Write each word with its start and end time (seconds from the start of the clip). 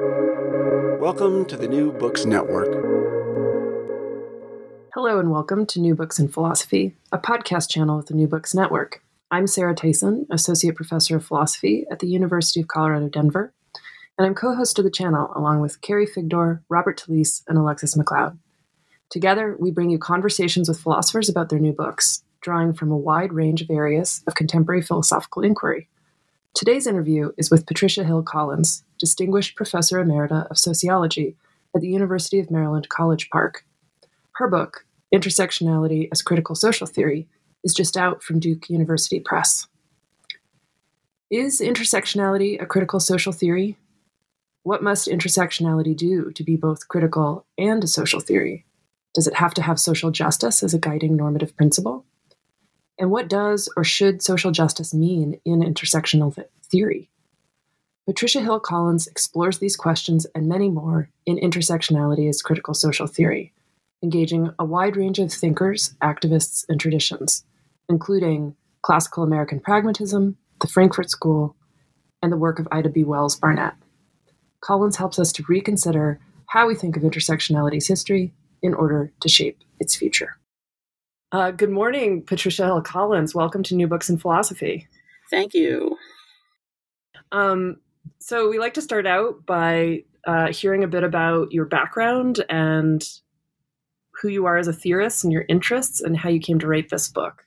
Welcome 0.00 1.44
to 1.44 1.56
the 1.56 1.68
New 1.68 1.92
Books 1.92 2.24
Network. 2.24 2.66
Hello, 4.92 5.20
and 5.20 5.30
welcome 5.30 5.66
to 5.66 5.78
New 5.78 5.94
Books 5.94 6.18
in 6.18 6.26
Philosophy, 6.26 6.96
a 7.12 7.18
podcast 7.18 7.70
channel 7.70 7.98
with 7.98 8.06
the 8.06 8.14
New 8.14 8.26
Books 8.26 8.54
Network. 8.54 9.04
I'm 9.30 9.46
Sarah 9.46 9.76
Tyson, 9.76 10.26
Associate 10.32 10.74
Professor 10.74 11.18
of 11.18 11.24
Philosophy 11.24 11.86
at 11.92 12.00
the 12.00 12.08
University 12.08 12.60
of 12.60 12.66
Colorado 12.66 13.08
Denver, 13.08 13.52
and 14.18 14.26
I'm 14.26 14.34
co 14.34 14.56
host 14.56 14.80
of 14.80 14.84
the 14.84 14.90
channel 14.90 15.30
along 15.36 15.60
with 15.60 15.80
Carrie 15.80 16.08
Figdor, 16.08 16.62
Robert 16.68 17.00
Talisse, 17.00 17.44
and 17.46 17.56
Alexus 17.56 17.96
McLeod. 17.96 18.36
Together, 19.10 19.56
we 19.60 19.70
bring 19.70 19.90
you 19.90 19.98
conversations 19.98 20.68
with 20.68 20.80
philosophers 20.80 21.28
about 21.28 21.50
their 21.50 21.60
new 21.60 21.72
books, 21.72 22.24
drawing 22.40 22.72
from 22.72 22.90
a 22.90 22.96
wide 22.96 23.32
range 23.32 23.62
of 23.62 23.70
areas 23.70 24.24
of 24.26 24.34
contemporary 24.34 24.82
philosophical 24.82 25.44
inquiry. 25.44 25.88
Today's 26.54 26.86
interview 26.86 27.32
is 27.36 27.50
with 27.50 27.66
Patricia 27.66 28.04
Hill 28.04 28.22
Collins, 28.22 28.84
Distinguished 28.96 29.56
Professor 29.56 29.96
Emerita 29.96 30.48
of 30.52 30.56
Sociology 30.56 31.34
at 31.74 31.80
the 31.80 31.88
University 31.88 32.38
of 32.38 32.48
Maryland 32.48 32.88
College 32.88 33.28
Park. 33.30 33.64
Her 34.36 34.46
book, 34.46 34.86
Intersectionality 35.12 36.08
as 36.12 36.22
Critical 36.22 36.54
Social 36.54 36.86
Theory, 36.86 37.26
is 37.64 37.74
just 37.74 37.96
out 37.96 38.22
from 38.22 38.38
Duke 38.38 38.70
University 38.70 39.18
Press. 39.18 39.66
Is 41.28 41.60
intersectionality 41.60 42.62
a 42.62 42.66
critical 42.66 43.00
social 43.00 43.32
theory? 43.32 43.76
What 44.62 44.80
must 44.80 45.08
intersectionality 45.08 45.96
do 45.96 46.30
to 46.30 46.44
be 46.44 46.54
both 46.54 46.86
critical 46.86 47.46
and 47.58 47.82
a 47.82 47.88
social 47.88 48.20
theory? 48.20 48.64
Does 49.12 49.26
it 49.26 49.34
have 49.34 49.54
to 49.54 49.62
have 49.62 49.80
social 49.80 50.12
justice 50.12 50.62
as 50.62 50.72
a 50.72 50.78
guiding 50.78 51.16
normative 51.16 51.56
principle? 51.56 52.04
And 52.98 53.10
what 53.10 53.28
does 53.28 53.68
or 53.76 53.84
should 53.84 54.22
social 54.22 54.50
justice 54.50 54.94
mean 54.94 55.40
in 55.44 55.60
intersectional 55.60 56.34
th- 56.34 56.48
theory? 56.62 57.10
Patricia 58.06 58.40
Hill 58.40 58.60
Collins 58.60 59.06
explores 59.06 59.58
these 59.58 59.76
questions 59.76 60.26
and 60.34 60.46
many 60.46 60.68
more 60.68 61.08
in 61.24 61.38
Intersectionality 61.38 62.28
as 62.28 62.42
Critical 62.42 62.74
Social 62.74 63.06
Theory, 63.06 63.52
engaging 64.02 64.52
a 64.58 64.64
wide 64.64 64.96
range 64.96 65.18
of 65.18 65.32
thinkers, 65.32 65.94
activists, 66.02 66.66
and 66.68 66.78
traditions, 66.78 67.44
including 67.88 68.54
classical 68.82 69.22
American 69.22 69.58
pragmatism, 69.58 70.36
the 70.60 70.68
Frankfurt 70.68 71.10
School, 71.10 71.56
and 72.22 72.30
the 72.30 72.36
work 72.36 72.58
of 72.58 72.68
Ida 72.70 72.90
B. 72.90 73.04
Wells 73.04 73.36
Barnett. 73.36 73.74
Collins 74.60 74.96
helps 74.96 75.18
us 75.18 75.32
to 75.32 75.44
reconsider 75.48 76.20
how 76.48 76.66
we 76.66 76.74
think 76.74 76.96
of 76.96 77.02
intersectionality's 77.02 77.88
history 77.88 78.32
in 78.62 78.74
order 78.74 79.12
to 79.20 79.28
shape 79.28 79.58
its 79.80 79.96
future. 79.96 80.36
Uh, 81.34 81.50
good 81.50 81.70
morning, 81.70 82.22
Patricia 82.22 82.64
Hill 82.64 82.80
Collins. 82.80 83.34
Welcome 83.34 83.64
to 83.64 83.74
New 83.74 83.88
Books 83.88 84.08
in 84.08 84.18
Philosophy. 84.18 84.86
Thank 85.30 85.52
you. 85.52 85.98
Um, 87.32 87.78
so, 88.20 88.48
we 88.48 88.60
like 88.60 88.74
to 88.74 88.80
start 88.80 89.04
out 89.04 89.44
by 89.44 90.04
uh, 90.28 90.52
hearing 90.52 90.84
a 90.84 90.86
bit 90.86 91.02
about 91.02 91.50
your 91.50 91.64
background 91.64 92.44
and 92.48 93.04
who 94.22 94.28
you 94.28 94.46
are 94.46 94.56
as 94.56 94.68
a 94.68 94.72
theorist 94.72 95.24
and 95.24 95.32
your 95.32 95.44
interests 95.48 96.00
and 96.00 96.16
how 96.16 96.28
you 96.28 96.38
came 96.38 96.60
to 96.60 96.68
write 96.68 96.90
this 96.90 97.08
book. 97.08 97.42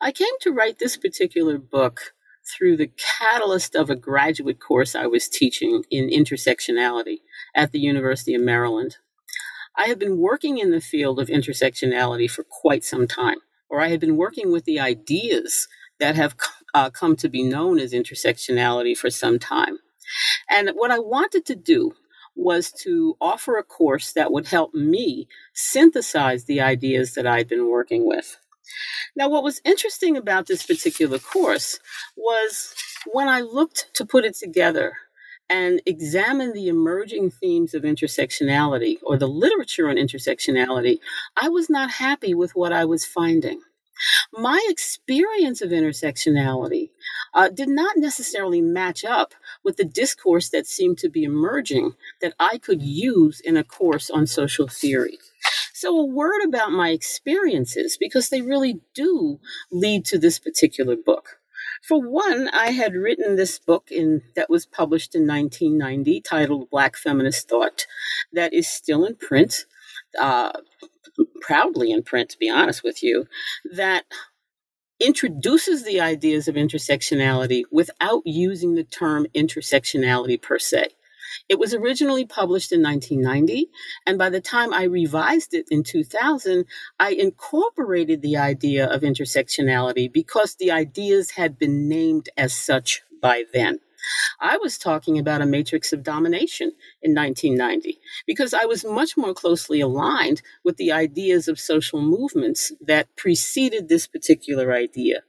I 0.00 0.12
came 0.12 0.38
to 0.42 0.52
write 0.52 0.78
this 0.78 0.96
particular 0.96 1.58
book 1.58 2.14
through 2.56 2.76
the 2.76 2.92
catalyst 2.96 3.74
of 3.74 3.90
a 3.90 3.96
graduate 3.96 4.60
course 4.60 4.94
I 4.94 5.06
was 5.06 5.28
teaching 5.28 5.82
in 5.90 6.08
intersectionality 6.08 7.22
at 7.52 7.72
the 7.72 7.80
University 7.80 8.32
of 8.32 8.42
Maryland. 8.42 8.98
I 9.80 9.86
have 9.86 9.98
been 9.98 10.18
working 10.18 10.58
in 10.58 10.72
the 10.72 10.80
field 10.82 11.18
of 11.18 11.28
intersectionality 11.28 12.30
for 12.30 12.44
quite 12.44 12.84
some 12.84 13.08
time, 13.08 13.38
or 13.70 13.80
I 13.80 13.88
have 13.88 14.00
been 14.00 14.18
working 14.18 14.52
with 14.52 14.66
the 14.66 14.78
ideas 14.78 15.68
that 15.98 16.16
have 16.16 16.36
uh, 16.74 16.90
come 16.90 17.16
to 17.16 17.30
be 17.30 17.42
known 17.42 17.78
as 17.78 17.94
intersectionality 17.94 18.94
for 18.94 19.08
some 19.08 19.38
time. 19.38 19.78
And 20.50 20.72
what 20.74 20.90
I 20.90 20.98
wanted 20.98 21.46
to 21.46 21.54
do 21.54 21.94
was 22.36 22.72
to 22.82 23.16
offer 23.22 23.56
a 23.56 23.62
course 23.62 24.12
that 24.12 24.30
would 24.30 24.48
help 24.48 24.74
me 24.74 25.26
synthesize 25.54 26.44
the 26.44 26.60
ideas 26.60 27.14
that 27.14 27.26
I'd 27.26 27.48
been 27.48 27.70
working 27.70 28.06
with. 28.06 28.36
Now, 29.16 29.30
what 29.30 29.42
was 29.42 29.62
interesting 29.64 30.14
about 30.14 30.46
this 30.46 30.66
particular 30.66 31.18
course 31.18 31.80
was 32.18 32.74
when 33.14 33.28
I 33.30 33.40
looked 33.40 33.86
to 33.94 34.04
put 34.04 34.26
it 34.26 34.36
together, 34.36 34.92
and 35.50 35.82
examine 35.84 36.52
the 36.52 36.68
emerging 36.68 37.32
themes 37.32 37.74
of 37.74 37.82
intersectionality 37.82 38.98
or 39.02 39.18
the 39.18 39.26
literature 39.26 39.90
on 39.90 39.96
intersectionality, 39.96 41.00
I 41.36 41.48
was 41.48 41.68
not 41.68 41.90
happy 41.90 42.32
with 42.32 42.52
what 42.54 42.72
I 42.72 42.84
was 42.84 43.04
finding. 43.04 43.60
My 44.32 44.64
experience 44.70 45.60
of 45.60 45.70
intersectionality 45.70 46.90
uh, 47.34 47.48
did 47.50 47.68
not 47.68 47.96
necessarily 47.98 48.62
match 48.62 49.04
up 49.04 49.34
with 49.62 49.76
the 49.76 49.84
discourse 49.84 50.48
that 50.50 50.66
seemed 50.66 50.98
to 50.98 51.10
be 51.10 51.24
emerging 51.24 51.94
that 52.22 52.34
I 52.38 52.58
could 52.58 52.80
use 52.80 53.40
in 53.40 53.56
a 53.56 53.64
course 53.64 54.08
on 54.08 54.26
social 54.26 54.68
theory. 54.68 55.18
So, 55.74 55.98
a 55.98 56.04
word 56.04 56.42
about 56.44 56.72
my 56.72 56.90
experiences, 56.90 57.96
because 57.98 58.28
they 58.28 58.42
really 58.42 58.80
do 58.94 59.40
lead 59.70 60.04
to 60.06 60.18
this 60.18 60.38
particular 60.38 60.96
book. 60.96 61.39
For 61.86 62.00
one, 62.00 62.48
I 62.48 62.70
had 62.70 62.94
written 62.94 63.36
this 63.36 63.58
book 63.58 63.88
in 63.90 64.22
that 64.36 64.50
was 64.50 64.66
published 64.66 65.14
in 65.14 65.26
1990, 65.26 66.20
titled 66.20 66.70
Black 66.70 66.96
Feminist 66.96 67.48
Thought, 67.48 67.86
that 68.32 68.52
is 68.52 68.68
still 68.68 69.04
in 69.04 69.16
print, 69.16 69.64
uh, 70.20 70.52
proudly 71.40 71.90
in 71.90 72.02
print, 72.02 72.30
to 72.30 72.38
be 72.38 72.50
honest 72.50 72.84
with 72.84 73.02
you, 73.02 73.26
that 73.74 74.04
introduces 75.00 75.84
the 75.84 76.00
ideas 76.00 76.46
of 76.46 76.54
intersectionality 76.54 77.62
without 77.70 78.22
using 78.26 78.74
the 78.74 78.84
term 78.84 79.26
intersectionality 79.34 80.40
per 80.40 80.58
se. 80.58 80.88
It 81.48 81.58
was 81.58 81.74
originally 81.74 82.24
published 82.24 82.72
in 82.72 82.82
1990, 82.82 83.70
and 84.06 84.18
by 84.18 84.30
the 84.30 84.40
time 84.40 84.72
I 84.72 84.84
revised 84.84 85.54
it 85.54 85.66
in 85.70 85.82
2000, 85.82 86.64
I 86.98 87.10
incorporated 87.10 88.22
the 88.22 88.36
idea 88.36 88.86
of 88.86 89.02
intersectionality 89.02 90.12
because 90.12 90.54
the 90.54 90.70
ideas 90.70 91.32
had 91.32 91.58
been 91.58 91.88
named 91.88 92.28
as 92.36 92.54
such 92.54 93.02
by 93.20 93.44
then. 93.52 93.80
I 94.40 94.56
was 94.56 94.78
talking 94.78 95.18
about 95.18 95.42
a 95.42 95.46
matrix 95.46 95.92
of 95.92 96.02
domination 96.02 96.72
in 97.02 97.14
1990 97.14 97.98
because 98.26 98.54
I 98.54 98.64
was 98.64 98.84
much 98.84 99.16
more 99.16 99.34
closely 99.34 99.80
aligned 99.80 100.42
with 100.64 100.76
the 100.78 100.92
ideas 100.92 101.48
of 101.48 101.60
social 101.60 102.00
movements 102.00 102.72
that 102.80 103.14
preceded 103.16 103.88
this 103.88 104.06
particular 104.06 104.72
idea. 104.72 105.22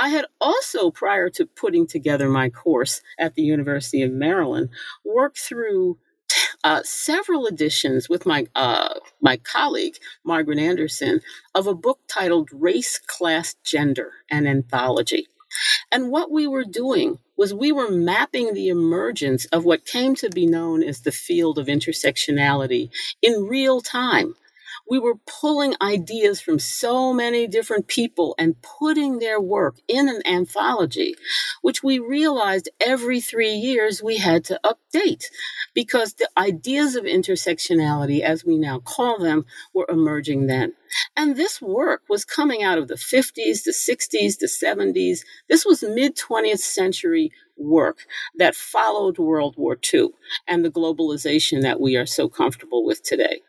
I 0.00 0.08
had 0.08 0.24
also, 0.40 0.90
prior 0.90 1.28
to 1.30 1.46
putting 1.46 1.86
together 1.86 2.30
my 2.30 2.48
course 2.48 3.02
at 3.18 3.34
the 3.34 3.42
University 3.42 4.02
of 4.02 4.10
Maryland, 4.10 4.70
worked 5.04 5.38
through 5.38 5.98
uh, 6.64 6.82
several 6.84 7.46
editions 7.46 8.08
with 8.08 8.24
my 8.24 8.46
uh, 8.56 8.94
my 9.20 9.36
colleague 9.36 9.96
Margaret 10.24 10.58
Anderson 10.58 11.20
of 11.54 11.66
a 11.66 11.74
book 11.74 12.00
titled 12.08 12.48
"Race, 12.52 12.98
Class, 12.98 13.56
Gender: 13.62 14.12
An 14.30 14.46
Anthology." 14.46 15.28
And 15.92 16.10
what 16.10 16.30
we 16.30 16.46
were 16.46 16.64
doing 16.64 17.18
was 17.36 17.52
we 17.52 17.72
were 17.72 17.90
mapping 17.90 18.54
the 18.54 18.68
emergence 18.68 19.46
of 19.46 19.64
what 19.64 19.84
came 19.84 20.14
to 20.16 20.30
be 20.30 20.46
known 20.46 20.82
as 20.82 21.00
the 21.00 21.12
field 21.12 21.58
of 21.58 21.66
intersectionality 21.66 22.90
in 23.20 23.46
real 23.48 23.80
time 23.80 24.34
we 24.90 24.98
were 24.98 25.14
pulling 25.24 25.74
ideas 25.80 26.40
from 26.40 26.58
so 26.58 27.14
many 27.14 27.46
different 27.46 27.86
people 27.86 28.34
and 28.36 28.60
putting 28.60 29.20
their 29.20 29.40
work 29.40 29.76
in 29.86 30.08
an 30.08 30.20
anthology, 30.26 31.14
which 31.62 31.82
we 31.82 32.00
realized 32.00 32.68
every 32.84 33.20
three 33.20 33.52
years 33.52 34.02
we 34.02 34.16
had 34.16 34.44
to 34.44 34.60
update 34.64 35.26
because 35.74 36.14
the 36.14 36.28
ideas 36.36 36.96
of 36.96 37.04
intersectionality, 37.04 38.20
as 38.20 38.44
we 38.44 38.58
now 38.58 38.80
call 38.80 39.18
them, 39.20 39.44
were 39.72 39.86
emerging 39.88 40.48
then. 40.48 40.72
And 41.16 41.36
this 41.36 41.62
work 41.62 42.02
was 42.08 42.24
coming 42.24 42.64
out 42.64 42.78
of 42.78 42.88
the 42.88 42.96
50s, 42.96 43.62
the 43.62 43.70
60s, 43.70 44.38
the 44.38 44.48
70s. 44.48 45.20
This 45.48 45.64
was 45.64 45.84
mid 45.84 46.16
20th 46.16 46.58
century 46.58 47.30
work 47.56 48.06
that 48.36 48.56
followed 48.56 49.18
World 49.18 49.54
War 49.56 49.78
II 49.94 50.08
and 50.48 50.64
the 50.64 50.70
globalization 50.70 51.62
that 51.62 51.78
we 51.80 51.96
are 51.96 52.06
so 52.06 52.28
comfortable 52.28 52.84
with 52.84 53.04
today. 53.04 53.42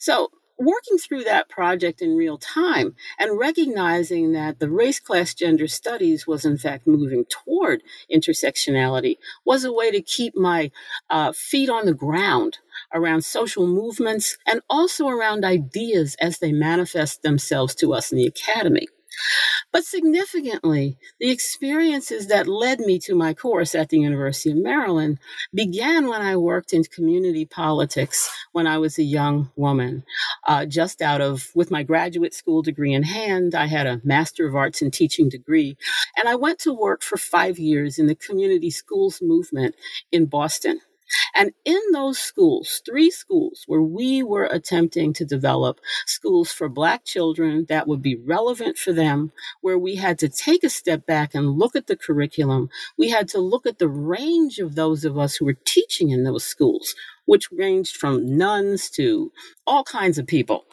So 0.00 0.32
working 0.64 0.98
through 0.98 1.24
that 1.24 1.48
project 1.48 2.00
in 2.00 2.16
real 2.16 2.38
time 2.38 2.94
and 3.18 3.38
recognizing 3.38 4.32
that 4.32 4.58
the 4.58 4.70
race, 4.70 5.00
class, 5.00 5.34
gender 5.34 5.66
studies 5.66 6.26
was 6.26 6.44
in 6.44 6.56
fact 6.58 6.86
moving 6.86 7.24
toward 7.26 7.82
intersectionality 8.12 9.16
was 9.44 9.64
a 9.64 9.72
way 9.72 9.90
to 9.90 10.00
keep 10.02 10.36
my 10.36 10.70
uh, 11.10 11.32
feet 11.32 11.68
on 11.68 11.86
the 11.86 11.94
ground 11.94 12.58
around 12.94 13.24
social 13.24 13.66
movements 13.66 14.36
and 14.46 14.60
also 14.70 15.08
around 15.08 15.44
ideas 15.44 16.16
as 16.20 16.38
they 16.38 16.52
manifest 16.52 17.22
themselves 17.22 17.74
to 17.74 17.92
us 17.92 18.12
in 18.12 18.18
the 18.18 18.26
academy. 18.26 18.86
But 19.72 19.84
significantly, 19.84 20.98
the 21.18 21.30
experiences 21.30 22.26
that 22.26 22.46
led 22.46 22.80
me 22.80 22.98
to 23.00 23.14
my 23.14 23.32
course 23.32 23.74
at 23.74 23.88
the 23.88 23.98
University 23.98 24.50
of 24.50 24.58
Maryland 24.58 25.18
began 25.54 26.08
when 26.08 26.20
I 26.20 26.36
worked 26.36 26.74
in 26.74 26.84
community 26.84 27.46
politics 27.46 28.30
when 28.52 28.66
I 28.66 28.78
was 28.78 28.98
a 28.98 29.02
young 29.02 29.50
woman. 29.56 30.04
Uh, 30.46 30.66
just 30.66 31.00
out 31.00 31.20
of, 31.20 31.50
with 31.54 31.70
my 31.70 31.82
graduate 31.82 32.34
school 32.34 32.62
degree 32.62 32.92
in 32.92 33.02
hand, 33.02 33.54
I 33.54 33.66
had 33.66 33.86
a 33.86 34.00
Master 34.04 34.46
of 34.46 34.54
Arts 34.54 34.82
in 34.82 34.90
Teaching 34.90 35.28
degree, 35.28 35.76
and 36.16 36.28
I 36.28 36.34
went 36.34 36.58
to 36.60 36.74
work 36.74 37.02
for 37.02 37.16
five 37.16 37.58
years 37.58 37.98
in 37.98 38.06
the 38.06 38.14
community 38.14 38.70
schools 38.70 39.22
movement 39.22 39.74
in 40.10 40.26
Boston. 40.26 40.80
And 41.34 41.52
in 41.64 41.80
those 41.92 42.18
schools, 42.18 42.82
three 42.86 43.10
schools 43.10 43.64
where 43.66 43.82
we 43.82 44.22
were 44.22 44.46
attempting 44.46 45.12
to 45.14 45.24
develop 45.24 45.80
schools 46.06 46.52
for 46.52 46.68
Black 46.68 47.04
children 47.04 47.66
that 47.68 47.88
would 47.88 48.02
be 48.02 48.16
relevant 48.16 48.78
for 48.78 48.92
them, 48.92 49.32
where 49.60 49.78
we 49.78 49.96
had 49.96 50.18
to 50.20 50.28
take 50.28 50.64
a 50.64 50.68
step 50.70 51.06
back 51.06 51.34
and 51.34 51.58
look 51.58 51.76
at 51.76 51.86
the 51.86 51.96
curriculum, 51.96 52.68
we 52.98 53.10
had 53.10 53.28
to 53.28 53.40
look 53.40 53.66
at 53.66 53.78
the 53.78 53.88
range 53.88 54.58
of 54.58 54.74
those 54.74 55.04
of 55.04 55.18
us 55.18 55.36
who 55.36 55.44
were 55.46 55.58
teaching 55.64 56.10
in 56.10 56.24
those 56.24 56.44
schools 56.44 56.94
which 57.26 57.50
ranged 57.52 57.96
from 57.96 58.36
nuns 58.36 58.90
to 58.90 59.32
all 59.66 59.84
kinds 59.84 60.18
of 60.18 60.26
people, 60.26 60.64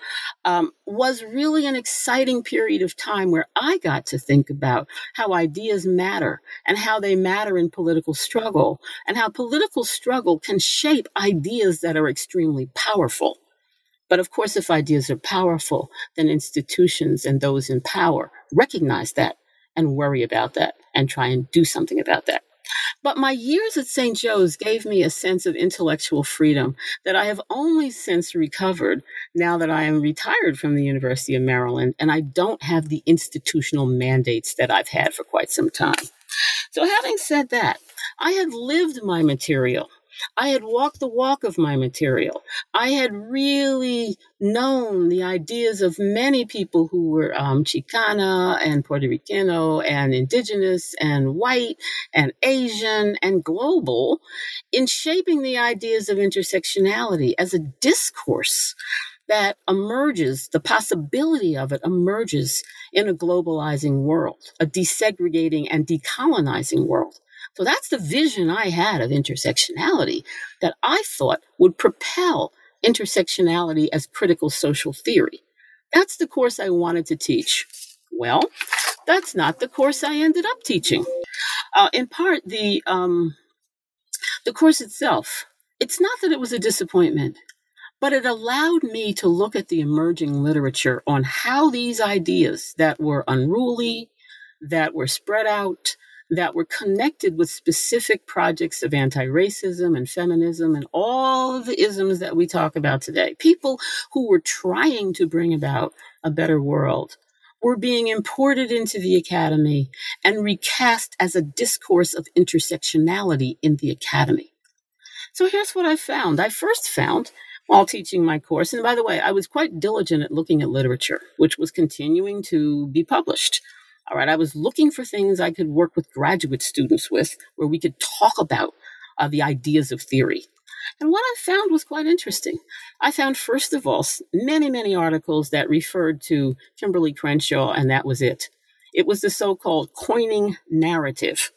um, 0.46 0.72
was 0.86 1.24
really 1.24 1.66
an 1.66 1.76
exciting 1.76 2.44
period 2.44 2.82
of 2.82 2.96
time 2.96 3.32
where 3.32 3.48
I 3.56 3.78
got 3.80 4.06
to 4.08 4.20
think 4.20 4.50
about 4.50 4.88
how 5.16 5.34
ideas 5.34 5.86
matter 5.86 6.42
and 6.68 6.78
how 6.78 7.00
they 7.00 7.16
matter 7.16 7.58
in 7.58 7.70
political 7.70 8.14
struggle 8.14 8.82
and 9.08 9.18
how 9.18 9.30
political 9.30 9.84
struggle 9.84 10.40
can 10.40 10.60
shape 10.60 11.08
ideas 11.18 11.82
that 11.82 11.98
are 11.98 12.10
extremely 12.10 12.70
powerful. 12.76 13.38
But 14.10 14.20
of 14.20 14.32
course, 14.32 14.58
if 14.58 14.72
ideas 14.72 15.10
are 15.10 15.18
powerful, 15.18 15.92
then 16.16 16.30
institutions 16.30 17.26
and 17.26 17.42
those 17.42 17.70
in 17.70 17.82
power 17.82 18.32
recognize 18.54 19.14
that 19.14 19.38
and 19.76 19.96
worry 19.96 20.24
about 20.24 20.56
that 20.56 20.76
and 20.96 21.08
try 21.08 21.28
and 21.28 21.50
do 21.52 21.64
something 21.64 22.00
about 22.00 22.26
that. 22.26 22.44
But 23.02 23.18
my 23.18 23.32
years 23.32 23.78
at 23.78 23.88
St. 23.88 24.18
Joe's 24.18 24.58
gave 24.58 24.86
me 24.86 25.04
a 25.04 25.10
sense 25.10 25.46
of 25.46 25.56
intellectual 25.56 26.24
freedom 26.24 26.76
that 27.06 27.16
I 27.16 27.26
have 27.26 27.42
only 27.50 27.90
since 27.92 28.36
recovered 28.36 29.04
now 29.34 29.58
that 29.58 29.70
I 29.70 29.84
am 29.84 30.02
retired 30.02 30.60
from 30.60 30.76
the 30.76 30.84
University 30.84 31.36
of 31.36 31.42
Maryland 31.42 31.96
and 32.00 32.12
I 32.12 32.22
don't 32.22 32.62
have 32.64 32.90
the 32.90 33.04
institutional 33.06 33.86
mandates 33.86 34.56
that 34.56 34.72
I've 34.72 34.90
had 34.90 35.14
for 35.14 35.24
quite 35.24 35.50
some 35.50 35.70
time. 35.70 35.96
So, 36.72 36.86
having 36.86 37.18
said 37.18 37.50
that, 37.50 37.80
I 38.20 38.32
had 38.32 38.54
lived 38.54 39.02
my 39.04 39.24
material. 39.24 39.90
I 40.38 40.50
had 40.50 40.64
walked 40.64 41.00
the 41.00 41.08
walk 41.08 41.44
of 41.44 41.58
my 41.58 41.76
material. 41.76 42.44
I 42.74 42.90
had 42.90 43.14
really 43.14 44.18
known 44.40 45.10
the 45.10 45.24
ideas 45.24 45.82
of 45.82 45.98
many 46.00 46.46
people 46.46 46.88
who 46.88 47.10
were 47.10 47.38
um, 47.38 47.64
Chicana 47.64 48.60
and 48.64 48.86
Puerto 48.86 49.08
Ricano 49.08 49.84
and 49.86 50.14
indigenous 50.14 50.96
and 51.00 51.36
white 51.36 51.78
and 52.14 52.34
Asian 52.44 53.18
and 53.22 53.44
global 53.44 54.20
in 54.72 54.88
shaping 54.88 55.42
the 55.42 55.58
ideas 55.58 56.10
of 56.10 56.18
intersectionality 56.18 57.34
as 57.38 57.54
a 57.54 57.60
discourse 57.60 58.76
that 59.28 59.58
emerges, 59.68 60.50
the 60.50 60.60
possibility 60.60 61.56
of 61.56 61.72
it 61.72 61.82
emerges 61.86 62.64
in 62.92 63.08
a 63.08 63.14
globalizing 63.14 64.02
world, 64.02 64.52
a 64.60 64.66
desegregating 64.66 65.68
and 65.70 65.86
decolonizing 65.88 66.88
world. 66.88 67.20
So 67.56 67.64
that's 67.64 67.90
the 67.90 67.98
vision 67.98 68.50
I 68.50 68.70
had 68.70 69.02
of 69.02 69.12
intersectionality 69.12 70.24
that 70.62 70.76
I 70.84 71.04
thought 71.06 71.42
would 71.58 71.78
propel 71.78 72.54
intersectionality 72.86 73.90
as 73.92 74.08
critical 74.08 74.50
social 74.50 74.94
theory. 74.94 75.42
That's 75.94 76.18
the 76.18 76.28
course 76.28 76.60
I 76.60 76.70
wanted 76.70 77.06
to 77.08 77.18
teach. 77.18 77.68
Well, 78.12 78.44
that's 79.06 79.36
not 79.36 79.60
the 79.60 79.68
course 79.68 80.04
I 80.04 80.16
ended 80.18 80.46
up 80.46 80.64
teaching. 80.64 81.06
Uh, 81.76 81.90
in 81.94 82.08
part, 82.08 82.42
the 82.46 82.84
um, 82.88 83.36
the 84.46 84.54
course 84.54 84.82
itself. 84.82 85.46
It's 85.80 86.02
not 86.02 86.20
that 86.22 86.32
it 86.32 86.40
was 86.40 86.54
a 86.54 86.60
disappointment, 86.60 87.38
but 88.00 88.14
it 88.14 88.26
allowed 88.26 88.84
me 88.84 89.14
to 89.16 89.28
look 89.28 89.56
at 89.56 89.70
the 89.70 89.82
emerging 89.82 90.44
literature 90.44 91.04
on 91.08 91.24
how 91.24 91.70
these 91.70 92.02
ideas 92.02 92.74
that 92.78 93.00
were 93.00 93.24
unruly, 93.28 94.10
that 94.62 94.94
were 94.94 95.08
spread 95.08 95.48
out, 95.48 95.96
that 96.30 96.54
were 96.54 96.66
connected 96.66 97.38
with 97.38 97.50
specific 97.50 98.26
projects 98.26 98.84
of 98.84 98.94
anti 98.94 99.26
racism 99.26 99.98
and 99.98 100.10
feminism 100.10 100.76
and 100.76 100.86
all 100.92 101.56
of 101.56 101.66
the 101.66 101.80
isms 101.82 102.20
that 102.20 102.36
we 102.36 102.46
talk 102.46 102.76
about 102.76 103.02
today. 103.02 103.36
People 103.40 103.80
who 104.14 104.30
were 104.30 104.40
trying 104.40 105.14
to 105.14 105.28
bring 105.28 105.54
about 105.54 105.94
a 106.24 106.30
better 106.30 106.62
world 106.62 107.18
were 107.62 107.78
being 107.78 108.08
imported 108.08 108.72
into 108.72 109.00
the 109.00 109.16
academy 109.16 109.90
and 110.24 110.44
recast 110.44 111.16
as 111.20 111.36
a 111.36 111.42
discourse 111.42 112.14
of 112.14 112.28
intersectionality 112.38 113.58
in 113.62 113.78
the 113.78 113.90
academy. 113.90 114.54
So 115.34 115.48
here's 115.48 115.72
what 115.72 115.86
I 115.86 115.96
found. 115.96 116.40
I 116.40 116.50
first 116.50 116.88
found 116.88 117.32
while 117.68 117.86
teaching 117.86 118.26
my 118.26 118.40
course, 118.40 118.74
and 118.74 118.82
by 118.82 118.96
the 118.96 119.04
way, 119.04 119.20
I 119.20 119.32
was 119.32 119.46
quite 119.46 119.80
diligent 119.80 120.24
at 120.24 120.32
looking 120.32 120.62
at 120.62 120.70
literature, 120.70 121.22
which 121.38 121.58
was 121.58 121.70
continuing 121.70 122.42
to 122.44 122.88
be 122.88 123.04
published. 123.04 123.62
All 124.10 124.18
right, 124.18 124.30
I 124.30 124.36
was 124.36 124.56
looking 124.56 124.90
for 124.90 125.06
things 125.06 125.40
I 125.40 125.52
could 125.52 125.68
work 125.68 125.96
with 125.96 126.12
graduate 126.12 126.64
students 126.64 127.12
with 127.12 127.38
where 127.56 127.68
we 127.68 127.80
could 127.80 127.96
talk 128.00 128.34
about 128.40 128.74
uh, 129.20 129.28
the 129.28 129.42
ideas 129.44 129.92
of 129.92 130.02
theory. 130.02 130.46
And 131.00 131.12
what 131.12 131.22
I 131.24 131.36
found 131.38 131.72
was 131.72 131.84
quite 131.84 132.08
interesting. 132.08 132.58
I 133.00 133.12
found, 133.12 133.38
first 133.38 133.74
of 133.74 133.86
all, 133.86 134.06
many, 134.34 134.70
many 134.70 134.96
articles 134.96 135.52
that 135.52 135.70
referred 135.70 136.22
to 136.24 136.58
Kimberlé 136.82 137.16
Crenshaw, 137.16 137.72
and 137.72 137.90
that 137.90 138.06
was 138.06 138.22
it. 138.22 138.50
It 138.94 139.06
was 139.06 139.22
the 139.22 139.30
so 139.30 139.56
called 139.56 139.94
coining 139.94 140.58
narrative. 140.70 141.52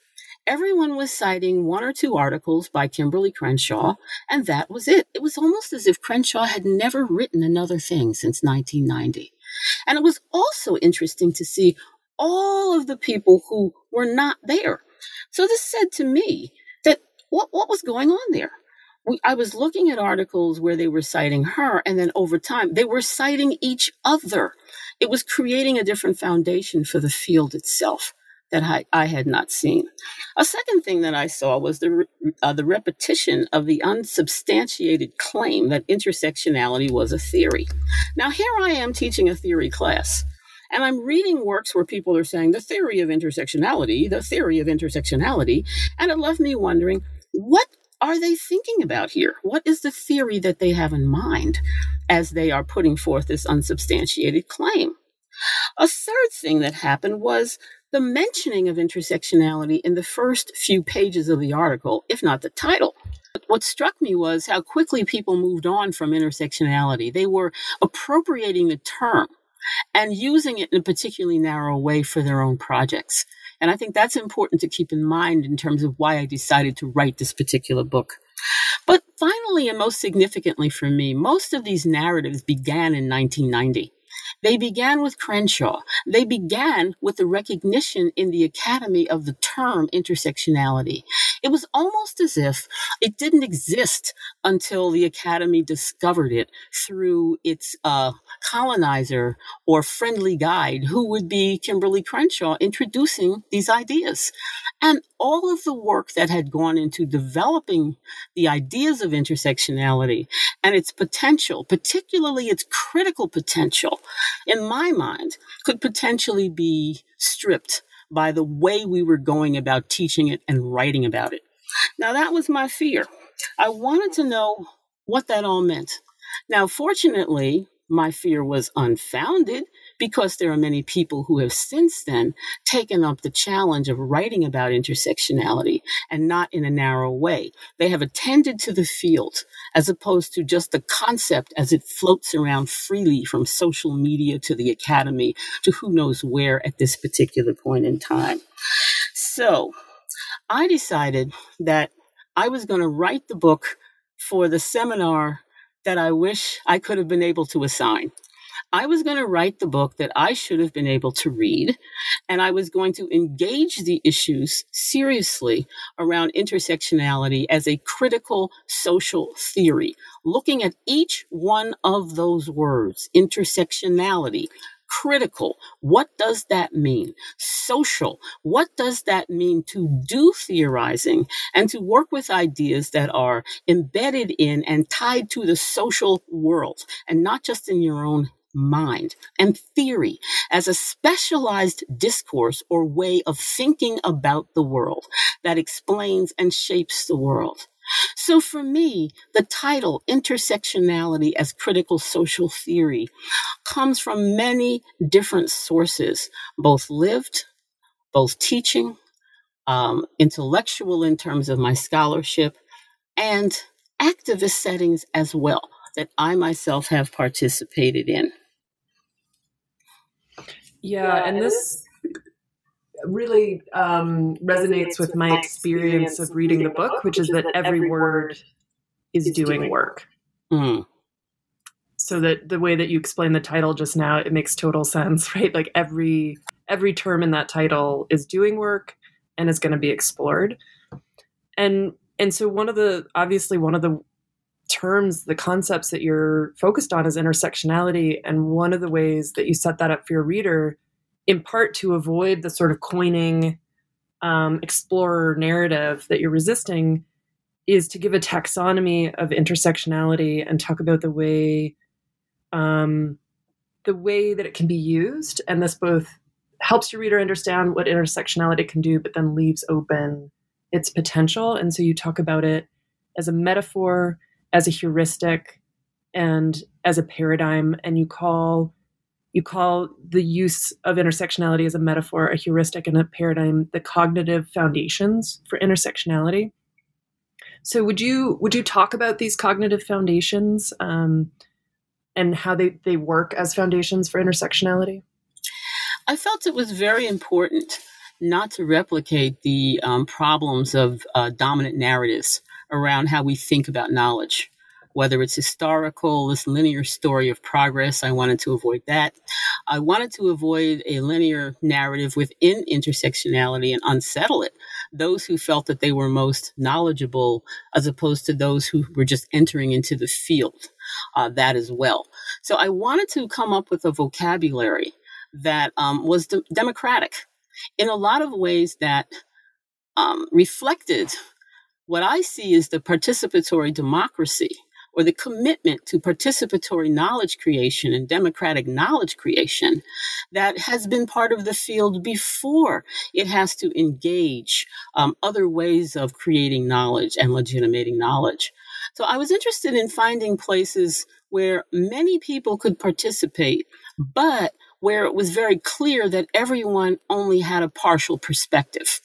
Everyone 0.46 0.96
was 0.96 1.12
citing 1.12 1.64
one 1.64 1.84
or 1.84 1.92
two 1.92 2.16
articles 2.16 2.68
by 2.68 2.88
Kimberlé 2.88 3.34
Crenshaw, 3.34 3.94
and 4.28 4.44
that 4.46 4.68
was 4.68 4.88
it. 4.88 5.06
It 5.14 5.22
was 5.22 5.38
almost 5.38 5.72
as 5.72 5.86
if 5.86 6.00
Crenshaw 6.00 6.44
had 6.44 6.64
never 6.64 7.06
written 7.06 7.42
another 7.42 7.78
thing 7.78 8.12
since 8.12 8.42
1990. 8.42 9.32
And 9.86 9.96
it 9.96 10.02
was 10.02 10.20
also 10.32 10.76
interesting 10.78 11.32
to 11.34 11.44
see 11.44 11.76
all 12.18 12.76
of 12.78 12.86
the 12.86 12.96
people 12.96 13.42
who 13.48 13.74
were 13.90 14.06
not 14.06 14.36
there. 14.42 14.82
So 15.30 15.46
this 15.46 15.60
said 15.60 15.92
to 15.92 16.04
me 16.04 16.52
that 16.84 17.00
what, 17.30 17.48
what 17.50 17.68
was 17.68 17.82
going 17.82 18.10
on 18.10 18.32
there? 18.32 18.52
We, 19.06 19.18
I 19.24 19.34
was 19.34 19.54
looking 19.54 19.90
at 19.90 19.98
articles 19.98 20.60
where 20.60 20.76
they 20.76 20.86
were 20.86 21.02
citing 21.02 21.42
her, 21.44 21.82
and 21.84 21.98
then 21.98 22.12
over 22.14 22.38
time, 22.38 22.74
they 22.74 22.84
were 22.84 23.02
citing 23.02 23.56
each 23.60 23.90
other. 24.04 24.52
It 25.00 25.10
was 25.10 25.24
creating 25.24 25.76
a 25.78 25.84
different 25.84 26.18
foundation 26.18 26.84
for 26.84 27.00
the 27.00 27.10
field 27.10 27.54
itself 27.54 28.14
that 28.52 28.62
I, 28.62 28.84
I 28.92 29.06
had 29.06 29.26
not 29.26 29.50
seen. 29.50 29.86
A 30.36 30.44
second 30.44 30.82
thing 30.82 31.00
that 31.00 31.14
I 31.14 31.26
saw 31.26 31.58
was 31.58 31.80
the, 31.80 32.06
uh, 32.42 32.52
the 32.52 32.66
repetition 32.66 33.46
of 33.52 33.66
the 33.66 33.82
unsubstantiated 33.82 35.18
claim 35.18 35.70
that 35.70 35.86
intersectionality 35.88 36.90
was 36.90 37.12
a 37.12 37.18
theory. 37.18 37.66
Now, 38.16 38.30
here 38.30 38.52
I 38.60 38.70
am 38.70 38.92
teaching 38.92 39.28
a 39.28 39.34
theory 39.34 39.70
class. 39.70 40.22
And 40.72 40.82
I'm 40.84 41.04
reading 41.04 41.44
works 41.44 41.74
where 41.74 41.84
people 41.84 42.16
are 42.16 42.24
saying 42.24 42.52
the 42.52 42.60
theory 42.60 43.00
of 43.00 43.10
intersectionality, 43.10 44.08
the 44.08 44.22
theory 44.22 44.58
of 44.58 44.66
intersectionality. 44.66 45.66
And 45.98 46.10
it 46.10 46.18
left 46.18 46.40
me 46.40 46.54
wondering, 46.54 47.02
what 47.32 47.68
are 48.00 48.18
they 48.18 48.34
thinking 48.34 48.82
about 48.82 49.10
here? 49.10 49.36
What 49.42 49.62
is 49.64 49.82
the 49.82 49.90
theory 49.90 50.38
that 50.40 50.58
they 50.58 50.72
have 50.72 50.92
in 50.92 51.06
mind 51.06 51.60
as 52.08 52.30
they 52.30 52.50
are 52.50 52.64
putting 52.64 52.96
forth 52.96 53.26
this 53.26 53.46
unsubstantiated 53.46 54.48
claim? 54.48 54.94
A 55.78 55.86
third 55.86 56.30
thing 56.32 56.60
that 56.60 56.74
happened 56.74 57.20
was 57.20 57.58
the 57.90 58.00
mentioning 58.00 58.68
of 58.68 58.76
intersectionality 58.76 59.80
in 59.84 59.94
the 59.94 60.02
first 60.02 60.56
few 60.56 60.82
pages 60.82 61.28
of 61.28 61.40
the 61.40 61.52
article, 61.52 62.04
if 62.08 62.22
not 62.22 62.42
the 62.42 62.50
title. 62.50 62.96
What 63.46 63.62
struck 63.62 63.94
me 64.00 64.14
was 64.14 64.46
how 64.46 64.62
quickly 64.62 65.04
people 65.04 65.36
moved 65.36 65.66
on 65.66 65.92
from 65.92 66.10
intersectionality. 66.10 67.12
They 67.12 67.26
were 67.26 67.52
appropriating 67.80 68.68
the 68.68 68.78
term 68.78 69.28
and 69.94 70.16
using 70.16 70.58
it 70.58 70.72
in 70.72 70.80
a 70.80 70.82
particularly 70.82 71.38
narrow 71.38 71.76
way 71.78 72.02
for 72.02 72.22
their 72.22 72.40
own 72.40 72.58
projects. 72.58 73.26
And 73.60 73.70
I 73.70 73.76
think 73.76 73.94
that's 73.94 74.16
important 74.16 74.60
to 74.62 74.68
keep 74.68 74.92
in 74.92 75.04
mind 75.04 75.44
in 75.44 75.56
terms 75.56 75.82
of 75.82 75.94
why 75.96 76.18
I 76.18 76.26
decided 76.26 76.76
to 76.78 76.88
write 76.88 77.18
this 77.18 77.32
particular 77.32 77.84
book. 77.84 78.14
But 78.86 79.02
finally, 79.18 79.68
and 79.68 79.78
most 79.78 80.00
significantly 80.00 80.68
for 80.68 80.90
me, 80.90 81.14
most 81.14 81.54
of 81.54 81.64
these 81.64 81.86
narratives 81.86 82.42
began 82.42 82.94
in 82.94 83.08
1990. 83.08 83.92
They 84.42 84.56
began 84.56 85.02
with 85.02 85.18
Crenshaw. 85.18 85.80
They 86.06 86.24
began 86.24 86.94
with 87.00 87.16
the 87.16 87.26
recognition 87.26 88.12
in 88.16 88.30
the 88.30 88.44
Academy 88.44 89.08
of 89.08 89.26
the 89.26 89.34
term 89.34 89.88
intersectionality. 89.92 91.02
It 91.42 91.50
was 91.50 91.66
almost 91.74 92.20
as 92.20 92.36
if 92.36 92.68
it 93.00 93.16
didn't 93.16 93.42
exist 93.44 94.14
until 94.44 94.90
the 94.90 95.04
Academy 95.04 95.62
discovered 95.62 96.32
it 96.32 96.50
through 96.74 97.38
its 97.44 97.76
uh, 97.84 98.12
colonizer 98.44 99.36
or 99.66 99.82
friendly 99.82 100.36
guide, 100.36 100.84
who 100.84 101.08
would 101.08 101.28
be 101.28 101.60
Kimberlé 101.64 102.04
Crenshaw, 102.04 102.56
introducing 102.60 103.42
these 103.50 103.68
ideas. 103.68 104.32
And 104.82 105.02
all 105.18 105.52
of 105.52 105.64
the 105.64 105.74
work 105.74 106.12
that 106.12 106.30
had 106.30 106.50
gone 106.50 106.78
into 106.78 107.06
developing 107.06 107.96
the 108.34 108.48
ideas 108.48 109.00
of 109.02 109.12
intersectionality 109.12 110.26
and 110.62 110.74
its 110.74 110.92
potential, 110.92 111.64
particularly 111.64 112.46
its 112.46 112.64
critical 112.70 113.28
potential, 113.28 114.00
in 114.46 114.64
my 114.64 114.92
mind, 114.92 115.36
could 115.64 115.80
potentially 115.80 116.48
be 116.48 117.00
stripped 117.18 117.82
by 118.10 118.32
the 118.32 118.44
way 118.44 118.84
we 118.84 119.02
were 119.02 119.16
going 119.16 119.56
about 119.56 119.88
teaching 119.88 120.28
it 120.28 120.42
and 120.46 120.72
writing 120.72 121.04
about 121.04 121.32
it. 121.32 121.42
Now, 121.98 122.12
that 122.12 122.32
was 122.32 122.48
my 122.48 122.68
fear. 122.68 123.06
I 123.58 123.70
wanted 123.70 124.12
to 124.16 124.28
know 124.28 124.66
what 125.06 125.28
that 125.28 125.44
all 125.44 125.62
meant. 125.62 125.92
Now, 126.48 126.66
fortunately, 126.66 127.68
my 127.88 128.10
fear 128.10 128.44
was 128.44 128.70
unfounded 128.76 129.64
because 130.02 130.34
there 130.34 130.50
are 130.50 130.56
many 130.56 130.82
people 130.82 131.22
who 131.22 131.38
have 131.38 131.52
since 131.52 132.02
then 132.02 132.34
taken 132.64 133.04
up 133.04 133.20
the 133.20 133.30
challenge 133.30 133.88
of 133.88 134.00
writing 134.00 134.44
about 134.44 134.72
intersectionality 134.72 135.80
and 136.10 136.26
not 136.26 136.48
in 136.50 136.64
a 136.64 136.70
narrow 136.70 137.12
way. 137.12 137.52
They 137.78 137.88
have 137.90 138.02
attended 138.02 138.58
to 138.62 138.72
the 138.72 138.84
field 138.84 139.44
as 139.76 139.88
opposed 139.88 140.32
to 140.32 140.42
just 140.42 140.72
the 140.72 140.80
concept 140.80 141.54
as 141.56 141.72
it 141.72 141.84
floats 141.84 142.34
around 142.34 142.68
freely 142.68 143.24
from 143.24 143.46
social 143.46 143.96
media 143.96 144.40
to 144.40 144.56
the 144.56 144.70
academy 144.70 145.36
to 145.62 145.70
who 145.70 145.92
knows 145.92 146.24
where 146.24 146.66
at 146.66 146.78
this 146.78 146.96
particular 146.96 147.54
point 147.54 147.86
in 147.86 148.00
time. 148.00 148.40
So 149.14 149.70
I 150.50 150.66
decided 150.66 151.32
that 151.60 151.92
I 152.34 152.48
was 152.48 152.64
going 152.64 152.80
to 152.80 152.88
write 152.88 153.28
the 153.28 153.36
book 153.36 153.78
for 154.18 154.48
the 154.48 154.58
seminar 154.58 155.42
that 155.84 155.96
I 155.96 156.10
wish 156.10 156.58
I 156.66 156.80
could 156.80 156.98
have 156.98 157.08
been 157.08 157.22
able 157.22 157.46
to 157.46 157.62
assign. 157.62 158.10
I 158.72 158.86
was 158.86 159.02
going 159.02 159.18
to 159.18 159.26
write 159.26 159.58
the 159.58 159.66
book 159.66 159.96
that 159.98 160.12
I 160.16 160.34
should 160.34 160.60
have 160.60 160.72
been 160.72 160.86
able 160.86 161.12
to 161.12 161.30
read, 161.30 161.78
and 162.28 162.42
I 162.42 162.52
was 162.52 162.70
going 162.70 162.92
to 162.94 163.08
engage 163.14 163.78
the 163.78 164.00
issues 164.04 164.64
seriously 164.72 165.66
around 165.98 166.32
intersectionality 166.36 167.46
as 167.50 167.68
a 167.68 167.78
critical 167.78 168.52
social 168.68 169.34
theory, 169.38 169.96
looking 170.24 170.62
at 170.62 170.76
each 170.86 171.26
one 171.30 171.74
of 171.84 172.16
those 172.16 172.50
words 172.50 173.10
intersectionality, 173.16 174.46
critical. 174.88 175.58
What 175.80 176.10
does 176.18 176.44
that 176.50 176.74
mean? 176.74 177.14
Social. 177.38 178.20
What 178.42 178.68
does 178.76 179.02
that 179.04 179.30
mean 179.30 179.64
to 179.68 180.02
do 180.06 180.32
theorizing 180.36 181.26
and 181.54 181.68
to 181.70 181.80
work 181.80 182.12
with 182.12 182.30
ideas 182.30 182.90
that 182.90 183.10
are 183.14 183.44
embedded 183.68 184.32
in 184.38 184.64
and 184.64 184.88
tied 184.90 185.30
to 185.30 185.44
the 185.46 185.56
social 185.56 186.22
world 186.30 186.84
and 187.08 187.22
not 187.22 187.42
just 187.42 187.68
in 187.68 187.82
your 187.82 188.04
own 188.04 188.30
mind 188.54 189.16
and 189.38 189.58
theory 189.74 190.18
as 190.50 190.68
a 190.68 190.74
specialized 190.74 191.84
discourse 191.96 192.62
or 192.70 192.84
way 192.84 193.22
of 193.26 193.38
thinking 193.38 193.98
about 194.04 194.48
the 194.54 194.62
world 194.62 195.06
that 195.44 195.58
explains 195.58 196.32
and 196.38 196.52
shapes 196.52 197.06
the 197.06 197.16
world. 197.16 197.66
So 198.16 198.40
for 198.40 198.62
me, 198.62 199.10
the 199.34 199.42
title, 199.42 200.02
Intersectionality 200.08 201.32
as 201.34 201.52
Critical 201.52 201.98
Social 201.98 202.48
Theory, 202.48 203.08
comes 203.64 204.00
from 204.00 204.36
many 204.36 204.82
different 205.08 205.50
sources, 205.50 206.30
both 206.58 206.90
lived, 206.90 207.44
both 208.12 208.38
teaching, 208.38 208.96
um, 209.66 210.06
intellectual 210.18 211.04
in 211.04 211.16
terms 211.16 211.48
of 211.48 211.58
my 211.58 211.74
scholarship, 211.74 212.56
and 213.16 213.58
activist 214.00 214.52
settings 214.52 215.04
as 215.14 215.34
well 215.34 215.70
that 215.96 216.08
I 216.18 216.34
myself 216.36 216.88
have 216.88 217.12
participated 217.12 218.08
in. 218.08 218.32
Yeah, 220.82 221.24
and 221.24 221.40
this 221.40 221.84
really 223.04 223.62
um, 223.72 224.36
resonates 224.36 224.98
with 224.98 225.14
my 225.14 225.36
experience 225.38 226.18
of 226.18 226.30
reading 226.32 226.62
the 226.62 226.70
book, 226.70 227.04
which 227.04 227.18
is 227.18 227.28
that 227.28 227.46
every 227.54 227.88
word 227.88 228.38
is 229.12 229.30
doing 229.30 229.70
work. 229.70 230.06
Mm. 230.52 230.86
So 231.96 232.20
that 232.20 232.48
the 232.48 232.58
way 232.58 232.74
that 232.74 232.88
you 232.88 232.98
explain 232.98 233.32
the 233.32 233.40
title 233.40 233.74
just 233.74 233.96
now, 233.96 234.18
it 234.18 234.32
makes 234.32 234.56
total 234.56 234.84
sense, 234.84 235.34
right? 235.34 235.54
Like 235.54 235.70
every 235.74 236.36
every 236.68 236.92
term 236.92 237.22
in 237.22 237.30
that 237.32 237.48
title 237.48 238.06
is 238.10 238.26
doing 238.26 238.56
work 238.56 238.96
and 239.38 239.48
is 239.48 239.58
going 239.58 239.72
to 239.72 239.78
be 239.78 239.90
explored. 239.90 240.56
And 241.56 241.92
and 242.18 242.34
so 242.34 242.48
one 242.48 242.68
of 242.68 242.74
the 242.74 243.06
obviously 243.14 243.58
one 243.58 243.74
of 243.74 243.82
the 243.82 244.00
terms, 244.72 245.24
the 245.24 245.34
concepts 245.34 245.90
that 245.90 246.02
you're 246.02 246.54
focused 246.58 246.92
on 246.92 247.06
is 247.06 247.16
intersectionality. 247.16 248.20
And 248.24 248.46
one 248.46 248.72
of 248.72 248.80
the 248.80 248.88
ways 248.88 249.32
that 249.34 249.46
you 249.46 249.54
set 249.54 249.78
that 249.78 249.90
up 249.90 250.06
for 250.06 250.14
your 250.14 250.22
reader 250.22 250.78
in 251.26 251.40
part 251.40 251.74
to 251.74 251.94
avoid 251.94 252.42
the 252.42 252.50
sort 252.50 252.72
of 252.72 252.80
coining 252.80 253.58
um, 254.22 254.60
explorer 254.62 255.36
narrative 255.36 256.06
that 256.08 256.20
you're 256.20 256.30
resisting 256.30 257.04
is 257.66 257.86
to 257.88 257.98
give 257.98 258.14
a 258.14 258.20
taxonomy 258.20 259.14
of 259.14 259.30
intersectionality 259.30 260.44
and 260.48 260.58
talk 260.58 260.80
about 260.80 261.00
the 261.00 261.10
way 261.10 261.76
um, 262.52 263.18
the 263.84 263.94
way 263.94 264.34
that 264.34 264.46
it 264.46 264.54
can 264.54 264.66
be 264.66 264.76
used 264.76 265.40
and 265.48 265.62
this 265.62 265.74
both 265.74 266.06
helps 266.60 266.92
your 266.92 267.00
reader 267.00 267.20
understand 267.20 267.74
what 267.74 267.86
intersectionality 267.86 268.68
can 268.68 268.80
do 268.80 269.00
but 269.00 269.14
then 269.14 269.34
leaves 269.34 269.64
open 269.68 270.30
its 270.70 270.90
potential 270.90 271.54
and 271.54 271.74
so 271.74 271.82
you 271.82 271.94
talk 271.94 272.18
about 272.18 272.44
it 272.44 272.68
as 273.18 273.26
a 273.26 273.32
metaphor 273.32 274.18
as 274.52 274.66
a 274.66 274.70
heuristic 274.70 275.60
and 276.14 276.62
as 276.84 276.98
a 276.98 277.02
paradigm 277.02 277.76
and 277.84 277.98
you 277.98 278.06
call 278.06 278.74
you 279.32 279.42
call 279.42 279.88
the 280.06 280.22
use 280.22 280.74
of 280.84 280.96
intersectionality 280.96 281.64
as 281.64 281.74
a 281.74 281.78
metaphor, 281.78 282.28
a 282.28 282.36
heuristic, 282.36 282.86
and 282.86 282.98
a 282.98 283.04
paradigm 283.04 283.68
the 283.72 283.80
cognitive 283.80 284.48
foundations 284.52 285.40
for 285.48 285.58
intersectionality. 285.58 286.52
So, 287.62 287.82
would 287.84 288.00
you 288.00 288.36
would 288.40 288.54
you 288.54 288.62
talk 288.62 288.92
about 288.92 289.18
these 289.18 289.36
cognitive 289.36 289.82
foundations 289.82 290.72
um, 290.80 291.30
and 292.14 292.34
how 292.34 292.54
they 292.54 292.78
they 292.84 292.96
work 292.96 293.32
as 293.34 293.54
foundations 293.54 294.08
for 294.08 294.22
intersectionality? 294.22 295.02
I 296.06 296.16
felt 296.16 296.46
it 296.46 296.54
was 296.54 296.72
very 296.72 297.06
important 297.06 297.78
not 298.20 298.50
to 298.52 298.64
replicate 298.64 299.42
the 299.42 299.80
um, 299.82 300.04
problems 300.06 300.74
of 300.74 301.02
uh, 301.14 301.30
dominant 301.30 301.76
narratives 301.76 302.42
around 302.72 303.08
how 303.08 303.22
we 303.22 303.36
think 303.36 303.68
about 303.68 303.92
knowledge 303.92 304.50
whether 304.94 305.22
it's 305.22 305.34
historical, 305.34 306.28
this 306.28 306.46
linear 306.46 306.84
story 306.84 307.28
of 307.28 307.42
progress. 307.42 308.02
I 308.04 308.12
wanted 308.12 308.40
to 308.40 308.52
avoid 308.52 308.82
that. 308.86 309.14
I 309.68 309.78
wanted 309.78 310.12
to 310.14 310.30
avoid 310.30 310.82
a 310.86 311.00
linear 311.00 311.54
narrative 311.62 312.16
within 312.16 312.64
intersectionality 312.70 313.72
and 313.72 313.82
unsettle 313.84 314.42
it. 314.42 314.52
Those 314.92 315.24
who 315.24 315.38
felt 315.38 315.66
that 315.66 315.80
they 315.80 315.92
were 315.92 316.08
most 316.08 316.52
knowledgeable, 316.56 317.44
as 317.74 317.86
opposed 317.86 318.26
to 318.26 318.34
those 318.34 318.66
who 318.66 318.84
were 318.94 319.04
just 319.04 319.28
entering 319.32 319.72
into 319.72 319.96
the 319.96 320.06
field, 320.08 320.68
uh, 321.16 321.28
that 321.30 321.56
as 321.56 321.70
well. 321.70 322.06
So 322.42 322.56
I 322.56 322.68
wanted 322.68 323.08
to 323.10 323.28
come 323.28 323.52
up 323.52 323.70
with 323.70 323.84
a 323.84 323.92
vocabulary 323.92 324.92
that 325.34 325.72
um, 325.76 326.06
was 326.06 326.26
de- 326.26 326.42
democratic 326.52 327.14
in 327.78 327.88
a 327.88 327.94
lot 327.94 328.22
of 328.22 328.32
ways 328.32 328.76
that 328.80 329.06
um, 329.96 330.26
reflected 330.32 331.12
what 331.92 332.02
I 332.02 332.22
see 332.22 332.54
is 332.54 332.70
the 332.70 332.80
participatory 332.80 333.74
democracy 333.74 334.56
or 334.94 335.04
the 335.04 335.12
commitment 335.12 335.84
to 335.84 336.00
participatory 336.00 336.90
knowledge 336.90 337.36
creation 337.36 337.92
and 337.92 338.08
democratic 338.08 338.66
knowledge 338.66 339.18
creation 339.18 339.82
that 340.32 340.56
has 340.56 340.86
been 340.86 341.04
part 341.04 341.32
of 341.32 341.44
the 341.44 341.52
field 341.52 342.02
before 342.02 342.86
it 343.12 343.26
has 343.26 343.54
to 343.56 343.78
engage 343.78 344.66
um, 344.94 345.14
other 345.22 345.46
ways 345.46 345.94
of 345.94 346.14
creating 346.14 346.66
knowledge 346.66 347.18
and 347.20 347.34
legitimating 347.34 347.98
knowledge. 347.98 348.54
So 348.94 349.04
I 349.04 349.18
was 349.18 349.30
interested 349.30 349.74
in 349.74 349.90
finding 349.90 350.38
places 350.38 351.04
where 351.28 351.64
many 351.74 352.18
people 352.18 352.56
could 352.56 352.78
participate, 352.78 353.66
but 353.98 354.54
where 354.80 355.04
it 355.04 355.14
was 355.14 355.28
very 355.28 355.58
clear 355.58 356.08
that 356.08 356.28
everyone 356.32 356.96
only 357.10 357.40
had 357.40 357.62
a 357.62 357.68
partial 357.68 358.16
perspective. 358.16 359.02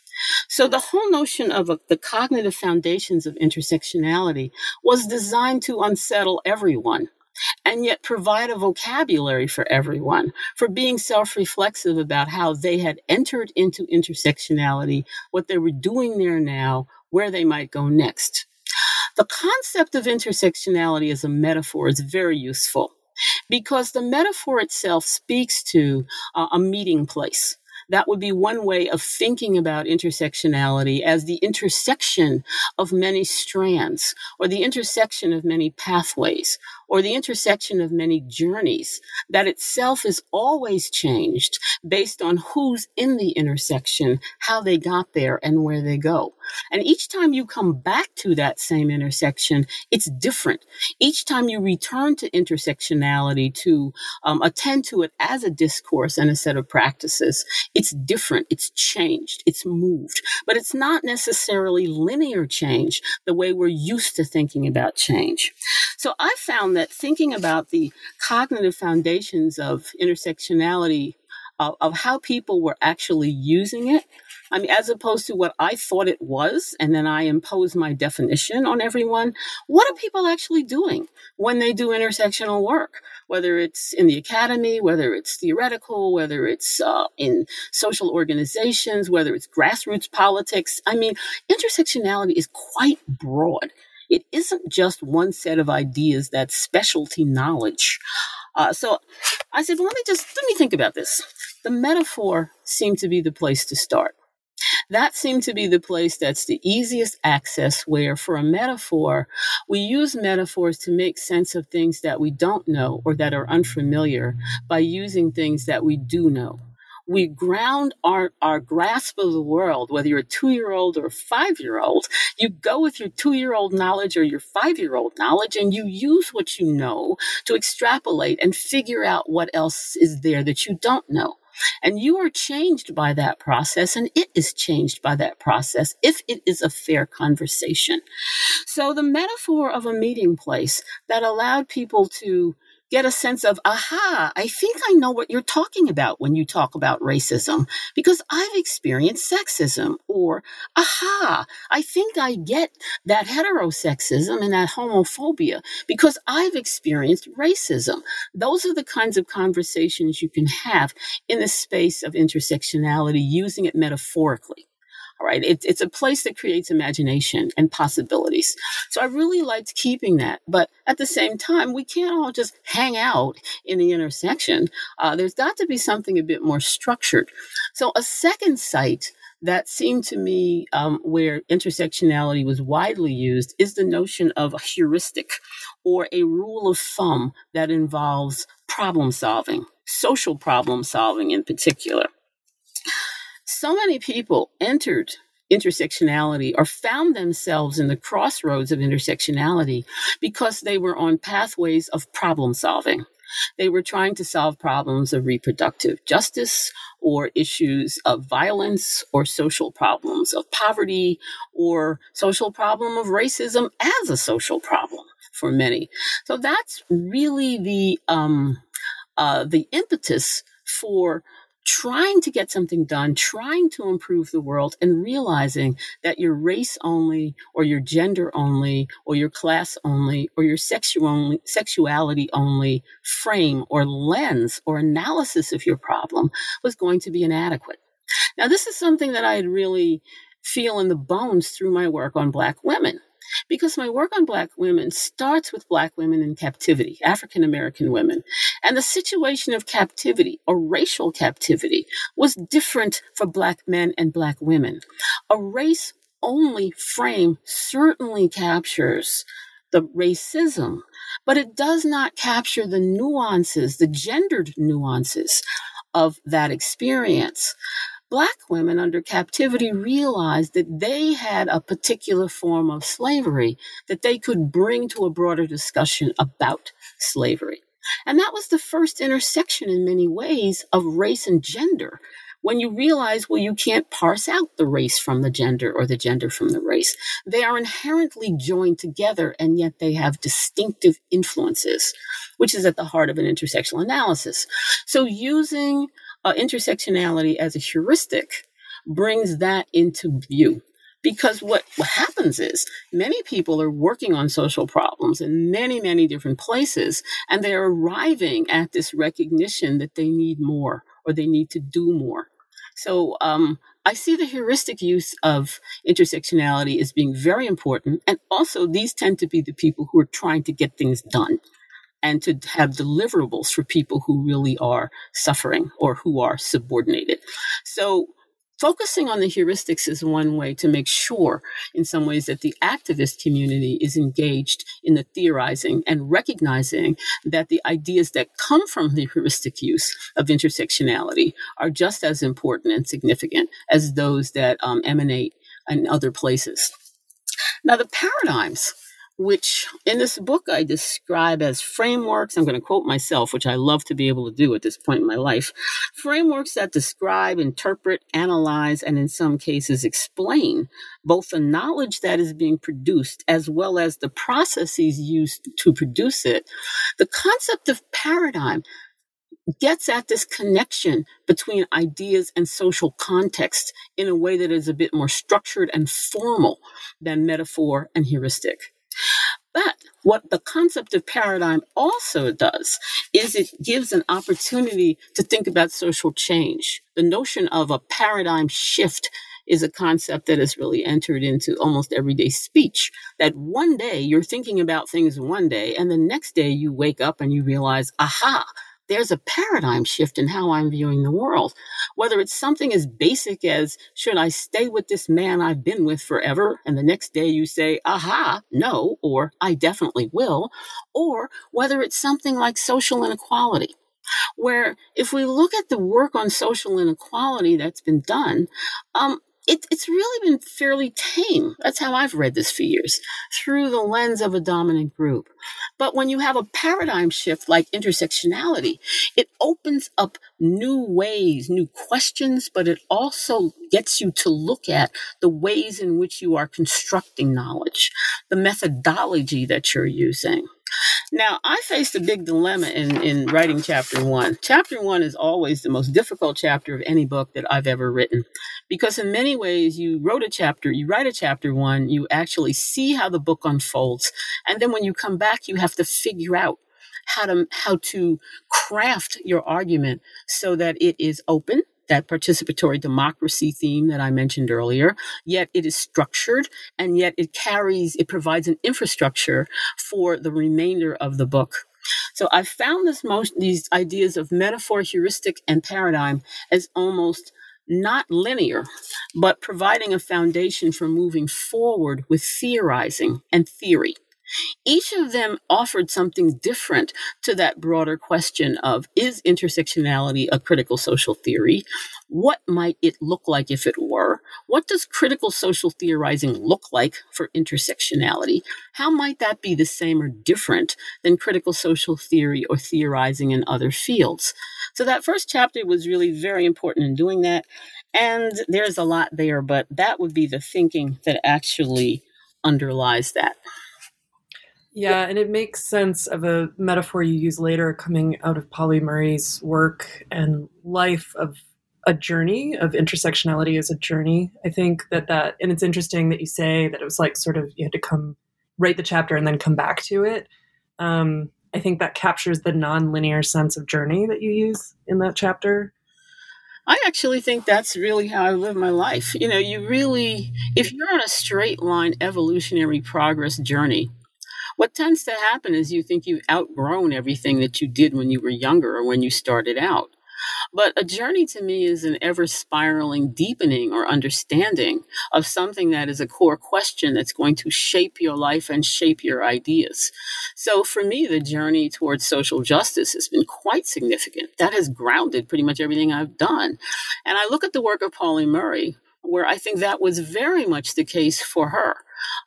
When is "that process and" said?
133.13-134.11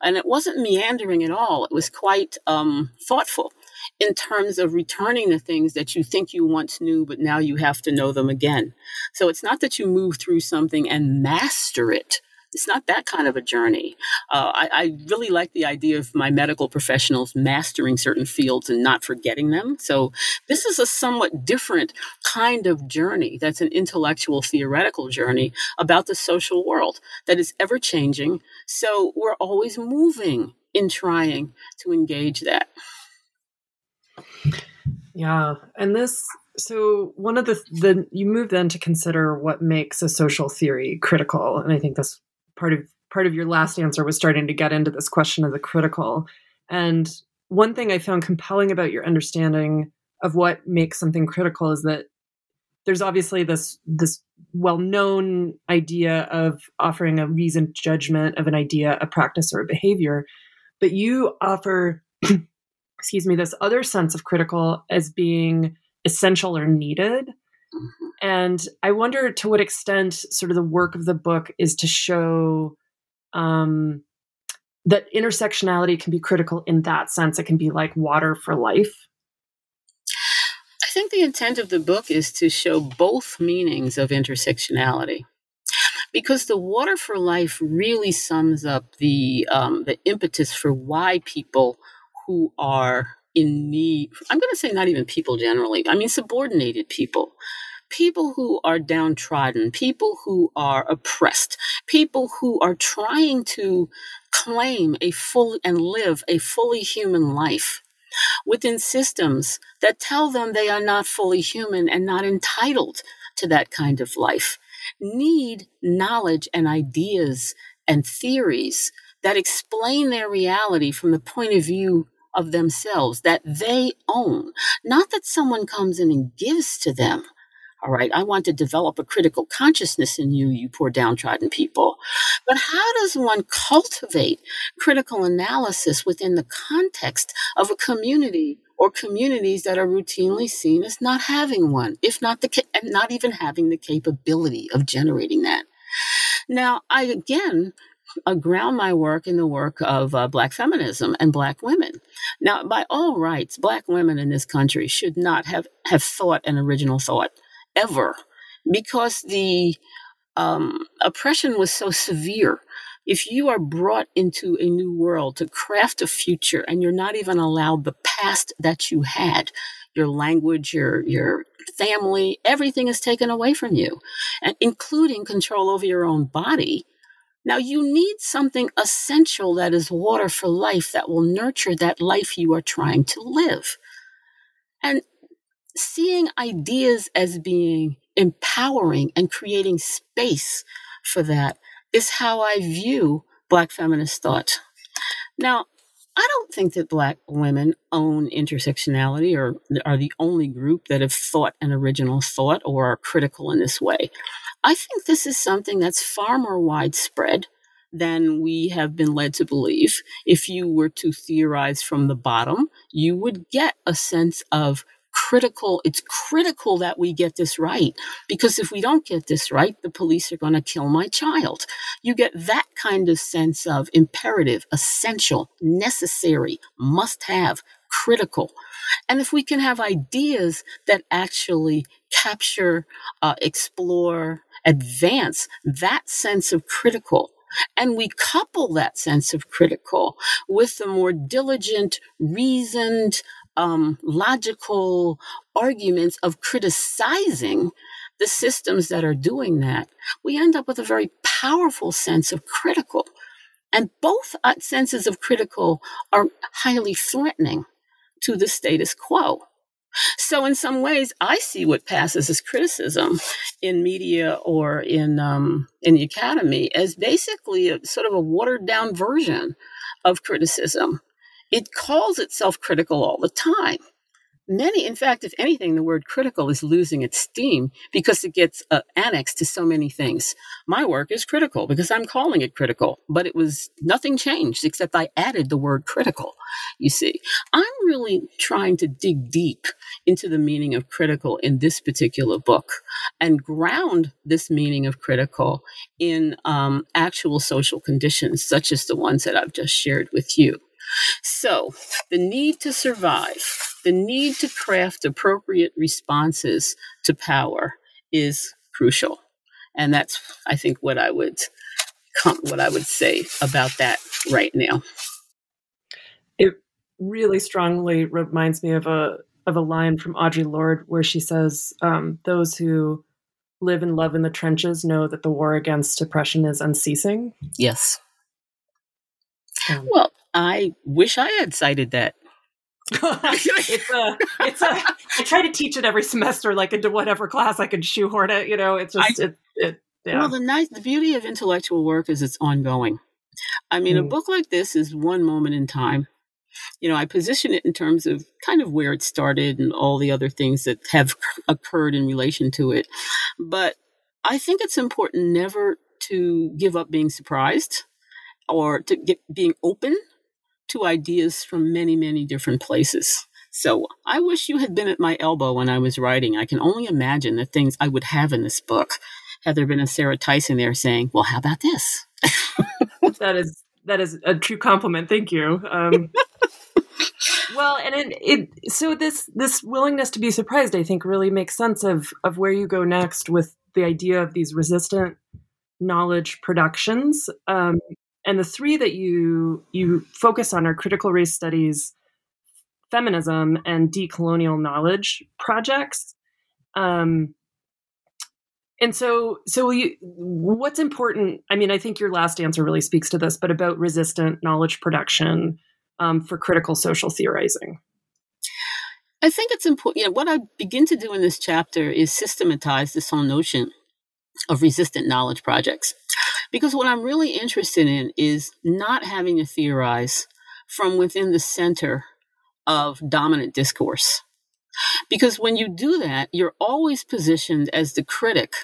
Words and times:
And 0.03 0.17
it 0.17 0.27
wasn't 0.27 0.61
meandering 0.61 1.23
at 1.23 1.31
all. 1.31 1.65
It 1.65 1.73
was 1.73 1.91
quite 1.91 2.37
um, 2.47 2.91
thoughtful 3.07 3.53
in 3.99 4.15
terms 4.15 4.59
of 4.59 4.75
returning 4.75 5.31
the 5.31 5.39
things 5.39 5.75
that 5.75 5.95
you 5.95 6.03
think 6.03 6.33
you 6.33 6.47
once 6.47 6.81
knew, 6.81 7.05
but 7.07 7.19
now 7.19 7.39
you 7.39 7.57
have 7.57 7.83
to 7.83 7.93
know 7.93 8.13
them 8.13 8.29
again. 8.29 8.75
So 9.13 9.29
it's 9.29 9.43
not 9.43 9.61
that 9.61 9.79
you 9.79 9.87
move 9.87 10.19
through 10.19 10.41
something 10.41 10.89
and 10.89 11.23
master 11.23 11.93
it 11.93 12.21
it's 12.53 12.67
not 12.67 12.87
that 12.87 13.07
kind 13.07 13.29
of 13.29 13.37
a 13.37 13.41
journey. 13.41 13.97
Uh, 14.31 14.53
I, 14.55 14.69
I, 14.73 14.97
really 15.09 15.29
like 15.29 15.53
the 15.53 15.65
idea 15.65 15.99
of 15.99 16.15
my 16.15 16.31
medical 16.31 16.69
professionals 16.69 17.35
mastering 17.35 17.97
certain 17.97 18.27
fields 18.27 18.69
and 18.69 18.83
not 18.83 19.05
forgetting 19.05 19.51
them. 19.51 19.77
So 19.79 20.13
this 20.49 20.65
is 20.65 20.79
a 20.79 20.87
somewhat 20.87 21.45
different 21.45 21.93
kind 22.25 22.67
of 22.67 22.89
journey. 22.89 23.39
That's 23.41 23.61
an 23.61 23.69
intellectual, 23.69 24.43
theoretical 24.43 25.09
journey 25.09 25.53
about 25.79 26.07
the 26.07 26.15
social 26.15 26.67
world 26.67 27.01
that 27.27 27.39
is 27.39 27.55
ever 27.61 27.79
changing. 27.79 28.41
So 28.67 29.13
we're 29.15 29.35
always 29.35 29.79
moving 29.79 30.55
in 30.75 30.89
trying 30.89 31.53
to 31.79 31.93
engage 31.93 32.41
that. 32.41 32.69
Yeah, 35.15 35.55
and 35.77 35.95
this 35.95 36.25
so 36.57 37.13
one 37.17 37.39
of 37.39 37.47
the 37.47 37.55
the 37.71 38.07
you 38.11 38.27
move 38.27 38.51
then 38.51 38.69
to 38.69 38.79
consider 38.79 39.39
what 39.39 39.63
makes 39.63 40.03
a 40.03 40.09
social 40.09 40.49
theory 40.49 40.99
critical 41.01 41.59
and 41.59 41.73
i 41.73 41.79
think 41.79 41.97
this 41.97 42.21
part 42.61 42.75
of 42.75 42.81
part 43.13 43.27
of 43.27 43.35
your 43.35 43.47
last 43.47 43.79
answer 43.79 44.05
was 44.05 44.15
starting 44.15 44.47
to 44.47 44.55
get 44.55 44.73
into 44.73 44.91
this 44.91 45.09
question 45.09 45.45
of 45.45 45.53
the 45.53 45.59
critical. 45.59 46.27
And 46.69 47.11
one 47.49 47.75
thing 47.75 47.91
I 47.91 47.99
found 47.99 48.25
compelling 48.25 48.71
about 48.71 48.93
your 48.93 49.05
understanding 49.05 49.91
of 50.23 50.37
what 50.37 50.67
makes 50.67 51.01
something 51.01 51.27
critical 51.27 51.73
is 51.73 51.83
that 51.83 52.07
there's 52.87 53.03
obviously 53.03 53.43
this 53.43 53.79
this 53.87 54.23
well-known 54.53 55.55
idea 55.69 56.23
of 56.31 56.63
offering 56.79 57.19
a 57.19 57.27
reasoned 57.27 57.75
judgment 57.75 58.39
of 58.39 58.47
an 58.47 58.55
idea, 58.55 58.97
a 59.01 59.07
practice, 59.07 59.53
or 59.53 59.61
a 59.61 59.67
behavior, 59.67 60.25
but 60.81 60.93
you 60.93 61.37
offer, 61.41 62.03
excuse 62.99 63.27
me, 63.27 63.37
this 63.37 63.55
other 63.61 63.83
sense 63.83 64.15
of 64.15 64.25
critical 64.25 64.85
as 64.91 65.11
being 65.11 65.77
essential 66.05 66.57
or 66.57 66.67
needed. 66.67 67.29
And 68.23 68.65
I 68.83 68.93
wonder 68.93 69.33
to 69.33 69.49
what 69.49 69.61
extent 69.61 70.15
sort 70.15 70.51
of 70.51 70.57
the 70.57 70.63
work 70.63 70.95
of 70.95 71.05
the 71.05 71.15
book 71.15 71.51
is 71.59 71.75
to 71.77 71.87
show 71.87 72.77
um, 73.33 74.03
that 74.85 75.07
intersectionality 75.15 76.01
can 76.01 76.11
be 76.11 76.21
critical 76.21 76.63
in 76.67 76.83
that 76.83 77.11
sense. 77.11 77.39
It 77.39 77.45
can 77.45 77.57
be 77.57 77.71
like 77.71 77.95
water 77.97 78.35
for 78.35 78.55
life. 78.55 79.07
I 80.83 80.93
think 80.93 81.13
the 81.13 81.23
intent 81.23 81.59
of 81.59 81.69
the 81.69 81.79
book 81.79 82.11
is 82.11 82.33
to 82.35 82.51
show 82.51 82.81
both 82.81 83.39
meanings 83.39 83.97
of 83.97 84.11
intersectionality 84.11 85.23
because 86.13 86.47
the 86.47 86.57
water 86.57 86.97
for 86.97 87.17
life 87.17 87.59
really 87.61 88.11
sums 88.11 88.65
up 88.65 88.97
the 88.97 89.47
um, 89.53 89.85
the 89.85 89.99
impetus 90.05 90.53
for 90.53 90.73
why 90.73 91.21
people 91.25 91.79
who 92.27 92.53
are 92.59 93.17
in 93.35 93.71
need 93.71 94.11
i'm 94.31 94.39
going 94.39 94.51
to 94.51 94.57
say 94.57 94.71
not 94.71 94.89
even 94.89 95.05
people 95.05 95.37
generally 95.37 95.87
i 95.89 95.95
mean 95.95 96.09
subordinated 96.09 96.89
people. 96.89 97.33
People 97.91 98.35
who 98.35 98.61
are 98.65 98.79
downtrodden 98.79 99.73
people 99.73 100.19
who 100.25 100.53
are 100.57 100.87
oppressed 100.91 101.59
people 101.87 102.31
who 102.41 102.61
are 102.61 102.75
trying 102.77 103.45
to 103.45 103.89
claim 104.31 104.97
a 105.01 105.11
full 105.11 105.59
and 105.65 105.81
live 105.81 106.23
a 106.29 106.39
fully 106.39 106.81
human 106.81 107.35
life 107.35 107.83
within 108.47 108.79
systems 108.79 109.61
that 109.81 110.01
tell 110.01 110.31
them 110.31 110.53
they 110.53 110.69
are 110.69 110.81
not 110.83 111.07
fully 111.07 111.41
human 111.41 111.89
and 111.89 112.07
not 112.07 112.25
entitled 112.25 113.03
to 113.37 113.47
that 113.49 113.71
kind 113.71 114.01
of 114.01 114.17
life 114.17 114.59
need 115.01 115.67
knowledge 115.83 116.49
and 116.55 116.67
ideas 116.69 117.55
and 117.89 118.07
theories 118.07 118.93
that 119.23 119.37
explain 119.37 120.11
their 120.11 120.31
reality 120.31 120.91
from 120.91 121.11
the 121.13 121.21
point 121.21 121.55
of 121.55 121.65
view 121.65 122.09
of 122.35 122.53
themselves 122.53 123.23
that 123.23 123.43
they 123.45 123.93
own, 124.09 124.53
not 124.85 125.11
that 125.11 125.27
someone 125.27 125.67
comes 125.67 125.99
in 125.99 126.11
and 126.11 126.37
gives 126.37 126.79
to 126.79 126.93
them. 126.93 127.25
All 127.83 127.91
right, 127.91 128.11
I 128.15 128.25
want 128.25 128.45
to 128.45 128.53
develop 128.53 128.99
a 128.99 129.05
critical 129.05 129.47
consciousness 129.47 130.19
in 130.19 130.33
you, 130.33 130.49
you 130.49 130.69
poor 130.69 130.91
downtrodden 130.91 131.49
people. 131.49 131.97
But 132.47 132.59
how 132.59 132.93
does 132.95 133.15
one 133.15 133.45
cultivate 133.45 134.41
critical 134.79 135.25
analysis 135.25 136.05
within 136.05 136.35
the 136.35 136.45
context 136.45 137.33
of 137.57 137.71
a 137.71 137.77
community 137.77 138.59
or 138.77 138.91
communities 138.91 139.63
that 139.63 139.79
are 139.79 139.87
routinely 139.87 140.49
seen 140.49 140.85
as 140.85 141.01
not 141.01 141.23
having 141.23 141.73
one, 141.73 141.97
if 142.03 142.21
not 142.21 142.43
the 142.43 142.65
not 142.85 143.11
even 143.13 143.33
having 143.33 143.71
the 143.71 143.79
capability 143.79 144.69
of 144.75 144.85
generating 144.85 145.43
that? 145.43 145.65
Now, 146.49 146.83
I 146.91 147.05
again 147.05 147.73
uh, 148.27 148.35
ground 148.35 148.77
my 148.77 148.93
work 148.93 149.27
in 149.27 149.37
the 149.37 149.47
work 149.47 149.79
of 149.81 150.15
uh, 150.15 150.29
Black 150.29 150.53
feminism 150.53 151.17
and 151.21 151.33
Black 151.33 151.63
women. 151.63 151.93
Now, 152.41 152.65
by 152.65 152.85
all 152.91 153.19
rights, 153.19 153.59
Black 153.59 153.89
women 153.89 154.19
in 154.19 154.31
this 154.31 154.45
country 154.45 154.87
should 154.89 155.17
not 155.17 155.47
have, 155.47 155.67
have 155.87 156.03
thought 156.03 156.43
an 156.45 156.59
original 156.59 156.99
thought 156.99 157.31
ever 157.77 158.17
because 158.71 159.23
the 159.23 159.77
um, 160.37 160.87
oppression 161.03 161.59
was 161.59 161.71
so 161.73 161.91
severe. 161.91 162.61
If 163.07 163.31
you 163.31 163.49
are 163.49 163.59
brought 163.59 164.09
into 164.15 164.57
a 164.61 164.69
new 164.69 164.97
world 164.97 165.37
to 165.37 165.49
craft 165.49 166.03
a 166.03 166.07
future 166.07 166.65
and 166.69 166.83
you're 166.83 166.93
not 166.93 167.17
even 167.17 167.39
allowed 167.39 167.85
the 167.85 167.97
past 168.05 168.53
that 168.59 168.91
you 168.91 169.03
had, 169.03 169.51
your 169.95 170.09
language, 170.09 170.73
your, 170.73 171.03
your 171.07 171.45
family, 171.77 172.39
everything 172.45 172.89
is 172.89 173.01
taken 173.01 173.31
away 173.31 173.55
from 173.55 173.75
you, 173.75 174.01
and 174.43 174.57
including 174.61 175.25
control 175.25 175.71
over 175.71 175.85
your 175.85 176.05
own 176.05 176.25
body 176.25 176.87
now, 177.45 177.57
you 177.57 177.83
need 177.83 178.17
something 178.19 178.71
essential 178.77 179.55
that 179.55 179.73
is 179.73 179.91
water 179.91 180.29
for 180.29 180.49
life 180.49 180.93
that 180.93 181.09
will 181.09 181.23
nurture 181.23 181.75
that 181.77 182.01
life 182.01 182.37
you 182.37 182.53
are 182.53 182.61
trying 182.61 183.05
to 183.05 183.21
live. 183.23 183.79
And 184.83 185.03
seeing 185.77 186.29
ideas 186.39 187.09
as 187.15 187.39
being 187.39 187.97
empowering 188.17 189.13
and 189.17 189.31
creating 189.31 189.79
space 189.79 190.65
for 191.03 191.23
that 191.23 191.59
is 191.93 192.11
how 192.11 192.43
I 192.43 192.59
view 192.61 193.25
Black 193.49 193.71
feminist 193.71 194.23
thought. 194.23 194.61
Now, 195.39 195.65
I 196.17 196.27
don't 196.29 196.53
think 196.53 196.75
that 196.75 196.91
Black 196.91 197.19
women 197.27 197.75
own 197.91 198.29
intersectionality 198.29 199.37
or 199.37 199.55
are 199.87 199.97
the 199.97 200.13
only 200.19 200.49
group 200.49 200.89
that 200.89 201.01
have 201.01 201.13
thought 201.13 201.55
an 201.63 201.73
original 201.73 202.21
thought 202.21 202.61
or 202.65 202.87
are 202.87 202.97
critical 202.97 203.51
in 203.51 203.59
this 203.61 203.81
way. 203.81 204.11
I 204.63 204.75
think 204.75 205.05
this 205.05 205.27
is 205.27 205.37
something 205.39 205.79
that's 205.79 206.03
far 206.03 206.39
more 206.39 206.59
widespread 206.61 207.47
than 207.93 208.41
we 208.41 208.69
have 208.69 208.95
been 208.95 209.15
led 209.15 209.35
to 209.35 209.45
believe. 209.45 210.03
If 210.27 210.49
you 210.49 210.69
were 210.69 210.91
to 210.91 211.13
theorize 211.13 211.83
from 211.83 212.09
the 212.09 212.15
bottom, 212.15 212.69
you 212.93 213.17
would 213.17 213.49
get 213.51 213.75
a 213.87 213.95
sense 213.95 214.43
of 214.53 214.85
critical 215.13 215.83
it's 215.85 216.01
critical 216.03 216.79
that 216.79 216.97
we 216.97 217.13
get 217.13 217.35
this 217.35 217.59
right 217.59 217.95
because 218.29 218.61
if 218.61 218.71
we 218.71 218.81
don't 218.81 219.05
get 219.05 219.27
this 219.27 219.51
right 219.51 219.75
the 219.83 219.91
police 219.91 220.31
are 220.31 220.37
going 220.37 220.53
to 220.53 220.61
kill 220.61 220.89
my 220.89 221.09
child 221.09 221.67
you 222.01 222.15
get 222.15 222.31
that 222.37 222.65
kind 222.81 223.09
of 223.09 223.19
sense 223.19 223.67
of 223.67 223.91
imperative 223.93 224.67
essential 224.71 225.51
necessary 225.61 226.61
must 226.79 227.25
have 227.25 227.61
critical 227.91 228.53
and 229.09 229.21
if 229.21 229.33
we 229.33 229.43
can 229.43 229.59
have 229.59 229.81
ideas 229.81 230.63
that 230.87 231.03
actually 231.11 231.85
capture 232.13 232.87
uh, 233.21 233.35
explore 233.43 234.43
advance 234.67 235.49
that 235.65 236.03
sense 236.09 236.53
of 236.53 236.67
critical. 236.67 237.31
And 237.77 237.97
we 237.97 238.09
couple 238.09 238.73
that 238.75 238.99
sense 238.99 239.35
of 239.35 239.51
critical 239.51 240.17
with 240.49 240.79
the 240.79 240.87
more 240.87 241.13
diligent, 241.13 242.01
reasoned, 242.21 243.23
um, 243.57 243.99
logical 244.03 245.19
arguments 245.57 246.19
of 246.23 246.41
criticizing 246.41 247.71
the 248.21 248.27
systems 248.29 248.89
that 248.89 249.05
are 249.05 249.15
doing 249.15 249.61
that, 249.61 249.89
we 250.25 250.39
end 250.39 250.57
up 250.57 250.69
with 250.69 250.79
a 250.79 250.85
very 250.85 251.11
powerful 251.25 251.93
sense 251.93 252.33
of 252.33 252.45
critical. 252.47 253.07
And 253.73 253.91
both 254.03 254.37
uh, 254.45 254.55
senses 254.61 255.07
of 255.07 255.21
critical 255.21 255.83
are 256.13 256.27
highly 256.53 256.95
threatening 256.95 257.67
to 258.23 258.37
the 258.37 258.49
status 258.49 258.95
quo. 258.95 259.43
So, 260.19 260.45
in 260.45 260.55
some 260.55 260.83
ways, 260.83 261.13
I 261.21 261.39
see 261.39 261.65
what 261.65 261.87
passes 261.87 262.31
as 262.31 262.41
criticism 262.41 263.21
in 263.63 263.83
media 263.83 264.35
or 264.45 264.81
in 264.81 265.19
um, 265.19 265.69
in 265.83 265.95
the 265.95 266.03
academy 266.03 266.75
as 266.75 266.95
basically 266.95 267.69
a 267.71 267.85
sort 267.85 268.07
of 268.07 268.15
a 268.15 268.21
watered 268.21 268.67
down 268.67 268.95
version 268.95 269.57
of 270.05 270.23
criticism. 270.23 271.01
It 271.51 271.73
calls 271.73 272.19
itself 272.19 272.61
critical 272.61 273.05
all 273.05 273.19
the 273.19 273.29
time 273.29 273.79
many, 274.51 274.85
in 274.85 274.97
fact, 274.97 275.25
if 275.25 275.33
anything, 275.39 275.75
the 275.77 275.83
word 275.83 276.05
critical 276.05 276.51
is 276.51 276.63
losing 276.63 277.03
its 277.03 277.19
steam 277.19 277.71
because 277.93 278.25
it 278.25 278.35
gets 278.35 278.63
uh, 278.71 278.83
annexed 278.97 279.39
to 279.39 279.47
so 279.47 279.65
many 279.65 279.89
things. 279.89 280.35
My 280.67 280.85
work 280.85 281.11
is 281.11 281.25
critical 281.25 281.67
because 281.67 281.91
I'm 281.91 282.05
calling 282.05 282.43
it 282.43 282.57
critical, 282.57 282.99
but 283.09 283.27
it 283.27 283.35
was 283.35 283.71
nothing 283.81 284.17
changed 284.17 284.65
except 284.65 284.97
I 284.97 285.09
added 285.17 285.49
the 285.49 285.57
word 285.57 285.87
critical. 285.87 286.35
You 286.79 286.91
see, 286.91 287.21
I'm 287.53 287.63
really 287.87 288.23
trying 288.39 288.77
to 288.79 288.89
dig 288.89 289.31
deep 289.31 289.67
into 290.07 290.29
the 290.29 290.39
meaning 290.39 290.75
of 290.75 290.91
critical 290.91 291.37
in 291.39 291.59
this 291.59 291.81
particular 291.81 292.39
book 292.39 292.73
and 293.21 293.43
ground 293.43 294.13
this 294.25 294.51
meaning 294.51 294.87
of 294.87 295.01
critical 295.01 295.63
in 295.99 296.37
um, 296.45 296.87
actual 296.95 297.41
social 297.41 297.81
conditions, 297.81 298.45
such 298.45 298.73
as 298.73 298.87
the 298.87 298.97
ones 298.97 299.25
that 299.25 299.37
I've 299.37 299.53
just 299.53 299.75
shared 299.75 300.09
with 300.13 300.37
you. 300.39 300.59
So, 301.23 301.73
the 302.11 302.19
need 302.19 302.61
to 302.61 302.73
survive, 302.73 303.70
the 303.83 303.93
need 303.93 304.37
to 304.37 304.49
craft 304.49 305.05
appropriate 305.05 305.73
responses 305.77 306.77
to 307.05 307.15
power 307.15 307.75
is 308.13 308.55
crucial. 308.73 309.21
And 309.77 309.95
that's, 309.95 310.21
I 310.47 310.57
think, 310.57 310.79
what 310.81 310.99
I 310.99 311.11
would 311.11 311.39
come, 312.23 312.39
what 312.43 312.61
I 312.61 312.69
would 312.69 312.87
say 312.87 313.25
about 313.41 313.77
that 313.79 313.99
right 314.31 314.51
now. 314.55 314.83
It 316.39 316.55
really 316.99 317.39
strongly 317.39 318.05
reminds 318.05 318.63
me 318.63 318.73
of 318.73 318.87
a 318.87 319.19
of 319.47 319.57
a 319.57 319.61
line 319.61 319.97
from 319.97 320.15
Audre 320.15 320.45
Lorde 320.45 320.85
where 320.87 321.03
she 321.03 321.21
says, 321.21 321.73
um, 321.83 322.19
"Those 322.25 322.57
who 322.57 323.05
live 323.61 323.83
and 323.83 323.97
love 323.97 324.15
in 324.15 324.23
the 324.23 324.31
trenches 324.31 324.85
know 324.85 325.09
that 325.09 325.23
the 325.23 325.31
war 325.31 325.55
against 325.55 326.01
oppression 326.01 326.45
is 326.45 326.61
unceasing." 326.61 327.33
Yes. 327.57 328.01
Um, 329.69 329.89
well, 329.91 330.13
I 330.35 330.75
wish 330.85 331.19
I 331.19 331.29
had 331.33 331.55
cited 331.55 331.91
that. 331.93 332.15
it's 332.93 333.91
a, 333.91 334.19
it's 334.41 334.63
a. 334.63 334.83
I 335.19 335.25
try 335.25 335.43
to 335.43 335.53
teach 335.53 335.77
it 335.77 335.85
every 335.85 336.03
semester, 336.03 336.55
like 336.55 336.73
into 336.73 336.91
whatever 336.91 337.29
class 337.29 337.61
I 337.61 337.67
can 337.67 337.83
shoehorn 337.83 338.31
it. 338.31 338.49
You 338.49 338.57
know, 338.57 338.77
it's 338.77 338.95
just 338.95 339.21
I, 339.21 339.25
it, 339.25 339.39
it. 339.57 339.83
Yeah. 340.05 340.21
Well, 340.21 340.29
the 340.31 340.41
nice, 340.41 340.69
the 340.69 340.81
beauty 340.81 341.15
of 341.15 341.25
intellectual 341.25 341.85
work 341.85 342.09
is 342.09 342.23
it's 342.23 342.39
ongoing. 342.41 342.99
I 343.71 343.81
mean, 343.81 343.97
mm. 343.97 344.01
a 344.01 344.03
book 344.03 344.29
like 344.29 344.51
this 344.51 344.75
is 344.75 344.95
one 344.95 345.23
moment 345.23 345.55
in 345.55 345.67
time. 345.67 346.09
You 346.81 346.89
know, 346.89 346.97
I 346.97 347.05
position 347.05 347.53
it 347.53 347.65
in 347.65 347.73
terms 347.73 348.07
of 348.07 348.25
kind 348.45 348.61
of 348.61 348.73
where 348.73 348.93
it 348.93 349.03
started 349.03 349.59
and 349.59 349.73
all 349.73 349.99
the 349.99 350.11
other 350.11 350.29
things 350.29 350.65
that 350.65 350.81
have 350.91 351.15
occurred 351.49 351.95
in 351.95 352.07
relation 352.07 352.51
to 352.53 352.73
it. 352.73 352.89
But 353.39 353.77
I 354.25 354.39
think 354.39 354.61
it's 354.61 354.79
important 354.79 355.29
never 355.29 355.79
to 356.09 356.51
give 356.57 356.77
up 356.77 356.91
being 356.91 357.11
surprised 357.11 357.85
or 358.49 358.81
to 358.81 358.97
get 358.97 359.21
being 359.33 359.55
open 359.63 359.97
to 360.71 360.85
ideas 360.85 361.45
from 361.45 361.73
many, 361.73 361.97
many 361.97 362.25
different 362.25 362.61
places. 362.61 363.27
So 363.51 363.87
I 364.07 364.21
wish 364.21 364.49
you 364.49 364.59
had 364.59 364.75
been 364.75 364.89
at 364.89 365.01
my 365.01 365.17
elbow 365.19 365.53
when 365.53 365.69
I 365.69 365.79
was 365.79 365.99
writing. 365.99 366.37
I 366.37 366.47
can 366.47 366.61
only 366.61 366.87
imagine 366.87 367.37
the 367.37 367.45
things 367.45 367.77
I 367.81 367.89
would 367.89 368.05
have 368.05 368.33
in 368.33 368.43
this 368.43 368.61
book 368.61 368.93
had 369.45 369.57
there 369.57 369.67
been 369.67 369.81
a 369.81 369.87
Sarah 369.87 370.17
Tyson 370.17 370.57
there 370.57 370.75
saying, 370.75 371.11
Well, 371.13 371.25
how 371.25 371.39
about 371.39 371.61
this? 371.61 372.07
that 373.19 373.37
is 373.37 373.65
that 373.87 374.01
is 374.01 374.19
a 374.25 374.35
true 374.35 374.59
compliment. 374.59 375.09
Thank 375.09 375.33
you. 375.33 375.61
Um, 375.69 376.11
well, 377.57 377.77
and 377.77 377.95
it, 377.95 378.19
it 378.21 378.73
so 378.73 378.95
this 378.95 379.29
this 379.35 379.63
willingness 379.63 380.11
to 380.11 380.21
be 380.21 380.31
surprised, 380.31 380.77
I 380.77 380.83
think, 380.83 381.05
really 381.05 381.31
makes 381.31 381.57
sense 381.57 381.83
of 381.83 382.13
of 382.23 382.39
where 382.39 382.53
you 382.53 382.67
go 382.67 382.85
next 382.85 383.29
with 383.29 383.57
the 383.75 383.85
idea 383.85 384.23
of 384.23 384.35
these 384.35 384.55
resistant 384.55 385.17
knowledge 385.81 386.41
productions. 386.43 387.31
Um, 387.47 387.81
and 388.27 388.39
the 388.39 388.45
three 388.45 388.77
that 388.77 388.93
you 388.93 389.65
you 389.73 390.01
focus 390.13 390.53
on 390.53 390.67
are 390.67 390.75
critical 390.75 391.13
race 391.13 391.35
studies, 391.35 391.95
feminism, 392.91 393.59
and 393.65 393.91
decolonial 393.91 394.61
knowledge 394.61 395.23
projects. 395.39 396.15
Um, 396.75 397.35
and 398.81 398.97
so, 398.97 399.39
so 399.47 399.71
you, 399.71 399.97
what's 400.01 400.79
important? 400.79 401.43
I 401.51 401.57
mean, 401.57 401.71
I 401.71 401.77
think 401.77 402.01
your 402.01 402.11
last 402.11 402.41
answer 402.41 402.65
really 402.65 402.81
speaks 402.81 403.11
to 403.11 403.19
this, 403.19 403.37
but 403.37 403.51
about 403.51 403.79
resistant 403.79 404.39
knowledge 404.43 404.81
production 404.81 405.59
um, 405.99 406.23
for 406.23 406.39
critical 406.39 406.75
social 406.75 407.11
theorizing. 407.11 407.79
I 409.23 409.29
think 409.29 409.53
it's 409.53 409.67
important. 409.67 410.01
You 410.01 410.07
know, 410.07 410.13
what 410.13 410.29
I 410.29 410.39
begin 410.57 410.87
to 410.87 410.97
do 410.97 411.13
in 411.13 411.21
this 411.21 411.39
chapter 411.39 411.91
is 411.91 412.11
systematize 412.11 412.95
this 412.95 413.11
whole 413.11 413.23
notion 413.23 413.71
of 414.49 414.63
resistant 414.63 415.07
knowledge 415.07 415.43
projects. 415.43 415.95
Because 416.51 416.75
what 416.75 416.87
I'm 416.87 417.03
really 417.03 417.33
interested 417.33 417.87
in 417.87 418.13
is 418.17 418.51
not 418.65 419.05
having 419.05 419.37
to 419.39 419.47
theorize 419.47 420.27
from 420.67 420.97
within 420.97 421.33
the 421.33 421.39
center 421.39 422.05
of 422.67 423.01
dominant 423.09 423.55
discourse. 423.55 424.23
Because 425.09 425.39
when 425.39 425.57
you 425.57 425.69
do 425.69 425.99
that, 425.99 426.29
you're 426.33 426.55
always 426.61 427.05
positioned 427.05 427.69
as 427.73 427.95
the 427.95 428.05
critic 428.05 428.55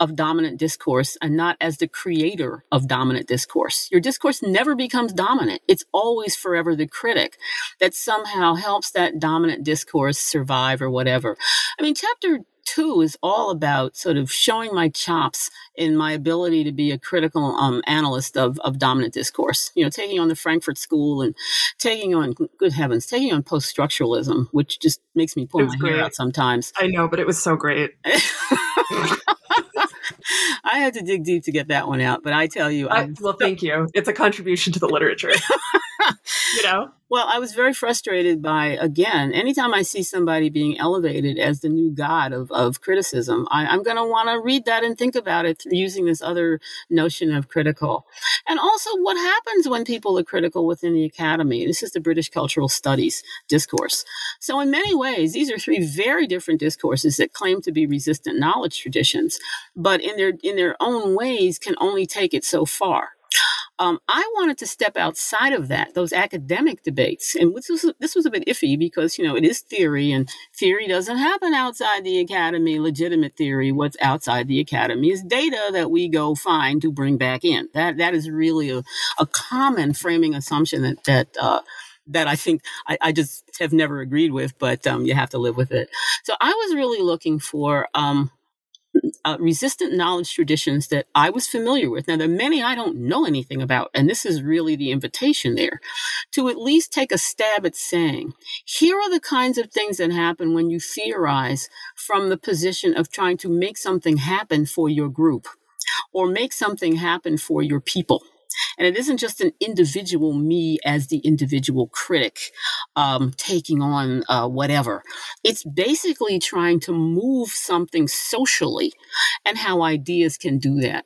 of 0.00 0.16
dominant 0.16 0.58
discourse 0.58 1.16
and 1.22 1.36
not 1.36 1.56
as 1.60 1.76
the 1.76 1.86
creator 1.86 2.64
of 2.72 2.88
dominant 2.88 3.28
discourse. 3.28 3.88
Your 3.92 4.00
discourse 4.00 4.42
never 4.42 4.74
becomes 4.74 5.12
dominant. 5.12 5.62
It's 5.68 5.84
always 5.92 6.34
forever 6.34 6.74
the 6.74 6.88
critic 6.88 7.36
that 7.78 7.94
somehow 7.94 8.54
helps 8.54 8.90
that 8.90 9.20
dominant 9.20 9.62
discourse 9.64 10.18
survive 10.18 10.82
or 10.82 10.90
whatever. 10.90 11.36
I 11.78 11.82
mean, 11.82 11.94
chapter 11.94 12.40
two 12.64 13.00
is 13.00 13.16
all 13.22 13.50
about 13.50 13.96
sort 13.96 14.16
of 14.16 14.30
showing 14.30 14.74
my 14.74 14.88
chops 14.88 15.50
in 15.74 15.96
my 15.96 16.12
ability 16.12 16.64
to 16.64 16.72
be 16.72 16.90
a 16.90 16.98
critical 16.98 17.56
um, 17.56 17.82
analyst 17.86 18.36
of, 18.36 18.58
of 18.60 18.78
dominant 18.78 19.14
discourse. 19.14 19.70
You 19.74 19.84
know, 19.84 19.90
taking 19.90 20.18
on 20.18 20.28
the 20.28 20.36
Frankfurt 20.36 20.78
School 20.78 21.22
and 21.22 21.34
taking 21.78 22.14
on, 22.14 22.34
good 22.58 22.72
heavens, 22.72 23.06
taking 23.06 23.32
on 23.32 23.42
post 23.42 23.74
structuralism, 23.74 24.48
which 24.52 24.80
just 24.80 25.00
makes 25.14 25.36
me 25.36 25.46
pull 25.46 25.64
my 25.64 25.76
great. 25.76 25.94
hair 25.94 26.04
out 26.04 26.14
sometimes. 26.14 26.72
I 26.76 26.86
know, 26.86 27.08
but 27.08 27.20
it 27.20 27.26
was 27.26 27.42
so 27.42 27.56
great. 27.56 27.92
I 30.64 30.78
had 30.78 30.94
to 30.94 31.02
dig 31.02 31.24
deep 31.24 31.44
to 31.44 31.52
get 31.52 31.68
that 31.68 31.88
one 31.88 32.00
out, 32.00 32.22
but 32.22 32.32
I 32.32 32.46
tell 32.46 32.70
you, 32.70 32.88
I, 32.88 33.10
well, 33.20 33.34
thank 33.34 33.62
you. 33.62 33.88
It's 33.94 34.08
a 34.08 34.12
contribution 34.12 34.72
to 34.74 34.78
the 34.78 34.88
literature. 34.88 35.32
you 36.56 36.62
know. 36.64 36.90
Well, 37.12 37.28
I 37.30 37.38
was 37.38 37.52
very 37.52 37.74
frustrated 37.74 38.40
by 38.40 38.68
again, 38.68 39.32
anytime 39.32 39.74
I 39.74 39.82
see 39.82 40.02
somebody 40.02 40.48
being 40.48 40.78
elevated 40.78 41.38
as 41.38 41.60
the 41.60 41.68
new 41.68 41.90
god 41.90 42.32
of, 42.32 42.50
of 42.50 42.80
criticism, 42.80 43.46
I, 43.50 43.66
I'm 43.66 43.82
going 43.82 43.98
to 43.98 44.04
want 44.04 44.30
to 44.30 44.40
read 44.40 44.64
that 44.64 44.82
and 44.82 44.96
think 44.96 45.14
about 45.14 45.44
it 45.44 45.62
using 45.66 46.06
this 46.06 46.22
other 46.22 46.58
notion 46.88 47.30
of 47.34 47.48
critical. 47.48 48.06
And 48.48 48.58
also, 48.58 48.96
what 48.96 49.18
happens 49.18 49.68
when 49.68 49.84
people 49.84 50.18
are 50.18 50.24
critical 50.24 50.66
within 50.66 50.94
the 50.94 51.04
academy? 51.04 51.66
This 51.66 51.82
is 51.82 51.92
the 51.92 52.00
British 52.00 52.30
Cultural 52.30 52.70
Studies 52.70 53.22
discourse. 53.46 54.06
So, 54.40 54.58
in 54.60 54.70
many 54.70 54.94
ways, 54.94 55.34
these 55.34 55.50
are 55.50 55.58
three 55.58 55.86
very 55.86 56.26
different 56.26 56.60
discourses 56.60 57.18
that 57.18 57.34
claim 57.34 57.60
to 57.60 57.72
be 57.72 57.84
resistant 57.86 58.38
knowledge 58.38 58.80
traditions, 58.80 59.38
but 59.76 60.00
in 60.00 60.16
their 60.16 60.32
in 60.42 60.56
their 60.56 60.76
own 60.80 61.14
ways 61.14 61.58
can 61.58 61.74
only 61.78 62.06
take 62.06 62.32
it 62.32 62.42
so 62.42 62.64
far. 62.64 63.10
Um, 63.78 63.98
I 64.08 64.28
wanted 64.34 64.58
to 64.58 64.66
step 64.66 64.96
outside 64.96 65.52
of 65.52 65.68
that, 65.68 65.94
those 65.94 66.12
academic 66.12 66.82
debates. 66.82 67.34
And 67.34 67.54
this 67.56 67.68
was, 67.68 67.92
this 67.98 68.14
was 68.14 68.26
a 68.26 68.30
bit 68.30 68.46
iffy 68.46 68.78
because, 68.78 69.18
you 69.18 69.26
know, 69.26 69.34
it 69.34 69.44
is 69.44 69.60
theory 69.60 70.12
and 70.12 70.28
theory 70.54 70.86
doesn't 70.86 71.16
happen 71.16 71.54
outside 71.54 72.04
the 72.04 72.20
academy, 72.20 72.78
legitimate 72.78 73.34
theory. 73.36 73.72
What's 73.72 73.96
outside 74.00 74.46
the 74.46 74.60
academy 74.60 75.10
is 75.10 75.22
data 75.22 75.70
that 75.72 75.90
we 75.90 76.08
go 76.08 76.34
find 76.34 76.80
to 76.82 76.92
bring 76.92 77.16
back 77.16 77.44
in. 77.44 77.68
That, 77.74 77.96
that 77.96 78.14
is 78.14 78.30
really 78.30 78.70
a, 78.70 78.82
a 79.18 79.26
common 79.26 79.94
framing 79.94 80.34
assumption 80.34 80.82
that, 80.82 81.04
that, 81.04 81.28
uh, 81.40 81.62
that 82.06 82.28
I 82.28 82.36
think 82.36 82.62
I, 82.86 82.98
I, 83.00 83.12
just 83.12 83.44
have 83.60 83.72
never 83.72 84.00
agreed 84.00 84.32
with, 84.32 84.58
but 84.58 84.86
um, 84.86 85.04
you 85.04 85.14
have 85.14 85.30
to 85.30 85.38
live 85.38 85.56
with 85.56 85.70
it. 85.72 85.88
So 86.24 86.34
I 86.40 86.52
was 86.52 86.74
really 86.74 87.02
looking 87.02 87.38
for 87.38 87.88
um, 87.94 88.30
uh, 89.24 89.36
resistant 89.40 89.94
knowledge 89.94 90.34
traditions 90.34 90.88
that 90.88 91.06
I 91.14 91.30
was 91.30 91.46
familiar 91.46 91.90
with. 91.90 92.08
Now, 92.08 92.16
there 92.16 92.28
are 92.28 92.30
many 92.30 92.62
I 92.62 92.74
don't 92.74 92.96
know 92.96 93.24
anything 93.24 93.62
about, 93.62 93.90
and 93.94 94.08
this 94.08 94.26
is 94.26 94.42
really 94.42 94.76
the 94.76 94.90
invitation 94.90 95.54
there 95.54 95.80
to 96.32 96.48
at 96.48 96.58
least 96.58 96.92
take 96.92 97.12
a 97.12 97.18
stab 97.18 97.66
at 97.66 97.76
saying, 97.76 98.34
here 98.64 98.98
are 98.98 99.10
the 99.10 99.20
kinds 99.20 99.58
of 99.58 99.70
things 99.70 99.98
that 99.98 100.12
happen 100.12 100.54
when 100.54 100.70
you 100.70 100.80
theorize 100.80 101.68
from 101.94 102.28
the 102.28 102.36
position 102.36 102.96
of 102.96 103.10
trying 103.10 103.36
to 103.38 103.48
make 103.48 103.76
something 103.76 104.18
happen 104.18 104.66
for 104.66 104.88
your 104.88 105.08
group 105.08 105.46
or 106.12 106.26
make 106.26 106.52
something 106.52 106.96
happen 106.96 107.38
for 107.38 107.62
your 107.62 107.80
people. 107.80 108.22
And 108.78 108.86
it 108.86 108.96
isn't 108.96 109.18
just 109.18 109.40
an 109.40 109.52
individual 109.60 110.32
me 110.32 110.78
as 110.84 111.08
the 111.08 111.18
individual 111.18 111.88
critic 111.88 112.38
um, 112.96 113.32
taking 113.36 113.82
on 113.82 114.24
uh, 114.28 114.48
whatever. 114.48 115.02
It's 115.44 115.64
basically 115.64 116.38
trying 116.38 116.80
to 116.80 116.92
move 116.92 117.48
something 117.48 118.08
socially 118.08 118.92
and 119.44 119.58
how 119.58 119.82
ideas 119.82 120.36
can 120.36 120.58
do 120.58 120.80
that. 120.80 121.04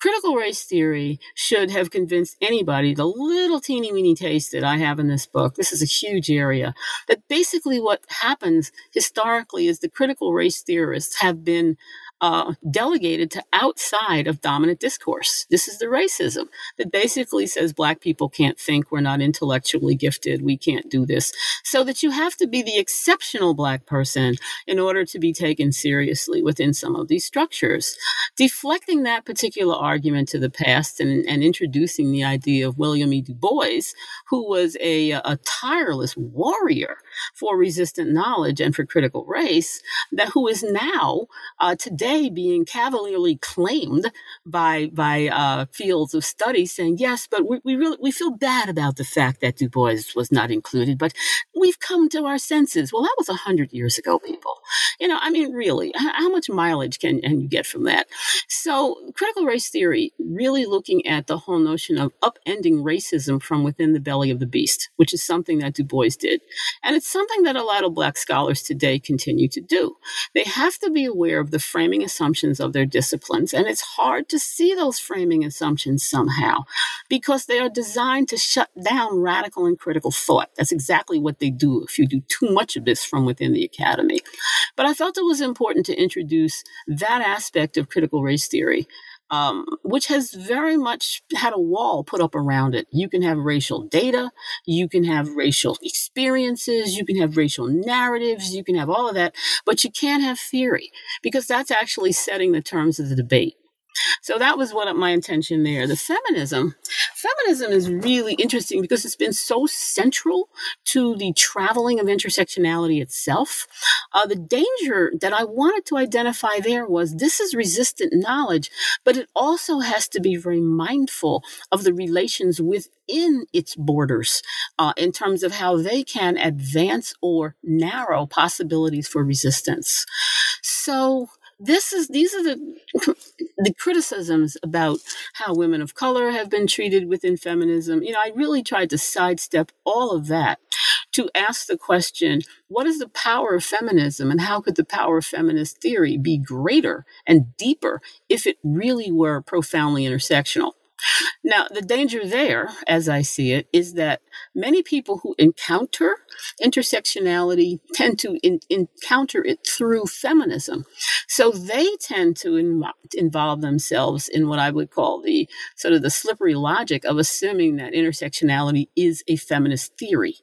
Critical 0.00 0.36
race 0.36 0.62
theory 0.62 1.18
should 1.34 1.70
have 1.70 1.90
convinced 1.90 2.36
anybody, 2.40 2.94
the 2.94 3.06
little 3.06 3.60
teeny 3.60 3.92
weeny 3.92 4.14
taste 4.14 4.52
that 4.52 4.62
I 4.62 4.76
have 4.76 5.00
in 5.00 5.08
this 5.08 5.26
book, 5.26 5.54
this 5.54 5.72
is 5.72 5.82
a 5.82 5.86
huge 5.86 6.30
area, 6.30 6.74
that 7.08 7.26
basically 7.28 7.80
what 7.80 8.04
happens 8.08 8.70
historically 8.92 9.66
is 9.66 9.80
the 9.80 9.88
critical 9.88 10.32
race 10.32 10.62
theorists 10.62 11.20
have 11.20 11.44
been 11.44 11.76
uh, 12.20 12.54
delegated 12.70 13.30
to 13.30 13.44
outside 13.52 14.26
of 14.26 14.40
dominant 14.40 14.80
discourse. 14.80 15.46
This 15.50 15.68
is 15.68 15.78
the 15.78 15.86
racism 15.86 16.46
that 16.78 16.90
basically 16.90 17.46
says 17.46 17.72
black 17.72 18.00
people 18.00 18.28
can't 18.28 18.58
think, 18.58 18.90
we're 18.90 19.00
not 19.00 19.20
intellectually 19.20 19.94
gifted, 19.94 20.42
we 20.42 20.56
can't 20.56 20.90
do 20.90 21.04
this. 21.04 21.32
So 21.64 21.84
that 21.84 22.02
you 22.02 22.10
have 22.10 22.36
to 22.36 22.46
be 22.46 22.62
the 22.62 22.78
exceptional 22.78 23.54
black 23.54 23.86
person 23.86 24.36
in 24.66 24.78
order 24.78 25.04
to 25.04 25.18
be 25.18 25.32
taken 25.32 25.72
seriously 25.72 26.42
within 26.42 26.72
some 26.72 26.96
of 26.96 27.08
these 27.08 27.24
structures. 27.24 27.96
Deflecting 28.36 29.02
that 29.02 29.24
particular 29.24 29.74
argument 29.74 30.28
to 30.30 30.38
the 30.38 30.50
past 30.50 31.00
and, 31.00 31.26
and 31.26 31.42
introducing 31.42 32.12
the 32.12 32.24
idea 32.24 32.66
of 32.66 32.78
William 32.78 33.12
E. 33.12 33.20
Du 33.20 33.34
Bois, 33.34 33.92
who 34.28 34.48
was 34.48 34.76
a, 34.80 35.12
a 35.12 35.38
tireless 35.44 36.16
warrior 36.16 36.98
for 37.34 37.56
resistant 37.56 38.12
knowledge 38.12 38.60
and 38.60 38.74
for 38.74 38.84
critical 38.84 39.24
race, 39.24 39.82
that 40.12 40.30
who 40.30 40.46
is 40.48 40.62
now 40.62 41.26
uh, 41.60 41.74
today 41.76 42.30
being 42.30 42.64
cavalierly 42.64 43.36
claimed 43.36 44.10
by 44.44 44.86
by 44.92 45.28
uh, 45.28 45.66
fields 45.72 46.14
of 46.14 46.24
study, 46.24 46.66
saying 46.66 46.98
yes, 46.98 47.26
but 47.30 47.48
we, 47.48 47.60
we 47.64 47.76
really 47.76 47.98
we 48.00 48.10
feel 48.10 48.30
bad 48.30 48.68
about 48.68 48.96
the 48.96 49.04
fact 49.04 49.40
that 49.40 49.56
Du 49.56 49.68
Bois 49.68 49.96
was 50.14 50.30
not 50.32 50.50
included, 50.50 50.98
but 50.98 51.12
we've 51.58 51.80
come 51.80 52.08
to 52.10 52.24
our 52.24 52.38
senses. 52.38 52.92
Well, 52.92 53.02
that 53.02 53.14
was 53.18 53.28
a 53.28 53.34
hundred 53.34 53.72
years 53.72 53.98
ago, 53.98 54.18
people. 54.18 54.60
You 55.00 55.08
know, 55.08 55.18
I 55.20 55.30
mean, 55.30 55.52
really, 55.52 55.92
how 55.96 56.30
much 56.30 56.48
mileage 56.48 56.98
can, 56.98 57.20
can 57.20 57.40
you 57.40 57.48
get 57.48 57.66
from 57.66 57.84
that? 57.84 58.06
So, 58.48 58.96
critical 59.14 59.44
race 59.44 59.68
theory 59.68 60.12
really 60.18 60.66
looking 60.66 61.06
at 61.06 61.26
the 61.26 61.38
whole 61.38 61.58
notion 61.58 61.98
of 61.98 62.12
upending 62.20 62.82
racism 62.82 63.42
from 63.42 63.64
within 63.64 63.92
the 63.92 64.00
belly 64.00 64.30
of 64.30 64.40
the 64.40 64.46
beast, 64.46 64.90
which 64.96 65.12
is 65.12 65.22
something 65.22 65.58
that 65.58 65.74
Du 65.74 65.84
Bois 65.84 66.10
did, 66.18 66.40
and 66.82 66.96
it's 66.96 67.10
something 67.16 67.44
that 67.44 67.56
a 67.56 67.64
lot 67.64 67.82
of 67.82 67.94
Black 67.94 68.18
scholars 68.18 68.62
today 68.62 68.98
continue 68.98 69.48
to 69.48 69.60
do. 69.62 69.96
They 70.34 70.44
have 70.44 70.78
to 70.80 70.90
be 70.90 71.06
aware 71.06 71.40
of 71.40 71.50
the 71.50 71.58
framing 71.58 72.04
assumptions 72.04 72.60
of 72.60 72.74
their 72.74 72.84
disciplines. 72.84 73.54
And 73.54 73.66
it's 73.66 73.80
hard 73.80 74.28
to 74.28 74.38
see 74.38 74.74
those 74.74 74.98
framing 74.98 75.42
assumptions 75.42 76.04
somehow 76.04 76.64
because 77.08 77.46
they 77.46 77.58
are 77.58 77.70
designed 77.70 78.28
to 78.28 78.36
shut 78.36 78.68
down 78.82 79.22
radical 79.22 79.64
and 79.64 79.78
critical 79.78 80.10
thought. 80.10 80.50
That's 80.58 80.72
exactly 80.72 81.18
what 81.18 81.38
they 81.38 81.48
do 81.48 81.82
if 81.84 81.98
you 81.98 82.06
do 82.06 82.20
too 82.28 82.50
much 82.50 82.76
of 82.76 82.84
this 82.84 83.02
from 83.02 83.24
within 83.24 83.54
the 83.54 83.64
academy. 83.64 84.20
But 84.76 84.84
I 84.84 84.92
felt 84.92 85.16
it 85.16 85.22
was 85.22 85.40
important 85.40 85.86
to 85.86 85.96
introduce 85.96 86.64
that 86.86 87.22
aspect 87.22 87.78
of 87.78 87.88
critical 87.88 88.22
race 88.22 88.46
theory 88.46 88.86
um, 89.30 89.64
which 89.82 90.06
has 90.06 90.32
very 90.32 90.76
much 90.76 91.22
had 91.34 91.52
a 91.52 91.60
wall 91.60 92.04
put 92.04 92.20
up 92.20 92.34
around 92.34 92.74
it. 92.74 92.86
You 92.90 93.08
can 93.08 93.22
have 93.22 93.38
racial 93.38 93.82
data, 93.82 94.30
you 94.64 94.88
can 94.88 95.04
have 95.04 95.34
racial 95.34 95.76
experiences, 95.82 96.96
you 96.96 97.04
can 97.04 97.16
have 97.16 97.36
racial 97.36 97.66
narratives, 97.66 98.54
you 98.54 98.64
can 98.64 98.76
have 98.76 98.90
all 98.90 99.08
of 99.08 99.14
that, 99.14 99.34
but 99.64 99.84
you 99.84 99.90
can't 99.90 100.22
have 100.22 100.38
theory 100.38 100.90
because 101.22 101.46
that's 101.46 101.70
actually 101.70 102.12
setting 102.12 102.52
the 102.52 102.62
terms 102.62 102.98
of 102.98 103.08
the 103.08 103.16
debate. 103.16 103.56
So 104.22 104.38
that 104.38 104.58
was 104.58 104.72
what 104.72 104.94
my 104.96 105.10
intention 105.10 105.62
there. 105.62 105.86
The 105.86 105.96
feminism, 105.96 106.74
feminism 107.14 107.72
is 107.72 107.90
really 107.90 108.34
interesting 108.34 108.80
because 108.80 109.04
it's 109.04 109.16
been 109.16 109.32
so 109.32 109.66
central 109.66 110.48
to 110.86 111.16
the 111.16 111.32
traveling 111.32 112.00
of 112.00 112.06
intersectionality 112.06 113.00
itself. 113.00 113.66
Uh, 114.12 114.26
the 114.26 114.36
danger 114.36 115.12
that 115.20 115.32
I 115.32 115.44
wanted 115.44 115.84
to 115.86 115.96
identify 115.96 116.60
there 116.60 116.86
was 116.86 117.16
this 117.16 117.40
is 117.40 117.54
resistant 117.54 118.12
knowledge, 118.14 118.70
but 119.04 119.16
it 119.16 119.28
also 119.34 119.80
has 119.80 120.08
to 120.08 120.20
be 120.20 120.36
very 120.36 120.60
mindful 120.60 121.42
of 121.72 121.84
the 121.84 121.92
relations 121.92 122.60
within 122.60 123.46
its 123.52 123.74
borders 123.74 124.42
uh, 124.78 124.92
in 124.96 125.12
terms 125.12 125.42
of 125.42 125.52
how 125.52 125.76
they 125.76 126.02
can 126.02 126.36
advance 126.36 127.14
or 127.20 127.54
narrow 127.62 128.26
possibilities 128.26 129.08
for 129.08 129.24
resistance. 129.24 130.04
So 130.62 131.28
this 131.58 131.92
is 131.92 132.08
these 132.08 132.34
are 132.34 132.42
the 132.42 132.76
the 133.58 133.74
criticisms 133.78 134.56
about 134.62 134.98
how 135.34 135.54
women 135.54 135.80
of 135.80 135.94
color 135.94 136.30
have 136.30 136.50
been 136.50 136.66
treated 136.66 137.08
within 137.08 137.36
feminism. 137.36 138.02
You 138.02 138.12
know, 138.12 138.20
I 138.20 138.32
really 138.34 138.62
tried 138.62 138.90
to 138.90 138.98
sidestep 138.98 139.72
all 139.84 140.12
of 140.12 140.26
that 140.26 140.58
to 141.12 141.30
ask 141.34 141.66
the 141.66 141.78
question, 141.78 142.42
what 142.68 142.86
is 142.86 142.98
the 142.98 143.08
power 143.08 143.54
of 143.54 143.64
feminism 143.64 144.30
and 144.30 144.42
how 144.42 144.60
could 144.60 144.76
the 144.76 144.84
power 144.84 145.18
of 145.18 145.24
feminist 145.24 145.80
theory 145.80 146.18
be 146.18 146.36
greater 146.36 147.06
and 147.26 147.56
deeper 147.56 148.02
if 148.28 148.46
it 148.46 148.58
really 148.62 149.10
were 149.10 149.40
profoundly 149.40 150.04
intersectional? 150.04 150.72
Now, 151.44 151.66
the 151.72 151.82
danger 151.82 152.26
there, 152.26 152.70
as 152.88 153.08
I 153.08 153.22
see 153.22 153.52
it, 153.52 153.68
is 153.72 153.94
that 153.94 154.20
many 154.54 154.82
people 154.82 155.18
who 155.18 155.34
encounter 155.38 156.16
intersectionality 156.62 157.80
tend 157.94 158.18
to 158.20 158.38
in, 158.42 158.60
encounter 158.68 159.44
it 159.44 159.66
through 159.66 160.06
feminism. 160.06 160.84
So 161.28 161.50
they 161.50 161.88
tend 162.00 162.36
to 162.38 162.56
involve 163.14 163.60
themselves 163.60 164.28
in 164.28 164.48
what 164.48 164.58
I 164.58 164.70
would 164.70 164.90
call 164.90 165.22
the 165.22 165.48
sort 165.76 165.94
of 165.94 166.02
the 166.02 166.10
slippery 166.10 166.54
logic 166.54 167.04
of 167.04 167.18
assuming 167.18 167.76
that 167.76 167.92
intersectionality 167.92 168.88
is 168.96 169.22
a 169.28 169.36
feminist 169.36 169.96
theory. 169.98 170.36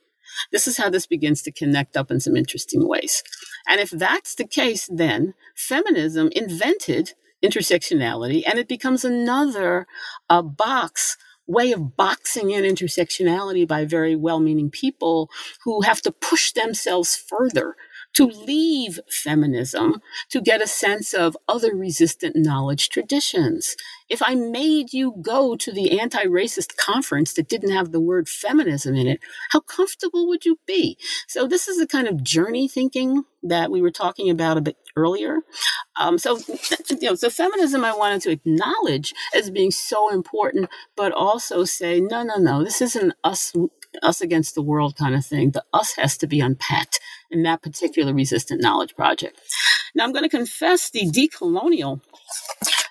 This 0.51 0.67
is 0.67 0.77
how 0.77 0.89
this 0.89 1.05
begins 1.05 1.41
to 1.43 1.51
connect 1.51 1.95
up 1.95 2.09
in 2.09 2.19
some 2.19 2.35
interesting 2.35 2.87
ways. 2.87 3.23
And 3.67 3.79
if 3.79 3.91
that's 3.91 4.35
the 4.35 4.47
case, 4.47 4.89
then 4.91 5.33
feminism 5.55 6.29
invented 6.35 7.13
intersectionality, 7.43 8.43
and 8.47 8.59
it 8.59 8.67
becomes 8.67 9.03
another 9.03 9.87
uh, 10.29 10.41
box 10.41 11.17
way 11.45 11.71
of 11.71 11.97
boxing 11.97 12.51
in 12.51 12.63
intersectionality 12.63 13.67
by 13.67 13.85
very 13.85 14.15
well 14.15 14.39
meaning 14.39 14.69
people 14.69 15.29
who 15.63 15.81
have 15.81 16.01
to 16.01 16.11
push 16.11 16.51
themselves 16.53 17.15
further 17.15 17.75
to 18.13 18.25
leave 18.25 18.99
feminism 19.09 19.99
to 20.29 20.39
get 20.39 20.61
a 20.61 20.67
sense 20.67 21.13
of 21.13 21.35
other 21.47 21.75
resistant 21.75 22.35
knowledge 22.35 22.89
traditions. 22.89 23.75
If 24.07 24.21
I 24.23 24.35
made 24.35 24.93
you 24.93 25.15
go 25.21 25.55
to 25.55 25.71
the 25.71 25.99
anti 25.99 26.23
racist 26.25 26.77
conference 26.77 27.33
that 27.33 27.49
didn't 27.49 27.71
have 27.71 27.91
the 27.91 27.99
word 27.99 28.29
feminism 28.29 28.95
in 28.95 29.07
it, 29.07 29.19
how 29.49 29.61
comfortable 29.61 30.27
would 30.27 30.45
you 30.45 30.59
be? 30.65 30.97
So, 31.27 31.47
this 31.47 31.67
is 31.67 31.79
the 31.79 31.87
kind 31.87 32.07
of 32.07 32.23
journey 32.23 32.67
thinking 32.67 33.23
that 33.41 33.71
we 33.71 33.81
were 33.81 33.91
talking 33.91 34.29
about 34.29 34.57
a 34.57 34.61
bit 34.61 34.77
earlier. 34.95 35.39
Um, 35.99 36.17
so, 36.17 36.37
you 36.89 37.09
know, 37.09 37.15
so 37.15 37.29
feminism 37.29 37.83
I 37.83 37.95
wanted 37.95 38.21
to 38.23 38.31
acknowledge 38.31 39.13
as 39.35 39.49
being 39.49 39.71
so 39.71 40.11
important, 40.11 40.69
but 40.95 41.11
also 41.11 41.63
say, 41.63 41.99
no, 41.99 42.23
no, 42.23 42.35
no, 42.35 42.63
this 42.63 42.81
isn't 42.81 43.13
us 43.23 43.53
us 44.01 44.21
against 44.21 44.55
the 44.55 44.61
world 44.61 44.95
kind 44.95 45.13
of 45.13 45.23
thing. 45.23 45.51
The 45.51 45.63
us 45.71 45.95
has 45.97 46.17
to 46.17 46.27
be 46.27 46.39
unpacked 46.39 46.99
in 47.29 47.43
that 47.43 47.61
particular 47.61 48.11
resistant 48.11 48.59
knowledge 48.59 48.95
project. 48.95 49.39
Now, 49.93 50.03
I'm 50.03 50.11
going 50.11 50.23
to 50.23 50.29
confess 50.29 50.89
the 50.89 51.07
decolonial 51.11 52.01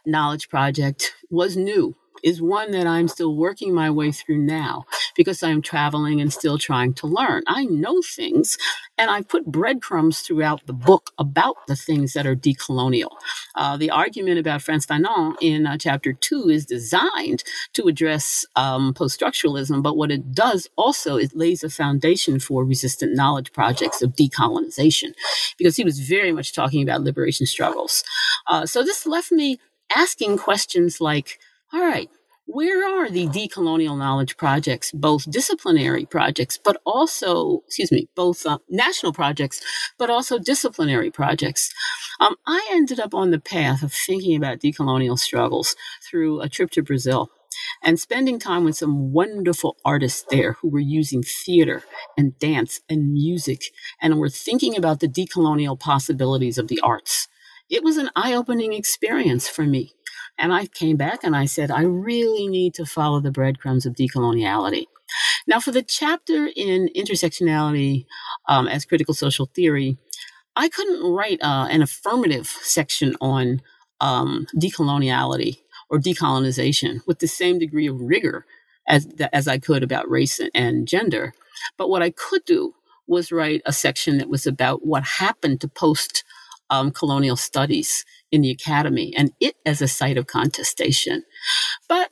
knowledge 0.07 0.49
project 0.49 1.13
was 1.31 1.57
new 1.57 1.97
is 2.23 2.41
one 2.41 2.71
that 2.73 2.87
I'm 2.87 3.09
still 3.09 3.37
working 3.37 3.75
my 3.75 3.91
way 3.91 4.13
through 4.13 4.39
now 4.39 4.85
because 5.17 5.43
I'm 5.43 5.63
traveling 5.63 6.21
and 6.21 6.33
still 6.33 6.59
trying 6.59 6.95
to 6.95 7.07
learn. 7.07 7.43
I 7.47 7.65
know 7.65 8.03
things 8.03 8.57
and 8.99 9.11
I 9.11 9.23
put 9.23 9.47
breadcrumbs 9.47 10.21
throughout 10.21 10.67
the 10.67 10.73
book 10.73 11.11
about 11.19 11.57
the 11.67 11.77
things 11.77 12.13
that 12.13 12.27
are 12.27 12.37
decolonial. 12.37 13.11
Uh, 13.57 13.77
the 13.77 13.91
argument 13.91 14.39
about 14.39 14.63
Frantz 14.63 14.87
Fanon 14.87 15.35
in 15.41 15.67
uh, 15.67 15.77
chapter 15.79 16.13
two 16.13 16.49
is 16.49 16.67
designed 16.67 17.43
to 17.73 17.87
address 17.89 18.47
um, 18.57 18.95
post 18.95 19.19
structuralism, 19.19 19.83
but 19.83 19.97
what 19.97 20.11
it 20.11 20.33
does 20.33 20.69
also, 20.77 21.17
it 21.17 21.35
lays 21.35 21.65
a 21.65 21.71
foundation 21.71 22.39
for 22.39 22.65
resistant 22.65 23.15
knowledge 23.15 23.53
projects 23.53 24.03
of 24.03 24.15
decolonization 24.15 25.13
because 25.59 25.77
he 25.77 25.85
was 25.85 26.01
very 26.01 26.33
much 26.33 26.53
talking 26.53 26.83
about 26.83 27.03
liberation 27.03 27.47
struggles. 27.47 28.05
Uh, 28.49 28.67
so 28.67 28.83
this 28.83 29.07
left 29.07 29.33
me 29.33 29.59
asking 29.95 30.39
questions 30.39 31.01
like, 31.01 31.39
all 31.73 31.81
right, 31.81 32.09
where 32.47 32.85
are 32.87 33.09
the 33.09 33.29
decolonial 33.29 33.97
knowledge 33.97 34.37
projects, 34.37 34.93
both 34.93 35.31
disciplinary 35.31 36.05
projects, 36.05 36.59
but 36.63 36.77
also, 36.85 37.63
excuse 37.67 37.91
me, 37.91 38.09
both 38.15 38.45
uh, 38.45 38.59
national 38.69 39.13
projects, 39.13 39.61
but 39.99 40.11
also 40.11 40.39
disciplinary 40.39 41.11
projects? 41.11 41.73
Um, 42.21 42.35
I 42.47 42.69
ended 42.73 43.01
up 43.01 43.15
on 43.15 43.31
the 43.31 43.41
path 43.41 43.83
of 43.83 43.93
thinking 43.93 44.37
about 44.37 44.59
decolonial 44.59 45.19
struggles 45.19 45.75
through 46.09 46.41
a 46.41 46.49
trip 46.49 46.71
to 46.73 46.83
Brazil 46.83 47.31
and 47.83 47.99
spending 47.99 48.39
time 48.39 48.65
with 48.65 48.77
some 48.77 49.13
wonderful 49.13 49.77
artists 49.85 50.25
there 50.31 50.55
who 50.55 50.69
were 50.69 50.79
using 50.79 51.23
theater 51.23 51.83
and 52.19 52.39
dance 52.39 52.81
and 52.89 53.13
music 53.13 53.63
and 54.01 54.19
were 54.19 54.29
thinking 54.29 54.77
about 54.77 55.01
the 55.01 55.09
decolonial 55.09 55.79
possibilities 55.79 56.59
of 56.59 56.69
the 56.69 56.81
arts. 56.81 57.29
It 57.71 57.83
was 57.83 57.97
an 57.97 58.11
eye 58.15 58.35
opening 58.35 58.73
experience 58.73 59.49
for 59.49 59.63
me. 59.63 59.95
And 60.39 60.53
I 60.53 60.67
came 60.67 60.97
back 60.97 61.23
and 61.23 61.37
I 61.37 61.47
said, 61.47 61.71
I 61.71 61.83
really 61.83 62.49
need 62.49 62.75
to 62.75 62.87
follow 62.87 63.21
the 63.21 63.31
breadcrumbs 63.31 63.87
of 63.87 63.95
decoloniality. 63.95 64.87
Now, 65.47 65.61
for 65.61 65.73
the 65.73 65.83
chapter 65.83 66.51
in 66.57 66.89
intersectionality 66.97 68.07
um, 68.49 68.67
as 68.67 68.85
critical 68.85 69.15
social 69.15 69.47
theory, 69.55 69.99
I 70.57 70.69
couldn't 70.69 71.03
write 71.03 71.41
uh, 71.43 71.69
an 71.71 71.83
affirmative 71.83 72.47
section 72.47 73.17
on 73.21 73.63
um, 74.01 74.47
decoloniality 74.57 75.59
or 75.91 75.99
decolonization 75.99 77.01
with 77.07 77.19
the 77.19 77.29
same 77.29 77.59
degree 77.59 77.87
of 77.87 78.01
rigor 78.01 78.45
as, 78.89 79.07
as 79.33 79.47
I 79.49 79.59
could 79.59 79.83
about 79.83 80.11
race 80.11 80.41
and 80.55 80.89
gender. 80.89 81.35
But 81.77 81.89
what 81.89 82.03
I 82.03 82.11
could 82.11 82.45
do 82.45 82.75
was 83.07 83.33
write 83.33 83.63
a 83.67 83.73
section 83.73 84.19
that 84.19 84.29
was 84.29 84.47
about 84.47 84.87
what 84.87 85.05
happened 85.05 85.61
to 85.61 85.69
post 85.69 86.25
um, 86.71 86.91
colonial 86.91 87.37
studies 87.37 88.05
in 88.33 88.43
the 88.43 88.51
academy 88.51 89.15
and 89.17 89.33
it 89.41 89.57
as 89.67 89.83
a 89.83 89.89
site 89.89 90.17
of 90.19 90.27
contestation. 90.27 91.25
But 91.89 92.11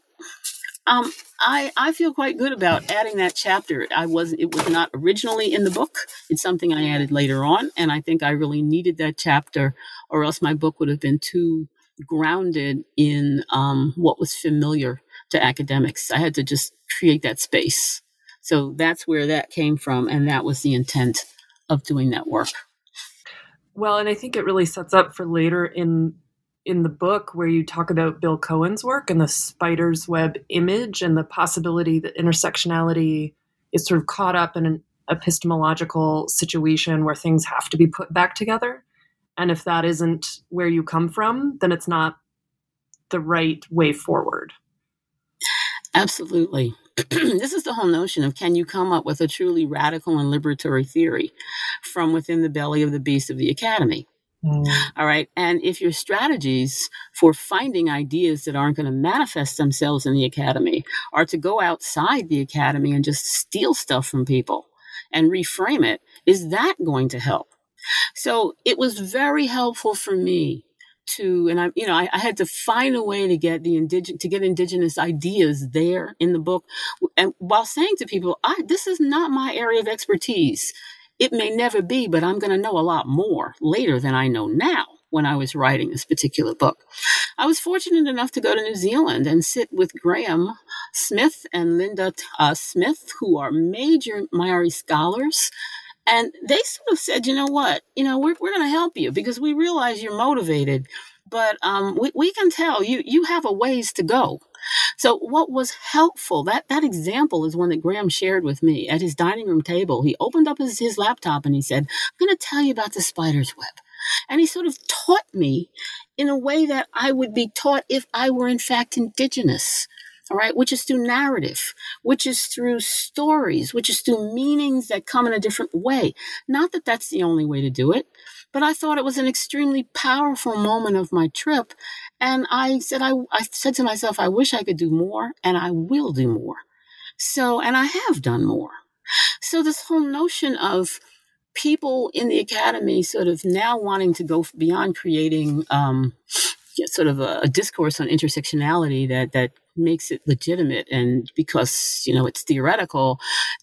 um, 0.87 1.12
I, 1.41 1.71
I 1.77 1.93
feel 1.93 2.12
quite 2.12 2.39
good 2.39 2.53
about 2.53 2.91
adding 2.91 3.16
that 3.18 3.35
chapter. 3.35 3.87
I 3.97 4.07
wasn't 4.07 4.41
it 4.41 4.55
was 4.55 4.68
not 4.68 4.91
originally 4.95 5.55
in 5.55 5.64
the 5.64 5.71
book. 5.71 5.99
It's 6.29 6.43
something 6.43 6.75
I 6.75 6.89
added 6.89 7.12
later 7.12 7.45
on, 7.45 7.71
and 7.77 7.93
I 7.93 8.01
think 8.01 8.23
I 8.23 8.31
really 8.31 8.62
needed 8.62 8.99
that 8.99 9.16
chapter, 9.16 9.75
or 10.11 10.25
else 10.25 10.43
my 10.43 10.55
book 10.55 10.81
would 10.81 10.89
have 10.89 11.01
been 11.01 11.18
too 11.21 11.68
grounded 12.07 12.85
in 12.97 13.45
um, 13.51 13.93
what 13.97 14.18
was 14.18 14.35
familiar 14.35 15.01
to 15.31 15.43
academics. 15.43 16.11
I 16.11 16.18
had 16.18 16.35
to 16.37 16.43
just 16.43 16.75
create 16.99 17.23
that 17.23 17.39
space. 17.39 18.03
So 18.41 18.73
that's 18.77 19.07
where 19.07 19.27
that 19.29 19.51
came 19.51 19.77
from, 19.77 20.09
and 20.09 20.29
that 20.29 20.45
was 20.45 20.62
the 20.62 20.75
intent 20.75 21.25
of 21.68 21.85
doing 21.85 22.11
that 22.11 22.27
work. 22.27 22.49
Well, 23.75 23.99
and 23.99 24.09
I 24.09 24.14
think 24.14 24.37
it 24.37 24.45
really 24.45 24.66
sets 24.66 24.95
up 24.95 25.14
for 25.14 25.27
later 25.27 25.64
in 25.64 26.14
in 26.66 26.83
the 26.83 26.91
book 26.91 27.35
where 27.35 27.47
you 27.49 27.64
talk 27.64 27.91
about 27.91 28.21
Bill 28.21 28.37
Cohen's 28.37 28.85
work 28.85 29.09
and 29.11 29.21
the 29.21 29.29
spider's 29.29 30.07
web 30.07 30.37
image 30.51 31.01
and 31.01 31.16
the 31.16 31.25
possibility 31.25 31.99
that 32.01 32.16
intersectionality 32.18 33.33
is 33.73 33.87
sort 33.87 34.01
of 34.01 34.07
caught 34.07 34.37
up 34.37 34.57
in 34.57 34.66
an 34.66 34.83
epistemological 35.11 36.29
situation 36.29 37.05
where 37.05 37.14
things 37.14 37.47
have 37.47 37.68
to 37.71 37.77
be 37.77 37.87
put 37.87 38.12
back 38.12 38.35
together. 38.35 38.85
And 39.39 39.51
if 39.51 39.64
that 39.64 39.85
isn't 39.85 40.41
where 40.51 40.68
you 40.68 40.83
come 40.83 41.09
from, 41.09 41.57
then 41.61 41.73
it's 41.73 41.89
not 41.89 42.18
the 43.11 43.21
right 43.21 43.64
way 43.71 43.93
forward. 43.93 44.53
Absolutely. 45.95 46.75
this 47.11 47.53
is 47.53 47.62
the 47.64 47.74
whole 47.74 47.86
notion 47.86 48.24
of 48.24 48.34
can 48.34 48.55
you 48.55 48.64
come 48.64 48.92
up 48.92 49.05
with 49.05 49.20
a 49.20 49.28
truly 49.28 49.66
radical 49.66 50.18
and 50.18 50.32
liberatory 50.32 50.88
theory 50.88 51.32
from 51.82 52.12
within 52.12 52.42
the 52.42 52.48
belly 52.48 52.82
of 52.82 52.92
the 52.92 53.01
beast 53.01 53.30
of 53.30 53.38
the 53.38 53.51
academy? 53.51 54.07
Mm. 54.44 54.66
All 54.96 55.07
right. 55.07 55.28
And 55.36 55.62
if 55.62 55.80
your 55.80 55.92
strategies 55.92 56.88
for 57.12 57.34
finding 57.34 57.90
ideas 57.90 58.44
that 58.44 58.57
aren't 58.57 58.76
going 58.76 58.86
to 58.86 58.92
manifest 58.92 59.59
themselves 59.59 60.07
in 60.07 60.14
the 60.14 60.24
academy 60.24 60.84
are 61.12 61.26
to 61.26 61.36
go 61.36 61.61
outside 61.61 62.28
the 62.28 62.40
academy 62.40 62.92
and 62.92 63.05
just 63.05 63.26
steal 63.26 63.74
stuff 63.74 64.07
from 64.07 64.24
people 64.24 64.66
and 65.12 65.30
reframe 65.30 65.84
it, 65.84 66.01
is 66.24 66.48
that 66.48 66.76
going 66.82 67.09
to 67.11 67.18
help? 67.18 67.48
So 68.14 68.55
it 68.64 68.78
was 68.78 68.98
very 68.98 69.46
helpful 69.46 69.94
for 69.94 70.16
me 70.16 70.64
to, 71.17 71.49
and 71.49 71.61
I, 71.61 71.71
you 71.75 71.87
know, 71.87 71.95
I, 71.95 72.09
I, 72.13 72.19
had 72.19 72.37
to 72.39 72.47
find 72.47 72.97
a 72.97 73.03
way 73.03 73.27
to 73.27 73.37
get 73.37 73.63
the 73.63 73.77
indigenous, 73.77 74.21
to 74.21 74.29
get 74.29 74.43
indigenous 74.43 74.99
ideas 74.99 75.71
there 75.71 76.17
in 76.19 76.33
the 76.33 76.39
book, 76.39 76.65
and 77.17 77.35
while 77.39 77.65
saying 77.65 77.95
to 77.99 78.07
people, 78.07 78.39
I, 78.45 78.63
this 78.67 78.87
is 78.87 79.01
not 79.01 79.31
my 79.31 79.55
area 79.55 79.81
of 79.81 79.89
expertise. 79.89 80.73
It 81.19 81.33
may 81.33 81.51
never 81.51 81.83
be, 81.83 82.09
but 82.09 82.25
I'm 82.25 82.39
going 82.39 82.51
to 82.51 82.57
know 82.57 82.79
a 82.79 82.81
lot 82.81 83.07
more 83.07 83.55
later 83.61 84.01
than 84.01 84.15
I 84.15 84.29
know 84.29 84.47
now. 84.47 84.87
when 85.11 85.27
I 85.27 85.37
was 85.37 85.55
writing 85.57 85.91
this 85.91 86.05
particular 86.05 86.55
book. 86.55 86.85
I 87.37 87.45
was 87.47 87.59
fortunate 87.59 88.09
enough 88.09 88.31
to 88.33 88.41
go 88.41 88.55
to 88.55 88.63
New 88.63 88.77
Zealand 88.77 89.27
and 89.27 89.45
sit 89.45 89.69
with 89.73 90.01
Graham 90.01 90.55
Smith 90.93 91.47
and 91.53 91.79
Linda 91.79 92.13
uh, 92.39 92.55
Smith, 92.55 93.13
who 93.19 93.37
are 93.37 93.51
major 93.51 94.23
Maori 94.33 94.71
scholars. 94.71 95.51
And 96.11 96.33
they 96.47 96.59
sort 96.59 96.89
of 96.93 96.99
said, 96.99 97.27
you 97.27 97.35
know 97.35 97.47
what, 97.47 97.83
you 97.95 98.05
know, 98.05 98.19
we're, 98.19 98.37
we're 98.41 98.53
going 98.53 98.67
to 98.67 98.71
help 98.71 98.97
you 98.97 99.13
because 99.13 99.39
we 99.41 99.53
realize 99.53 100.03
you're 100.03 100.17
motivated, 100.17 100.89
but 101.29 101.57
um, 101.63 101.97
we, 102.01 102.11
we 102.15 102.33
can 102.33 102.51
tell 102.51 102.83
you 102.83 103.03
you 103.05 103.25
have 103.25 103.45
a 103.45 103.53
ways 103.53 103.93
to 103.95 104.03
go. 104.03 104.41
So 104.99 105.19
what 105.19 105.51
was 105.51 105.71
helpful, 105.93 106.43
that, 106.45 106.69
that 106.69 106.85
example 106.85 107.45
is 107.45 107.57
one 107.57 107.71
that 107.71 107.81
Graham 107.81 108.09
shared 108.09 108.45
with 108.45 108.63
me 108.63 108.89
at 108.89 109.01
his 109.01 109.15
dining 109.15 109.47
room 109.47 109.63
table. 109.63 110.03
He 110.03 110.17
opened 110.21 110.49
up 110.49 110.59
his, 110.59 110.79
his 110.81 110.99
laptop 110.99 111.47
and 111.47 111.55
he 111.55 111.63
said, 111.63 111.87
I'm 111.87 112.27
going 112.27 112.37
to 112.37 112.47
tell 112.47 112.61
you 112.63 112.73
about 112.73 112.93
the 112.93 113.03
spider's 113.03 113.57
web. 113.57 113.75
And 114.29 114.41
he 114.41 114.47
sort 114.47 114.67
of 114.67 114.77
taught 114.89 115.27
me 115.33 115.71
in 116.17 116.29
a 116.29 116.37
way 116.39 116.67
that 116.67 116.89
I 116.93 117.13
would 117.13 117.35
be 117.35 117.51
taught 117.55 117.85
if 117.89 118.07
I 118.13 118.31
were 118.31 118.49
in 118.49 118.59
fact 118.59 118.97
indigenous. 118.97 119.87
All 120.31 120.37
right, 120.37 120.57
which 120.57 120.72
is 120.72 120.85
through 120.85 121.05
narrative, 121.05 121.74
which 122.03 122.24
is 122.24 122.47
through 122.47 122.81
stories, 122.81 123.74
which 123.74 123.91
is 123.91 124.01
through 124.01 124.33
meanings 124.33 124.87
that 124.87 125.05
come 125.05 125.26
in 125.26 125.33
a 125.33 125.41
different 125.41 125.72
way. 125.74 126.14
Not 126.47 126.70
that 126.70 126.85
that's 126.85 127.11
the 127.11 127.24
only 127.24 127.45
way 127.45 127.61
to 127.62 127.70
do 127.70 127.91
it, 127.91 128.07
but 128.53 128.62
I 128.62 128.72
thought 128.72 128.97
it 128.97 129.05
was 129.05 129.18
an 129.18 129.26
extremely 129.26 129.89
powerful 129.93 130.57
moment 130.57 130.97
of 130.97 131.12
my 131.12 131.28
trip. 131.28 131.74
And 132.20 132.47
I 132.49 132.78
said, 132.78 133.03
I, 133.03 133.11
I 133.33 133.43
said 133.51 133.74
to 133.74 133.83
myself, 133.83 134.20
I 134.20 134.28
wish 134.28 134.55
I 134.55 134.62
could 134.62 134.76
do 134.76 134.91
more, 134.91 135.33
and 135.43 135.59
I 135.59 135.72
will 135.72 136.12
do 136.12 136.28
more. 136.28 136.57
So, 137.16 137.61
and 137.61 137.76
I 137.76 137.87
have 137.87 138.22
done 138.22 138.45
more. 138.45 138.70
So, 139.41 139.64
this 139.64 139.83
whole 139.83 140.01
notion 140.01 140.57
of 140.57 141.01
people 141.55 142.11
in 142.14 142.28
the 142.28 142.39
academy 142.39 143.03
sort 143.03 143.26
of 143.26 143.45
now 143.45 143.78
wanting 143.78 144.14
to 144.14 144.24
go 144.24 144.45
beyond 144.57 144.97
creating 144.97 145.64
um, 145.70 146.14
sort 146.87 147.09
of 147.09 147.20
a, 147.20 147.41
a, 147.43 147.49
discourse 147.49 148.01
on 148.01 148.07
intersectionality 148.07 149.09
that 149.09 149.33
that 149.33 149.51
makes 149.77 150.11
it 150.11 150.23
legitimate 150.27 150.89
and 150.91 151.31
because 151.37 152.03
you 152.07 152.14
know 152.14 152.27
it's 152.27 152.43
theoretical. 152.43 153.18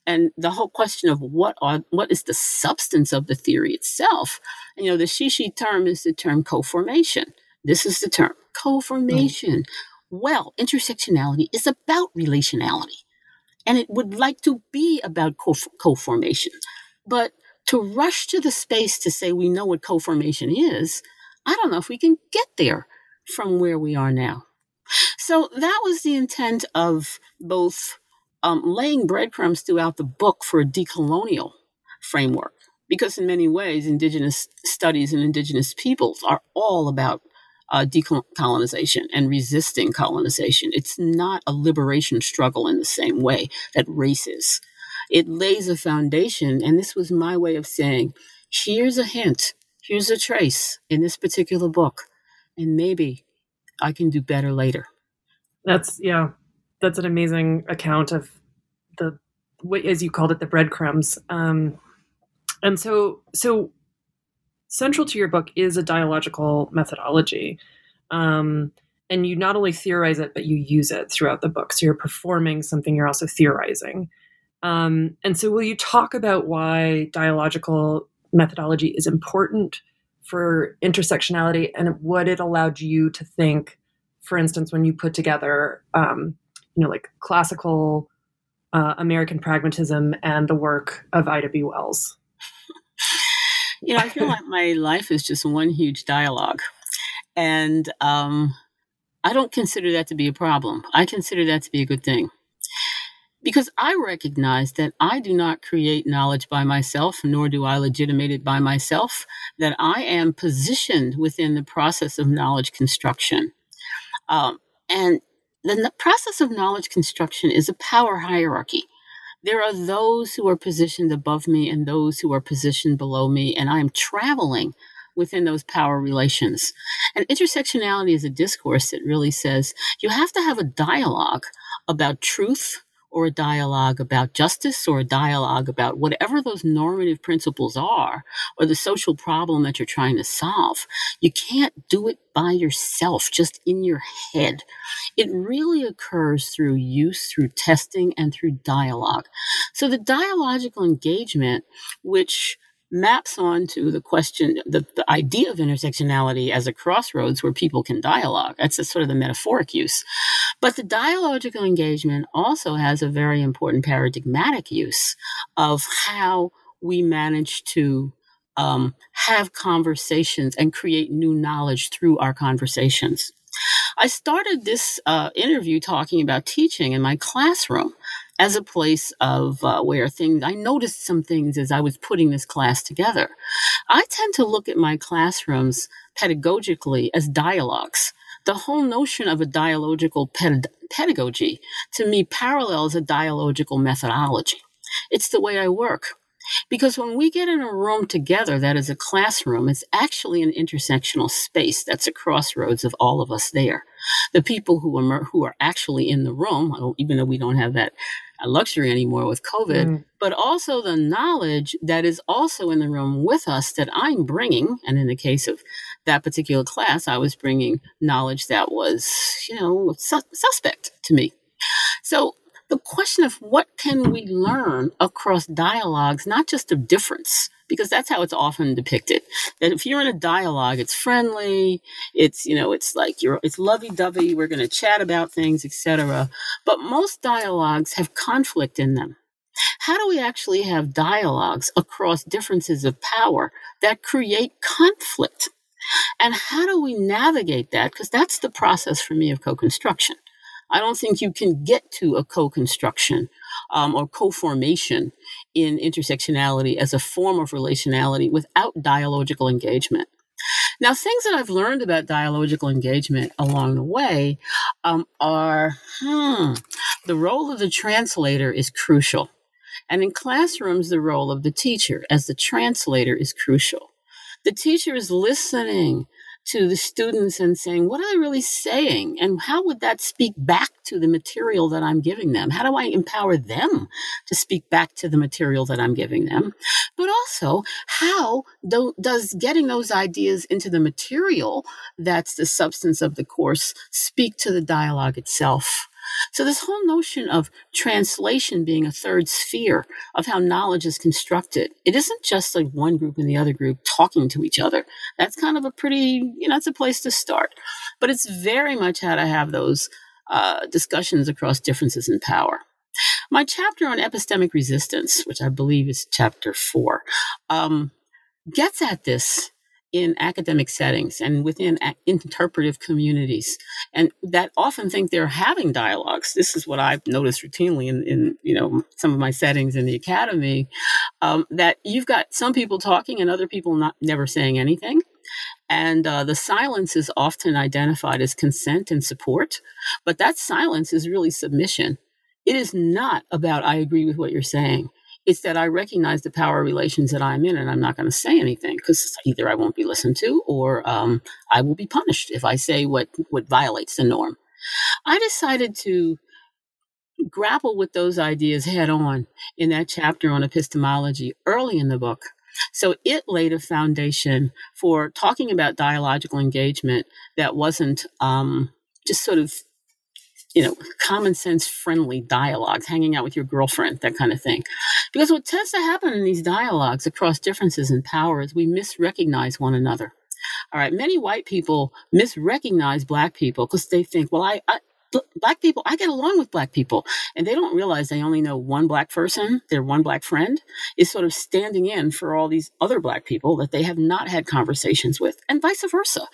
And 0.05 0.31
the 0.37 0.51
whole 0.51 0.69
question 0.69 1.09
of 1.09 1.19
what 1.21 1.57
are 1.61 1.81
what 1.89 2.11
is 2.11 2.23
the 2.23 2.33
substance 2.33 3.13
of 3.13 3.27
the 3.27 3.35
theory 3.35 3.73
itself 3.73 4.39
and, 4.75 4.85
you 4.85 4.91
know 4.91 4.97
the 4.97 5.05
shishi 5.05 5.55
term 5.55 5.87
is 5.87 6.03
the 6.03 6.13
term 6.13 6.43
co-formation. 6.43 7.33
This 7.63 7.85
is 7.85 7.99
the 7.99 8.09
term 8.09 8.33
co-formation. 8.53 9.63
Mm-hmm. 9.63 10.17
Well 10.17 10.53
intersectionality 10.59 11.47
is 11.53 11.67
about 11.67 12.09
relationality 12.17 13.03
and 13.65 13.77
it 13.77 13.87
would 13.89 14.13
like 14.15 14.41
to 14.41 14.61
be 14.71 15.01
about 15.03 15.37
co- 15.37 15.53
co-formation. 15.81 16.53
But 17.05 17.33
to 17.67 17.81
rush 17.81 18.27
to 18.27 18.39
the 18.39 18.51
space 18.51 18.97
to 18.99 19.11
say 19.11 19.31
we 19.33 19.49
know 19.49 19.65
what 19.65 19.81
co-formation 19.81 20.55
is, 20.55 21.03
I 21.45 21.55
don't 21.55 21.71
know 21.71 21.77
if 21.77 21.89
we 21.89 21.97
can 21.97 22.17
get 22.31 22.47
there 22.57 22.87
from 23.35 23.59
where 23.59 23.79
we 23.79 23.95
are 23.95 24.11
now. 24.11 24.45
So 25.17 25.49
that 25.55 25.81
was 25.83 26.01
the 26.01 26.15
intent 26.15 26.65
of 26.75 27.19
both 27.39 27.99
um, 28.43 28.61
laying 28.63 29.07
breadcrumbs 29.07 29.61
throughout 29.61 29.97
the 29.97 30.03
book 30.03 30.43
for 30.43 30.59
a 30.59 30.65
decolonial 30.65 31.51
framework, 32.01 32.53
because 32.87 33.17
in 33.17 33.25
many 33.27 33.47
ways, 33.47 33.87
Indigenous 33.87 34.47
studies 34.65 35.13
and 35.13 35.21
Indigenous 35.21 35.73
peoples 35.73 36.23
are 36.27 36.41
all 36.53 36.87
about 36.87 37.21
uh, 37.69 37.85
decolonization 37.85 39.05
and 39.13 39.29
resisting 39.29 39.91
colonization. 39.91 40.69
It's 40.73 40.97
not 40.97 41.43
a 41.45 41.53
liberation 41.53 42.21
struggle 42.21 42.67
in 42.67 42.79
the 42.79 42.85
same 42.85 43.21
way 43.21 43.49
that 43.75 43.85
race 43.87 44.27
is 44.27 44.61
it 45.09 45.27
lays 45.27 45.69
a 45.69 45.77
foundation. 45.77 46.61
And 46.63 46.77
this 46.77 46.95
was 46.95 47.11
my 47.11 47.37
way 47.37 47.55
of 47.55 47.67
saying, 47.67 48.13
here's 48.49 48.97
a 48.97 49.05
hint, 49.05 49.53
here's 49.81 50.09
a 50.09 50.17
trace 50.17 50.79
in 50.89 51.01
this 51.01 51.17
particular 51.17 51.69
book, 51.69 52.03
and 52.57 52.75
maybe 52.75 53.23
I 53.81 53.91
can 53.91 54.09
do 54.09 54.21
better 54.21 54.51
later. 54.51 54.87
That's, 55.65 55.99
yeah, 56.01 56.29
that's 56.81 56.99
an 56.99 57.05
amazing 57.05 57.65
account 57.67 58.11
of 58.11 58.31
the, 58.97 59.17
what 59.61 59.85
as 59.85 60.01
you 60.01 60.09
called 60.09 60.31
it, 60.31 60.39
the 60.39 60.45
breadcrumbs. 60.45 61.17
Um, 61.29 61.77
and 62.63 62.79
so, 62.79 63.21
so 63.33 63.71
central 64.67 65.05
to 65.07 65.17
your 65.17 65.27
book 65.27 65.49
is 65.55 65.77
a 65.77 65.83
dialogical 65.83 66.69
methodology. 66.71 67.59
Um, 68.11 68.71
and 69.09 69.25
you 69.25 69.35
not 69.35 69.55
only 69.55 69.71
theorize 69.71 70.19
it, 70.19 70.33
but 70.33 70.45
you 70.45 70.57
use 70.57 70.91
it 70.91 71.11
throughout 71.11 71.41
the 71.41 71.49
book. 71.49 71.73
So 71.73 71.85
you're 71.85 71.93
performing 71.93 72.61
something, 72.61 72.95
you're 72.95 73.07
also 73.07 73.25
theorizing. 73.25 74.09
Um, 74.63 75.15
and 75.23 75.37
so, 75.37 75.51
will 75.51 75.61
you 75.61 75.75
talk 75.75 76.13
about 76.13 76.47
why 76.47 77.09
dialogical 77.13 78.07
methodology 78.33 78.89
is 78.89 79.07
important 79.07 79.81
for 80.27 80.77
intersectionality 80.83 81.71
and 81.75 81.99
what 82.01 82.27
it 82.27 82.39
allowed 82.39 82.79
you 82.79 83.09
to 83.11 83.23
think, 83.23 83.79
for 84.21 84.37
instance, 84.37 84.71
when 84.71 84.83
you 84.83 84.93
put 84.93 85.13
together, 85.13 85.81
um, 85.93 86.35
you 86.75 86.83
know, 86.83 86.89
like 86.89 87.09
classical 87.19 88.09
uh, 88.73 88.93
American 88.97 89.39
pragmatism 89.39 90.13
and 90.21 90.47
the 90.47 90.55
work 90.55 91.05
of 91.13 91.27
Ida 91.27 91.49
B. 91.49 91.63
Wells? 91.63 92.17
You 93.83 93.93
know, 93.93 93.99
I 93.99 94.09
feel 94.09 94.25
like 94.27 94.43
my 94.47 94.73
life 94.73 95.11
is 95.11 95.21
just 95.21 95.45
one 95.45 95.69
huge 95.69 96.05
dialogue. 96.05 96.61
And 97.35 97.87
um, 98.01 98.55
I 99.23 99.33
don't 99.33 99.51
consider 99.51 99.91
that 99.91 100.07
to 100.07 100.15
be 100.15 100.27
a 100.27 100.33
problem. 100.33 100.83
I 100.95 101.05
consider 101.05 101.45
that 101.45 101.61
to 101.61 101.71
be 101.71 101.83
a 101.83 101.85
good 101.85 102.03
thing 102.03 102.31
because 103.43 103.69
I 103.77 103.97
recognize 104.03 104.73
that 104.73 104.93
I 104.99 105.19
do 105.19 105.33
not 105.33 105.61
create 105.61 106.07
knowledge 106.07 106.49
by 106.49 106.63
myself, 106.63 107.19
nor 107.23 107.49
do 107.49 107.65
I 107.65 107.77
legitimate 107.77 108.31
it 108.31 108.43
by 108.43 108.59
myself, 108.59 109.25
that 109.59 109.75
I 109.79 110.01
am 110.03 110.33
positioned 110.33 111.15
within 111.17 111.55
the 111.55 111.63
process 111.63 112.17
of 112.19 112.27
knowledge 112.27 112.71
construction. 112.71 113.53
Um, 114.29 114.57
and 114.89 115.21
the 115.63 115.91
process 115.97 116.41
of 116.41 116.51
knowledge 116.51 116.89
construction 116.89 117.51
is 117.51 117.69
a 117.69 117.73
power 117.73 118.19
hierarchy. 118.19 118.83
There 119.43 119.61
are 119.61 119.73
those 119.73 120.33
who 120.33 120.47
are 120.47 120.57
positioned 120.57 121.11
above 121.11 121.47
me 121.47 121.69
and 121.69 121.85
those 121.85 122.19
who 122.19 122.33
are 122.33 122.41
positioned 122.41 122.97
below 122.97 123.29
me, 123.29 123.55
and 123.55 123.69
I 123.69 123.79
am 123.79 123.89
traveling 123.89 124.73
within 125.15 125.45
those 125.45 125.63
power 125.63 125.99
relations. 125.99 126.73
And 127.15 127.27
intersectionality 127.27 128.13
is 128.13 128.23
a 128.23 128.29
discourse 128.29 128.91
that 128.91 129.01
really 129.05 129.31
says 129.31 129.73
you 130.01 130.09
have 130.09 130.31
to 130.33 130.41
have 130.41 130.59
a 130.59 130.63
dialogue 130.63 131.45
about 131.87 132.21
truth, 132.21 132.83
or 133.11 133.25
a 133.25 133.31
dialogue 133.31 133.99
about 133.99 134.33
justice 134.33 134.87
or 134.87 134.99
a 134.99 135.03
dialogue 135.03 135.69
about 135.69 135.97
whatever 135.97 136.41
those 136.41 136.63
normative 136.63 137.21
principles 137.21 137.77
are 137.77 138.23
or 138.57 138.65
the 138.65 138.75
social 138.75 139.15
problem 139.15 139.63
that 139.63 139.79
you're 139.79 139.85
trying 139.85 140.17
to 140.17 140.23
solve. 140.23 140.87
You 141.21 141.31
can't 141.31 141.87
do 141.89 142.07
it 142.07 142.19
by 142.33 142.51
yourself, 142.51 143.29
just 143.31 143.59
in 143.65 143.83
your 143.83 144.01
head. 144.33 144.63
It 145.17 145.29
really 145.31 145.83
occurs 145.83 146.49
through 146.49 146.75
use, 146.75 147.31
through 147.31 147.49
testing, 147.49 148.13
and 148.17 148.33
through 148.33 148.59
dialogue. 148.63 149.25
So 149.73 149.89
the 149.89 149.97
dialogical 149.97 150.83
engagement, 150.83 151.65
which 152.03 152.57
maps 152.91 153.37
onto 153.37 153.91
the 153.91 154.01
question, 154.01 154.59
the, 154.65 154.85
the 154.95 155.09
idea 155.09 155.51
of 155.51 155.57
intersectionality 155.57 156.51
as 156.51 156.67
a 156.67 156.73
crossroads 156.73 157.43
where 157.43 157.53
people 157.53 157.83
can 157.83 158.01
dialogue. 158.01 158.55
That's 158.57 158.79
a, 158.79 158.85
sort 158.85 159.03
of 159.03 159.09
the 159.09 159.15
metaphoric 159.15 159.73
use. 159.73 160.03
But 160.61 160.75
the 160.75 160.83
dialogical 160.83 161.63
engagement 161.63 162.25
also 162.33 162.75
has 162.75 163.01
a 163.01 163.09
very 163.09 163.41
important 163.41 163.85
paradigmatic 163.85 164.71
use 164.71 165.15
of 165.57 165.85
how 166.05 166.51
we 166.81 167.01
manage 167.01 167.63
to 167.65 168.13
um, 168.55 168.95
have 169.11 169.53
conversations 169.53 170.55
and 170.55 170.73
create 170.73 171.11
new 171.11 171.33
knowledge 171.33 171.89
through 171.89 172.17
our 172.17 172.33
conversations. 172.33 173.31
I 173.97 174.07
started 174.07 174.63
this 174.63 174.99
uh, 175.05 175.31
interview 175.35 175.79
talking 175.79 176.21
about 176.21 176.45
teaching 176.45 176.91
in 176.91 177.01
my 177.01 177.15
classroom 177.15 177.93
as 178.39 178.55
a 178.55 178.63
place 178.63 179.13
of 179.21 179.63
uh, 179.63 179.81
where 179.83 180.09
things, 180.09 180.43
I 180.43 180.53
noticed 180.53 181.05
some 181.05 181.23
things 181.23 181.57
as 181.57 181.71
I 181.71 181.81
was 181.81 181.97
putting 181.97 182.31
this 182.31 182.45
class 182.45 182.83
together. 182.83 183.29
I 183.89 184.05
tend 184.09 184.33
to 184.35 184.45
look 184.45 184.69
at 184.69 184.77
my 184.77 184.97
classrooms 184.97 185.89
pedagogically 186.19 187.09
as 187.13 187.27
dialogues. 187.27 188.13
The 188.45 188.53
whole 188.55 188.83
notion 188.83 189.27
of 189.27 189.41
a 189.41 189.45
dialogical 189.45 190.27
ped- 190.27 190.67
pedagogy 190.91 191.59
to 191.93 192.07
me 192.07 192.23
parallels 192.25 192.95
a 192.95 193.01
dialogical 193.01 193.77
methodology. 193.79 194.57
It's 195.11 195.29
the 195.29 195.41
way 195.41 195.59
I 195.59 195.69
work. 195.69 196.15
Because 196.69 196.97
when 196.97 197.17
we 197.17 197.31
get 197.31 197.49
in 197.49 197.61
a 197.61 197.73
room 197.73 198.07
together 198.07 198.59
that 198.59 198.77
is 198.77 198.89
a 198.89 198.95
classroom, 198.95 199.69
it's 199.69 199.83
actually 199.93 200.43
an 200.43 200.53
intersectional 200.57 201.29
space 201.29 201.83
that's 201.83 202.07
a 202.07 202.11
crossroads 202.13 202.83
of 202.85 202.95
all 202.99 203.21
of 203.21 203.31
us 203.31 203.51
there. 203.51 203.85
The 204.33 204.43
people 204.43 204.79
who 204.79 204.97
are 204.97 205.23
who 205.25 205.45
are 205.45 205.55
actually 205.59 206.09
in 206.09 206.23
the 206.23 206.33
room, 206.33 206.93
even 206.97 207.17
though 207.17 207.25
we 207.25 207.37
don't 207.37 207.57
have 207.57 207.73
that 207.73 207.93
luxury 208.45 208.91
anymore 208.91 209.25
with 209.25 209.41
COVID, 209.43 209.85
mm. 209.85 210.03
but 210.19 210.33
also 210.33 210.81
the 210.81 210.95
knowledge 210.95 211.75
that 211.81 212.05
is 212.05 212.21
also 212.27 212.69
in 212.69 212.79
the 212.79 212.89
room 212.89 213.25
with 213.25 213.47
us 213.47 213.71
that 213.73 213.89
I'm 213.93 214.25
bringing. 214.25 214.77
And 214.85 214.97
in 214.97 215.07
the 215.07 215.15
case 215.15 215.47
of 215.47 215.61
that 216.05 216.23
particular 216.23 216.63
class, 216.63 217.07
I 217.07 217.17
was 217.17 217.35
bringing 217.35 217.81
knowledge 217.99 218.47
that 218.47 218.71
was, 218.71 219.11
you 219.49 219.55
know, 219.55 219.95
su- 219.97 220.21
suspect 220.33 220.91
to 221.05 221.13
me. 221.13 221.33
So 222.03 222.35
the 222.69 222.77
question 222.77 223.23
of 223.23 223.35
what 223.35 223.67
can 223.77 224.11
we 224.11 224.25
learn 224.27 224.91
across 224.99 225.47
dialogues, 225.47 226.27
not 226.27 226.47
just 226.47 226.71
of 226.71 226.87
difference, 226.87 227.49
because 227.69 227.89
that's 227.89 228.09
how 228.09 228.21
it's 228.21 228.33
often 228.33 228.75
depicted. 228.75 229.23
That 229.61 229.71
if 229.71 229.85
you're 229.85 230.01
in 230.01 230.07
a 230.07 230.13
dialogue, 230.13 230.79
it's 230.79 230.93
friendly, 230.93 231.81
it's 232.13 232.45
you 232.45 232.55
know, 232.55 232.71
it's 232.73 232.95
like 232.95 233.21
you're 233.21 233.39
it's 233.43 233.59
lovey-dovey, 233.59 234.35
we're 234.35 234.47
going 234.47 234.59
to 234.59 234.67
chat 234.67 235.01
about 235.01 235.31
things, 235.31 235.65
etc. 235.65 236.29
But 236.65 236.79
most 236.79 237.21
dialogues 237.21 237.93
have 237.93 238.13
conflict 238.13 238.79
in 238.79 238.95
them. 238.95 239.17
How 239.79 239.97
do 239.97 240.07
we 240.07 240.19
actually 240.19 240.63
have 240.63 240.93
dialogues 240.93 241.71
across 241.75 242.23
differences 242.23 242.85
of 242.85 243.01
power 243.01 243.51
that 243.81 244.03
create 244.03 244.53
conflict? 244.61 245.49
And 246.19 246.33
how 246.33 246.65
do 246.65 246.81
we 246.81 246.93
navigate 246.93 247.71
that? 247.71 247.91
Because 247.91 248.09
that's 248.09 248.39
the 248.39 248.49
process 248.49 249.01
for 249.01 249.13
me 249.13 249.31
of 249.31 249.41
co 249.41 249.55
construction. 249.55 250.15
I 250.71 250.79
don't 250.79 250.97
think 250.97 251.21
you 251.21 251.31
can 251.31 251.63
get 251.63 251.91
to 251.93 252.15
a 252.15 252.25
co 252.25 252.49
construction 252.49 253.29
um, 253.71 253.95
or 253.95 254.07
co 254.07 254.31
formation 254.31 255.11
in 255.53 255.77
intersectionality 255.77 256.77
as 256.77 256.93
a 256.93 256.99
form 256.99 257.39
of 257.39 257.51
relationality 257.51 258.31
without 258.31 258.73
dialogical 258.81 259.47
engagement. 259.47 260.07
Now, 260.79 260.93
things 260.93 261.23
that 261.23 261.33
I've 261.33 261.49
learned 261.49 261.81
about 261.81 262.05
dialogical 262.05 262.69
engagement 262.69 263.31
along 263.39 263.75
the 263.75 263.83
way 263.83 264.37
um, 264.83 265.05
are 265.19 265.77
hmm, 265.99 266.53
the 267.07 267.15
role 267.15 267.51
of 267.51 267.59
the 267.59 267.69
translator 267.69 268.51
is 268.51 268.69
crucial. 268.69 269.29
And 269.89 270.03
in 270.03 270.11
classrooms, 270.11 270.89
the 270.89 271.01
role 271.01 271.31
of 271.31 271.43
the 271.43 271.51
teacher 271.51 272.03
as 272.09 272.27
the 272.27 272.35
translator 272.35 273.15
is 273.15 273.33
crucial. 273.33 273.93
The 274.43 274.51
teacher 274.51 274.93
is 274.93 275.09
listening 275.09 276.05
to 276.47 276.67
the 276.67 276.77
students 276.77 277.39
and 277.39 277.57
saying, 277.57 277.87
what 277.87 277.99
are 277.99 278.11
they 278.11 278.17
really 278.17 278.41
saying? 278.41 279.17
And 279.19 279.41
how 279.41 279.63
would 279.65 279.81
that 279.81 279.99
speak 279.99 280.33
back 280.37 280.69
to 280.85 280.99
the 280.99 281.07
material 281.07 281.67
that 281.69 281.83
I'm 281.83 281.99
giving 281.99 282.31
them? 282.31 282.51
How 282.51 282.63
do 282.63 282.77
I 282.77 282.85
empower 282.85 283.35
them 283.37 283.89
to 284.27 284.35
speak 284.35 284.69
back 284.69 284.95
to 284.95 285.09
the 285.09 285.17
material 285.17 285.65
that 285.65 285.79
I'm 285.79 285.93
giving 285.93 286.25
them? 286.25 286.53
But 286.95 287.09
also, 287.09 287.63
how 287.87 288.43
do, 288.67 288.93
does 288.99 289.35
getting 289.37 289.67
those 289.67 289.91
ideas 289.91 290.45
into 290.45 290.69
the 290.69 290.79
material 290.79 291.65
that's 291.97 292.35
the 292.35 292.45
substance 292.45 293.01
of 293.01 293.15
the 293.15 293.25
course 293.25 293.73
speak 293.91 294.37
to 294.37 294.51
the 294.53 294.61
dialogue 294.61 295.17
itself? 295.17 295.89
So, 296.31 296.43
this 296.43 296.63
whole 296.65 296.85
notion 296.85 297.29
of 297.29 297.49
translation 297.73 298.65
being 298.65 298.85
a 298.85 298.91
third 298.91 299.27
sphere 299.29 299.85
of 300.15 300.25
how 300.25 300.39
knowledge 300.39 300.85
is 300.85 300.97
constructed, 300.97 301.71
it 301.85 301.95
isn't 301.95 302.23
just 302.23 302.55
like 302.55 302.69
one 302.71 302.97
group 302.97 303.17
and 303.17 303.29
the 303.29 303.37
other 303.37 303.53
group 303.53 303.79
talking 303.83 304.29
to 304.29 304.43
each 304.43 304.59
other. 304.59 304.85
That's 305.17 305.35
kind 305.35 305.57
of 305.57 305.65
a 305.65 305.71
pretty, 305.71 306.33
you 306.37 306.47
know, 306.47 306.57
it's 306.57 306.67
a 306.67 306.73
place 306.73 307.01
to 307.01 307.11
start. 307.11 307.53
But 307.99 308.09
it's 308.09 308.29
very 308.29 308.75
much 308.75 309.01
how 309.01 309.15
to 309.15 309.25
have 309.25 309.51
those 309.51 309.89
uh, 310.29 310.65
discussions 310.67 311.27
across 311.27 311.59
differences 311.59 312.09
in 312.09 312.19
power. 312.19 312.61
My 313.29 313.43
chapter 313.43 313.87
on 313.87 313.99
epistemic 313.99 314.53
resistance, 314.53 315.23
which 315.25 315.41
I 315.41 315.49
believe 315.49 315.87
is 315.87 316.07
chapter 316.09 316.53
four, 316.53 317.03
um, 317.49 317.91
gets 318.53 318.81
at 318.81 319.03
this 319.03 319.51
in 320.03 320.15
academic 320.19 320.69
settings 320.69 321.21
and 321.21 321.43
within 321.43 321.79
interpretive 322.05 322.79
communities. 322.79 323.57
And 323.93 324.11
that 324.23 324.51
often 324.57 324.89
think 324.89 325.11
they're 325.11 325.27
having 325.27 325.71
dialogues. 325.71 326.33
This 326.35 326.55
is 326.55 326.67
what 326.67 326.79
i've 326.79 327.01
noticed 327.07 327.43
routinely 327.43 327.87
in, 327.87 328.03
in 328.07 328.37
you 328.43 328.55
know 328.55 328.83
some 328.95 329.13
of 329.13 329.19
my 329.19 329.31
settings 329.31 329.75
in 329.75 329.85
the 329.85 329.95
academy 329.95 330.69
um, 331.21 331.45
that 331.51 331.77
you've 331.83 332.05
got 332.05 332.33
some 332.33 332.53
people 332.53 332.79
talking 332.79 333.21
and 333.21 333.29
other 333.29 333.47
people 333.47 333.75
not 333.75 333.95
never 334.01 334.27
saying 334.27 334.59
anything. 334.59 335.01
And 335.69 336.07
uh, 336.07 336.23
the 336.23 336.35
silence 336.35 336.95
is 336.95 337.11
often 337.17 337.55
identified 337.55 338.21
as 338.21 338.35
consent 338.35 338.91
and 338.91 339.03
support 339.03 339.61
but 340.05 340.17
that 340.19 340.37
silence 340.37 340.93
is 340.93 341.09
really 341.09 341.31
submission. 341.31 341.97
It 342.45 342.55
is 342.55 342.73
not 342.73 343.23
about 343.31 343.65
i 343.65 343.75
agree 343.75 344.05
with 344.05 344.17
what 344.17 344.31
you're 344.31 344.41
saying 344.41 344.89
it's 345.27 345.41
that 345.41 345.57
I 345.57 345.67
recognize 345.67 346.21
the 346.21 346.31
power 346.31 346.63
relations 346.63 347.11
that 347.11 347.21
I'm 347.21 347.43
in 347.43 347.57
and 347.57 347.69
I'm 347.69 347.81
not 347.81 347.97
going 347.97 348.05
to 348.07 348.11
say 348.11 348.39
anything 348.39 348.77
because 348.77 349.13
either 349.25 349.49
I 349.49 349.55
won't 349.55 349.75
be 349.75 349.83
listened 349.83 350.15
to 350.17 350.41
or 350.47 350.87
um, 350.89 351.21
I 351.51 351.61
will 351.61 351.75
be 351.75 351.85
punished 351.85 352.31
if 352.31 352.45
I 352.45 352.55
say 352.55 352.85
what, 352.85 353.09
what 353.29 353.47
violates 353.47 353.97
the 353.97 354.05
norm. 354.05 354.37
I 355.05 355.19
decided 355.19 355.75
to 355.79 356.17
grapple 357.29 357.75
with 357.75 357.91
those 357.91 358.17
ideas 358.17 358.65
head 358.65 358.89
on 358.89 359.27
in 359.57 359.69
that 359.71 359.89
chapter 359.89 360.31
on 360.31 360.43
epistemology 360.43 361.33
early 361.45 361.77
in 361.77 361.89
the 361.89 361.99
book. 361.99 362.23
So 362.71 362.95
it 363.03 363.25
laid 363.27 363.51
a 363.51 363.59
foundation 363.59 364.51
for 364.75 365.09
talking 365.09 365.51
about 365.51 365.75
dialogical 365.75 366.39
engagement 366.39 367.05
that 367.35 367.55
wasn't 367.55 368.05
um, 368.21 368.71
just 369.05 369.23
sort 369.23 369.39
of 369.39 369.53
you 370.53 370.63
know, 370.63 370.75
common 371.05 371.35
sense 371.35 371.67
friendly 371.67 372.21
dialogues, 372.21 372.87
hanging 372.87 373.15
out 373.15 373.23
with 373.23 373.35
your 373.35 373.45
girlfriend, 373.45 373.99
that 374.01 374.17
kind 374.17 374.31
of 374.31 374.41
thing. 374.41 374.63
Because 375.13 375.31
what 375.31 375.45
tends 375.45 375.71
to 375.71 375.77
happen 375.77 376.13
in 376.13 376.23
these 376.23 376.41
dialogues 376.41 377.05
across 377.05 377.39
differences 377.39 377.91
in 377.91 378.01
power 378.03 378.41
is 378.41 378.55
we 378.55 378.65
misrecognize 378.65 379.59
one 379.59 379.73
another. 379.73 380.13
All 380.73 380.79
right, 380.79 380.93
many 380.93 381.17
white 381.17 381.45
people 381.45 381.93
misrecognize 382.13 383.05
black 383.05 383.33
people 383.33 383.67
because 383.67 383.87
they 383.87 384.03
think, 384.03 384.31
well, 384.31 384.43
I, 384.43 384.61
I 384.67 384.79
black 385.39 385.61
people, 385.61 385.83
I 385.85 385.95
get 385.95 386.09
along 386.09 386.37
with 386.37 386.51
black 386.51 386.71
people. 386.71 387.05
And 387.35 387.45
they 387.45 387.53
don't 387.53 387.75
realize 387.75 388.09
they 388.09 388.21
only 388.21 388.41
know 388.41 388.57
one 388.57 388.87
black 388.87 389.09
person, 389.09 389.61
their 389.69 389.83
one 389.83 390.03
black 390.03 390.23
friend, 390.23 390.61
is 390.97 391.11
sort 391.11 391.25
of 391.25 391.33
standing 391.33 391.85
in 391.85 392.11
for 392.11 392.35
all 392.35 392.47
these 392.47 392.71
other 392.81 392.99
black 392.99 393.25
people 393.25 393.55
that 393.57 393.71
they 393.71 393.83
have 393.83 393.97
not 393.97 394.27
had 394.27 394.45
conversations 394.45 395.19
with, 395.19 395.37
and 395.47 395.61
vice 395.61 395.83
versa. 395.89 396.27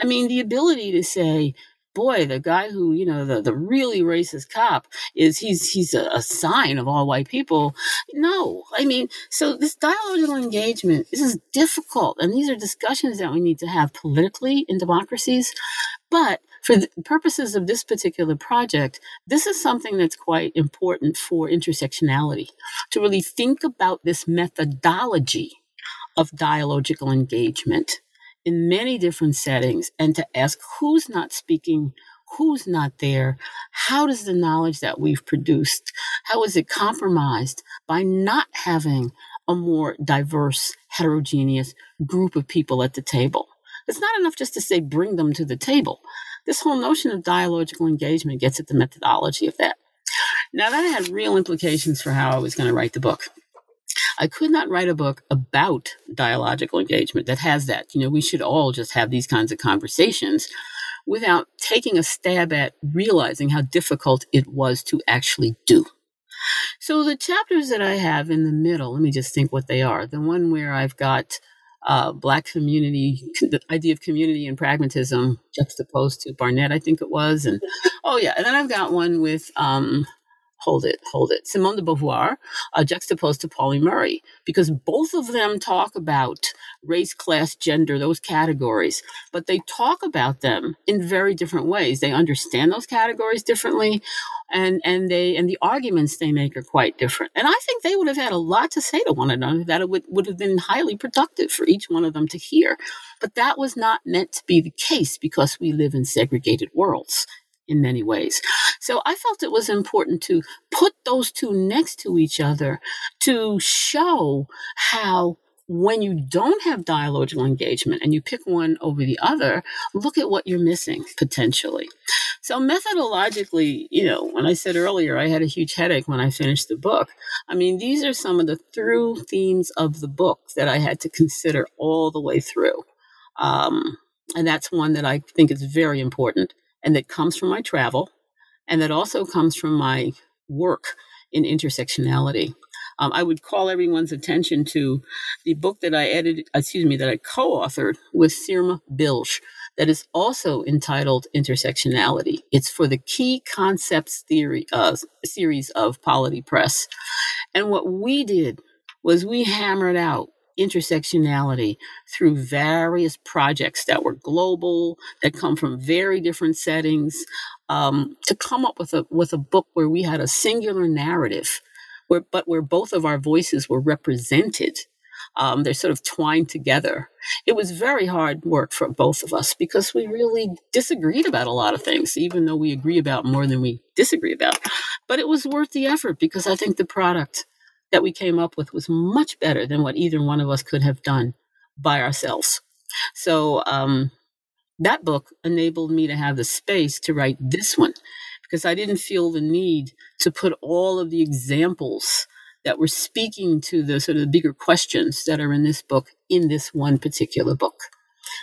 I 0.00 0.06
mean, 0.06 0.28
the 0.28 0.40
ability 0.40 0.92
to 0.92 1.02
say, 1.02 1.54
boy, 1.96 2.26
the 2.26 2.38
guy 2.38 2.68
who, 2.68 2.92
you 2.92 3.06
know, 3.06 3.24
the, 3.24 3.40
the 3.40 3.54
really 3.54 4.02
racist 4.02 4.50
cop 4.50 4.86
is 5.16 5.38
he's 5.38 5.70
he's 5.70 5.94
a, 5.94 6.08
a 6.12 6.20
sign 6.20 6.76
of 6.76 6.86
all 6.86 7.06
white 7.06 7.26
people. 7.26 7.74
No. 8.12 8.64
I 8.76 8.84
mean, 8.84 9.08
so 9.30 9.56
this 9.56 9.74
dialogical 9.74 10.36
engagement, 10.36 11.06
this 11.10 11.22
is 11.22 11.38
difficult. 11.52 12.18
And 12.20 12.32
these 12.32 12.50
are 12.50 12.54
discussions 12.54 13.18
that 13.18 13.32
we 13.32 13.40
need 13.40 13.58
to 13.60 13.66
have 13.66 13.94
politically 13.94 14.66
in 14.68 14.76
democracies. 14.76 15.54
But 16.10 16.40
for 16.62 16.76
the 16.76 16.88
purposes 17.04 17.56
of 17.56 17.66
this 17.66 17.82
particular 17.82 18.36
project, 18.36 19.00
this 19.26 19.46
is 19.46 19.60
something 19.60 19.96
that's 19.96 20.16
quite 20.16 20.52
important 20.54 21.16
for 21.16 21.48
intersectionality 21.48 22.50
to 22.90 23.00
really 23.00 23.22
think 23.22 23.64
about 23.64 24.04
this 24.04 24.28
methodology 24.28 25.52
of 26.16 26.30
dialogical 26.30 27.10
engagement 27.10 28.00
in 28.46 28.68
many 28.68 28.96
different 28.96 29.36
settings 29.36 29.90
and 29.98 30.14
to 30.14 30.26
ask 30.34 30.58
who's 30.78 31.08
not 31.08 31.32
speaking, 31.32 31.92
who's 32.38 32.66
not 32.66 32.98
there, 32.98 33.36
how 33.72 34.06
does 34.06 34.24
the 34.24 34.32
knowledge 34.32 34.80
that 34.80 35.00
we've 35.00 35.26
produced, 35.26 35.92
how 36.24 36.44
is 36.44 36.56
it 36.56 36.68
compromised 36.68 37.64
by 37.88 38.04
not 38.04 38.46
having 38.52 39.10
a 39.48 39.54
more 39.54 39.96
diverse, 40.02 40.74
heterogeneous 40.88 41.74
group 42.06 42.36
of 42.36 42.46
people 42.46 42.84
at 42.84 42.94
the 42.94 43.02
table? 43.02 43.48
It's 43.88 44.00
not 44.00 44.18
enough 44.18 44.36
just 44.36 44.54
to 44.54 44.60
say 44.60 44.80
bring 44.80 45.16
them 45.16 45.32
to 45.34 45.44
the 45.44 45.56
table. 45.56 46.00
This 46.46 46.60
whole 46.60 46.76
notion 46.80 47.10
of 47.10 47.24
dialogical 47.24 47.88
engagement 47.88 48.40
gets 48.40 48.60
at 48.60 48.68
the 48.68 48.74
methodology 48.74 49.48
of 49.48 49.56
that. 49.58 49.76
Now, 50.52 50.70
that 50.70 50.82
had 50.82 51.08
real 51.08 51.36
implications 51.36 52.00
for 52.00 52.12
how 52.12 52.30
I 52.30 52.38
was 52.38 52.54
going 52.54 52.68
to 52.68 52.74
write 52.74 52.92
the 52.92 53.00
book. 53.00 53.28
I 54.18 54.26
could 54.26 54.50
not 54.50 54.68
write 54.68 54.88
a 54.88 54.94
book 54.94 55.22
about 55.30 55.94
dialogical 56.14 56.78
engagement 56.78 57.26
that 57.26 57.38
has 57.38 57.66
that. 57.66 57.94
You 57.94 58.00
know, 58.00 58.08
we 58.08 58.20
should 58.20 58.42
all 58.42 58.72
just 58.72 58.92
have 58.92 59.10
these 59.10 59.26
kinds 59.26 59.52
of 59.52 59.58
conversations 59.58 60.48
without 61.06 61.48
taking 61.58 61.96
a 61.96 62.02
stab 62.02 62.52
at 62.52 62.74
realizing 62.82 63.50
how 63.50 63.62
difficult 63.62 64.24
it 64.32 64.46
was 64.48 64.82
to 64.84 65.00
actually 65.06 65.56
do. 65.66 65.86
So 66.80 67.04
the 67.04 67.16
chapters 67.16 67.68
that 67.70 67.82
I 67.82 67.94
have 67.94 68.30
in 68.30 68.44
the 68.44 68.52
middle, 68.52 68.92
let 68.92 69.02
me 69.02 69.10
just 69.10 69.34
think 69.34 69.52
what 69.52 69.66
they 69.66 69.82
are. 69.82 70.06
The 70.06 70.20
one 70.20 70.50
where 70.50 70.72
I've 70.72 70.96
got 70.96 71.38
uh, 71.86 72.12
black 72.12 72.46
community, 72.46 73.22
the 73.40 73.60
idea 73.70 73.92
of 73.92 74.00
community 74.00 74.46
and 74.46 74.58
pragmatism 74.58 75.38
juxtaposed 75.54 76.22
to 76.22 76.34
Barnett, 76.34 76.72
I 76.72 76.78
think 76.78 77.00
it 77.00 77.10
was, 77.10 77.46
and 77.46 77.60
oh 78.04 78.18
yeah, 78.18 78.34
and 78.36 78.44
then 78.44 78.54
I've 78.54 78.68
got 78.68 78.92
one 78.92 79.20
with 79.20 79.50
um, 79.56 80.06
hold 80.58 80.84
it, 80.84 81.00
hold 81.12 81.32
it. 81.32 81.46
Simone 81.46 81.76
de 81.76 81.82
Beauvoir, 81.82 82.36
uh, 82.74 82.84
juxtaposed 82.84 83.40
to 83.42 83.48
Pauli 83.48 83.78
Murray, 83.78 84.22
because 84.44 84.70
both 84.70 85.14
of 85.14 85.32
them 85.32 85.58
talk 85.58 85.94
about 85.96 86.52
race, 86.84 87.14
class, 87.14 87.54
gender, 87.54 87.98
those 87.98 88.20
categories, 88.20 89.02
but 89.32 89.46
they 89.46 89.60
talk 89.68 90.02
about 90.02 90.40
them 90.40 90.76
in 90.86 91.02
very 91.02 91.34
different 91.34 91.66
ways. 91.66 92.00
They 92.00 92.12
understand 92.12 92.72
those 92.72 92.86
categories 92.86 93.42
differently, 93.42 94.02
and 94.50 94.80
and 94.84 95.10
they 95.10 95.36
and 95.36 95.48
the 95.48 95.58
arguments 95.62 96.16
they 96.16 96.32
make 96.32 96.56
are 96.56 96.62
quite 96.62 96.98
different. 96.98 97.32
And 97.34 97.46
I 97.46 97.58
think 97.66 97.82
they 97.82 97.96
would 97.96 98.08
have 98.08 98.16
had 98.16 98.32
a 98.32 98.38
lot 98.38 98.70
to 98.72 98.80
say 98.80 99.00
to 99.04 99.12
one 99.12 99.30
another 99.30 99.64
that 99.64 99.80
it 99.80 99.90
would, 99.90 100.04
would 100.08 100.26
have 100.26 100.38
been 100.38 100.58
highly 100.58 100.96
productive 100.96 101.50
for 101.50 101.66
each 101.66 101.86
one 101.88 102.04
of 102.04 102.14
them 102.14 102.28
to 102.28 102.38
hear. 102.38 102.76
But 103.20 103.34
that 103.34 103.58
was 103.58 103.76
not 103.76 104.00
meant 104.06 104.32
to 104.32 104.44
be 104.46 104.60
the 104.60 104.72
case 104.76 105.18
because 105.18 105.58
we 105.60 105.72
live 105.72 105.94
in 105.94 106.04
segregated 106.04 106.70
worlds 106.74 107.26
in 107.68 107.80
many 107.80 108.02
ways. 108.02 108.40
So 108.80 109.02
I 109.04 109.14
felt 109.14 109.42
it 109.42 109.52
was 109.52 109.68
important 109.68 110.22
to 110.24 110.42
put 110.70 110.94
those 111.04 111.32
two 111.32 111.52
next 111.52 111.96
to 112.00 112.18
each 112.18 112.40
other 112.40 112.80
to 113.20 113.58
show 113.60 114.46
how 114.76 115.38
when 115.68 116.00
you 116.00 116.14
don't 116.14 116.62
have 116.62 116.84
dialogical 116.84 117.44
engagement 117.44 118.02
and 118.02 118.14
you 118.14 118.22
pick 118.22 118.40
one 118.44 118.78
over 118.80 119.04
the 119.04 119.18
other, 119.20 119.64
look 119.94 120.16
at 120.16 120.30
what 120.30 120.46
you're 120.46 120.60
missing 120.60 121.04
potentially. 121.18 121.88
So 122.40 122.60
methodologically, 122.60 123.88
you 123.90 124.04
know, 124.04 124.22
when 124.22 124.46
I 124.46 124.52
said 124.52 124.76
earlier 124.76 125.18
I 125.18 125.26
had 125.26 125.42
a 125.42 125.46
huge 125.46 125.74
headache 125.74 126.06
when 126.06 126.20
I 126.20 126.30
finished 126.30 126.68
the 126.68 126.76
book, 126.76 127.10
I 127.48 127.56
mean, 127.56 127.78
these 127.78 128.04
are 128.04 128.12
some 128.12 128.38
of 128.38 128.46
the 128.46 128.56
through 128.56 129.24
themes 129.24 129.70
of 129.70 130.00
the 130.00 130.08
book 130.08 130.40
that 130.54 130.68
I 130.68 130.78
had 130.78 131.00
to 131.00 131.10
consider 131.10 131.66
all 131.76 132.12
the 132.12 132.20
way 132.20 132.38
through. 132.38 132.84
Um, 133.36 133.98
and 134.36 134.46
that's 134.46 134.70
one 134.70 134.92
that 134.92 135.04
I 135.04 135.22
think 135.34 135.50
is 135.50 135.62
very 135.62 136.00
important 136.00 136.54
and 136.86 136.96
that 136.96 137.08
comes 137.08 137.36
from 137.36 137.50
my 137.50 137.60
travel 137.60 138.10
and 138.68 138.80
that 138.80 138.92
also 138.92 139.26
comes 139.26 139.56
from 139.56 139.74
my 139.74 140.12
work 140.48 140.94
in 141.32 141.42
intersectionality. 141.42 142.54
Um, 142.98 143.12
I 143.12 143.22
would 143.22 143.42
call 143.42 143.68
everyone's 143.68 144.12
attention 144.12 144.64
to 144.66 145.02
the 145.44 145.54
book 145.54 145.80
that 145.80 145.94
I 145.94 146.06
edited, 146.06 146.48
excuse 146.54 146.86
me, 146.86 146.96
that 146.96 147.10
I 147.10 147.18
co-authored 147.18 147.96
with 148.14 148.32
Sirma 148.32 148.80
Bilge 148.94 149.42
that 149.76 149.90
is 149.90 150.06
also 150.14 150.64
entitled 150.64 151.26
Intersectionality. 151.36 152.38
It's 152.52 152.70
for 152.70 152.86
the 152.86 152.96
Key 152.96 153.42
Concepts 153.52 154.24
Theory 154.26 154.66
uh, 154.72 154.96
series 155.24 155.68
of 155.70 156.00
Polity 156.00 156.40
Press. 156.40 156.88
And 157.54 157.68
what 157.68 157.92
we 157.92 158.24
did 158.24 158.60
was 159.02 159.26
we 159.26 159.44
hammered 159.44 159.96
out 159.96 160.28
intersectionality 160.58 161.76
through 162.08 162.36
various 162.36 163.18
projects 163.24 163.84
that 163.86 164.02
were 164.04 164.14
global, 164.14 164.98
that 165.22 165.34
come 165.34 165.56
from 165.56 165.80
very 165.80 166.20
different 166.20 166.56
settings, 166.56 167.24
um, 167.68 168.16
to 168.26 168.34
come 168.34 168.64
up 168.64 168.78
with 168.78 168.92
a 168.94 169.06
with 169.10 169.32
a 169.32 169.38
book 169.38 169.66
where 169.74 169.88
we 169.88 170.02
had 170.02 170.20
a 170.20 170.28
singular 170.28 170.88
narrative 170.88 171.60
where, 172.08 172.22
but 172.30 172.46
where 172.48 172.62
both 172.62 172.92
of 172.92 173.04
our 173.04 173.18
voices 173.18 173.68
were 173.68 173.80
represented. 173.80 174.78
Um, 175.36 175.64
they're 175.64 175.74
sort 175.74 175.92
of 175.92 176.02
twined 176.02 176.48
together. 176.48 177.10
It 177.46 177.56
was 177.56 177.70
very 177.72 178.06
hard 178.06 178.44
work 178.44 178.72
for 178.72 178.88
both 178.88 179.22
of 179.22 179.32
us 179.32 179.54
because 179.54 179.92
we 179.92 180.06
really 180.06 180.50
disagreed 180.72 181.26
about 181.26 181.46
a 181.46 181.52
lot 181.52 181.74
of 181.74 181.82
things, 181.82 182.16
even 182.16 182.46
though 182.46 182.56
we 182.56 182.72
agree 182.72 182.98
about 182.98 183.24
more 183.24 183.46
than 183.46 183.60
we 183.60 183.80
disagree 183.96 184.32
about. 184.32 184.58
But 185.08 185.18
it 185.18 185.28
was 185.28 185.46
worth 185.46 185.70
the 185.72 185.86
effort 185.86 186.18
because 186.18 186.46
I 186.46 186.56
think 186.56 186.76
the 186.76 186.86
product 186.86 187.46
that 187.96 188.02
we 188.04 188.12
came 188.12 188.38
up 188.38 188.58
with 188.58 188.74
was 188.74 188.90
much 188.90 189.40
better 189.40 189.66
than 189.66 189.82
what 189.82 189.96
either 189.96 190.22
one 190.22 190.42
of 190.42 190.50
us 190.50 190.62
could 190.62 190.84
have 190.84 191.02
done 191.02 191.34
by 191.78 192.02
ourselves. 192.02 192.60
So 193.14 193.62
um, 193.66 194.12
that 194.78 195.04
book 195.04 195.30
enabled 195.44 195.92
me 195.92 196.06
to 196.08 196.16
have 196.16 196.36
the 196.36 196.44
space 196.44 197.00
to 197.00 197.14
write 197.14 197.38
this 197.40 197.78
one 197.78 197.94
because 198.42 198.66
I 198.66 198.74
didn't 198.74 198.98
feel 198.98 199.32
the 199.32 199.40
need 199.40 199.92
to 200.20 200.30
put 200.32 200.54
all 200.62 201.00
of 201.00 201.10
the 201.10 201.22
examples 201.22 202.28
that 202.66 202.78
were 202.78 202.88
speaking 202.88 203.62
to 203.62 203.82
the 203.82 204.00
sort 204.00 204.16
of 204.16 204.22
the 204.22 204.28
bigger 204.28 204.52
questions 204.52 205.24
that 205.26 205.40
are 205.40 205.54
in 205.54 205.64
this 205.64 205.82
book 205.82 206.10
in 206.30 206.48
this 206.48 206.74
one 206.74 206.98
particular 206.98 207.56
book. 207.56 207.80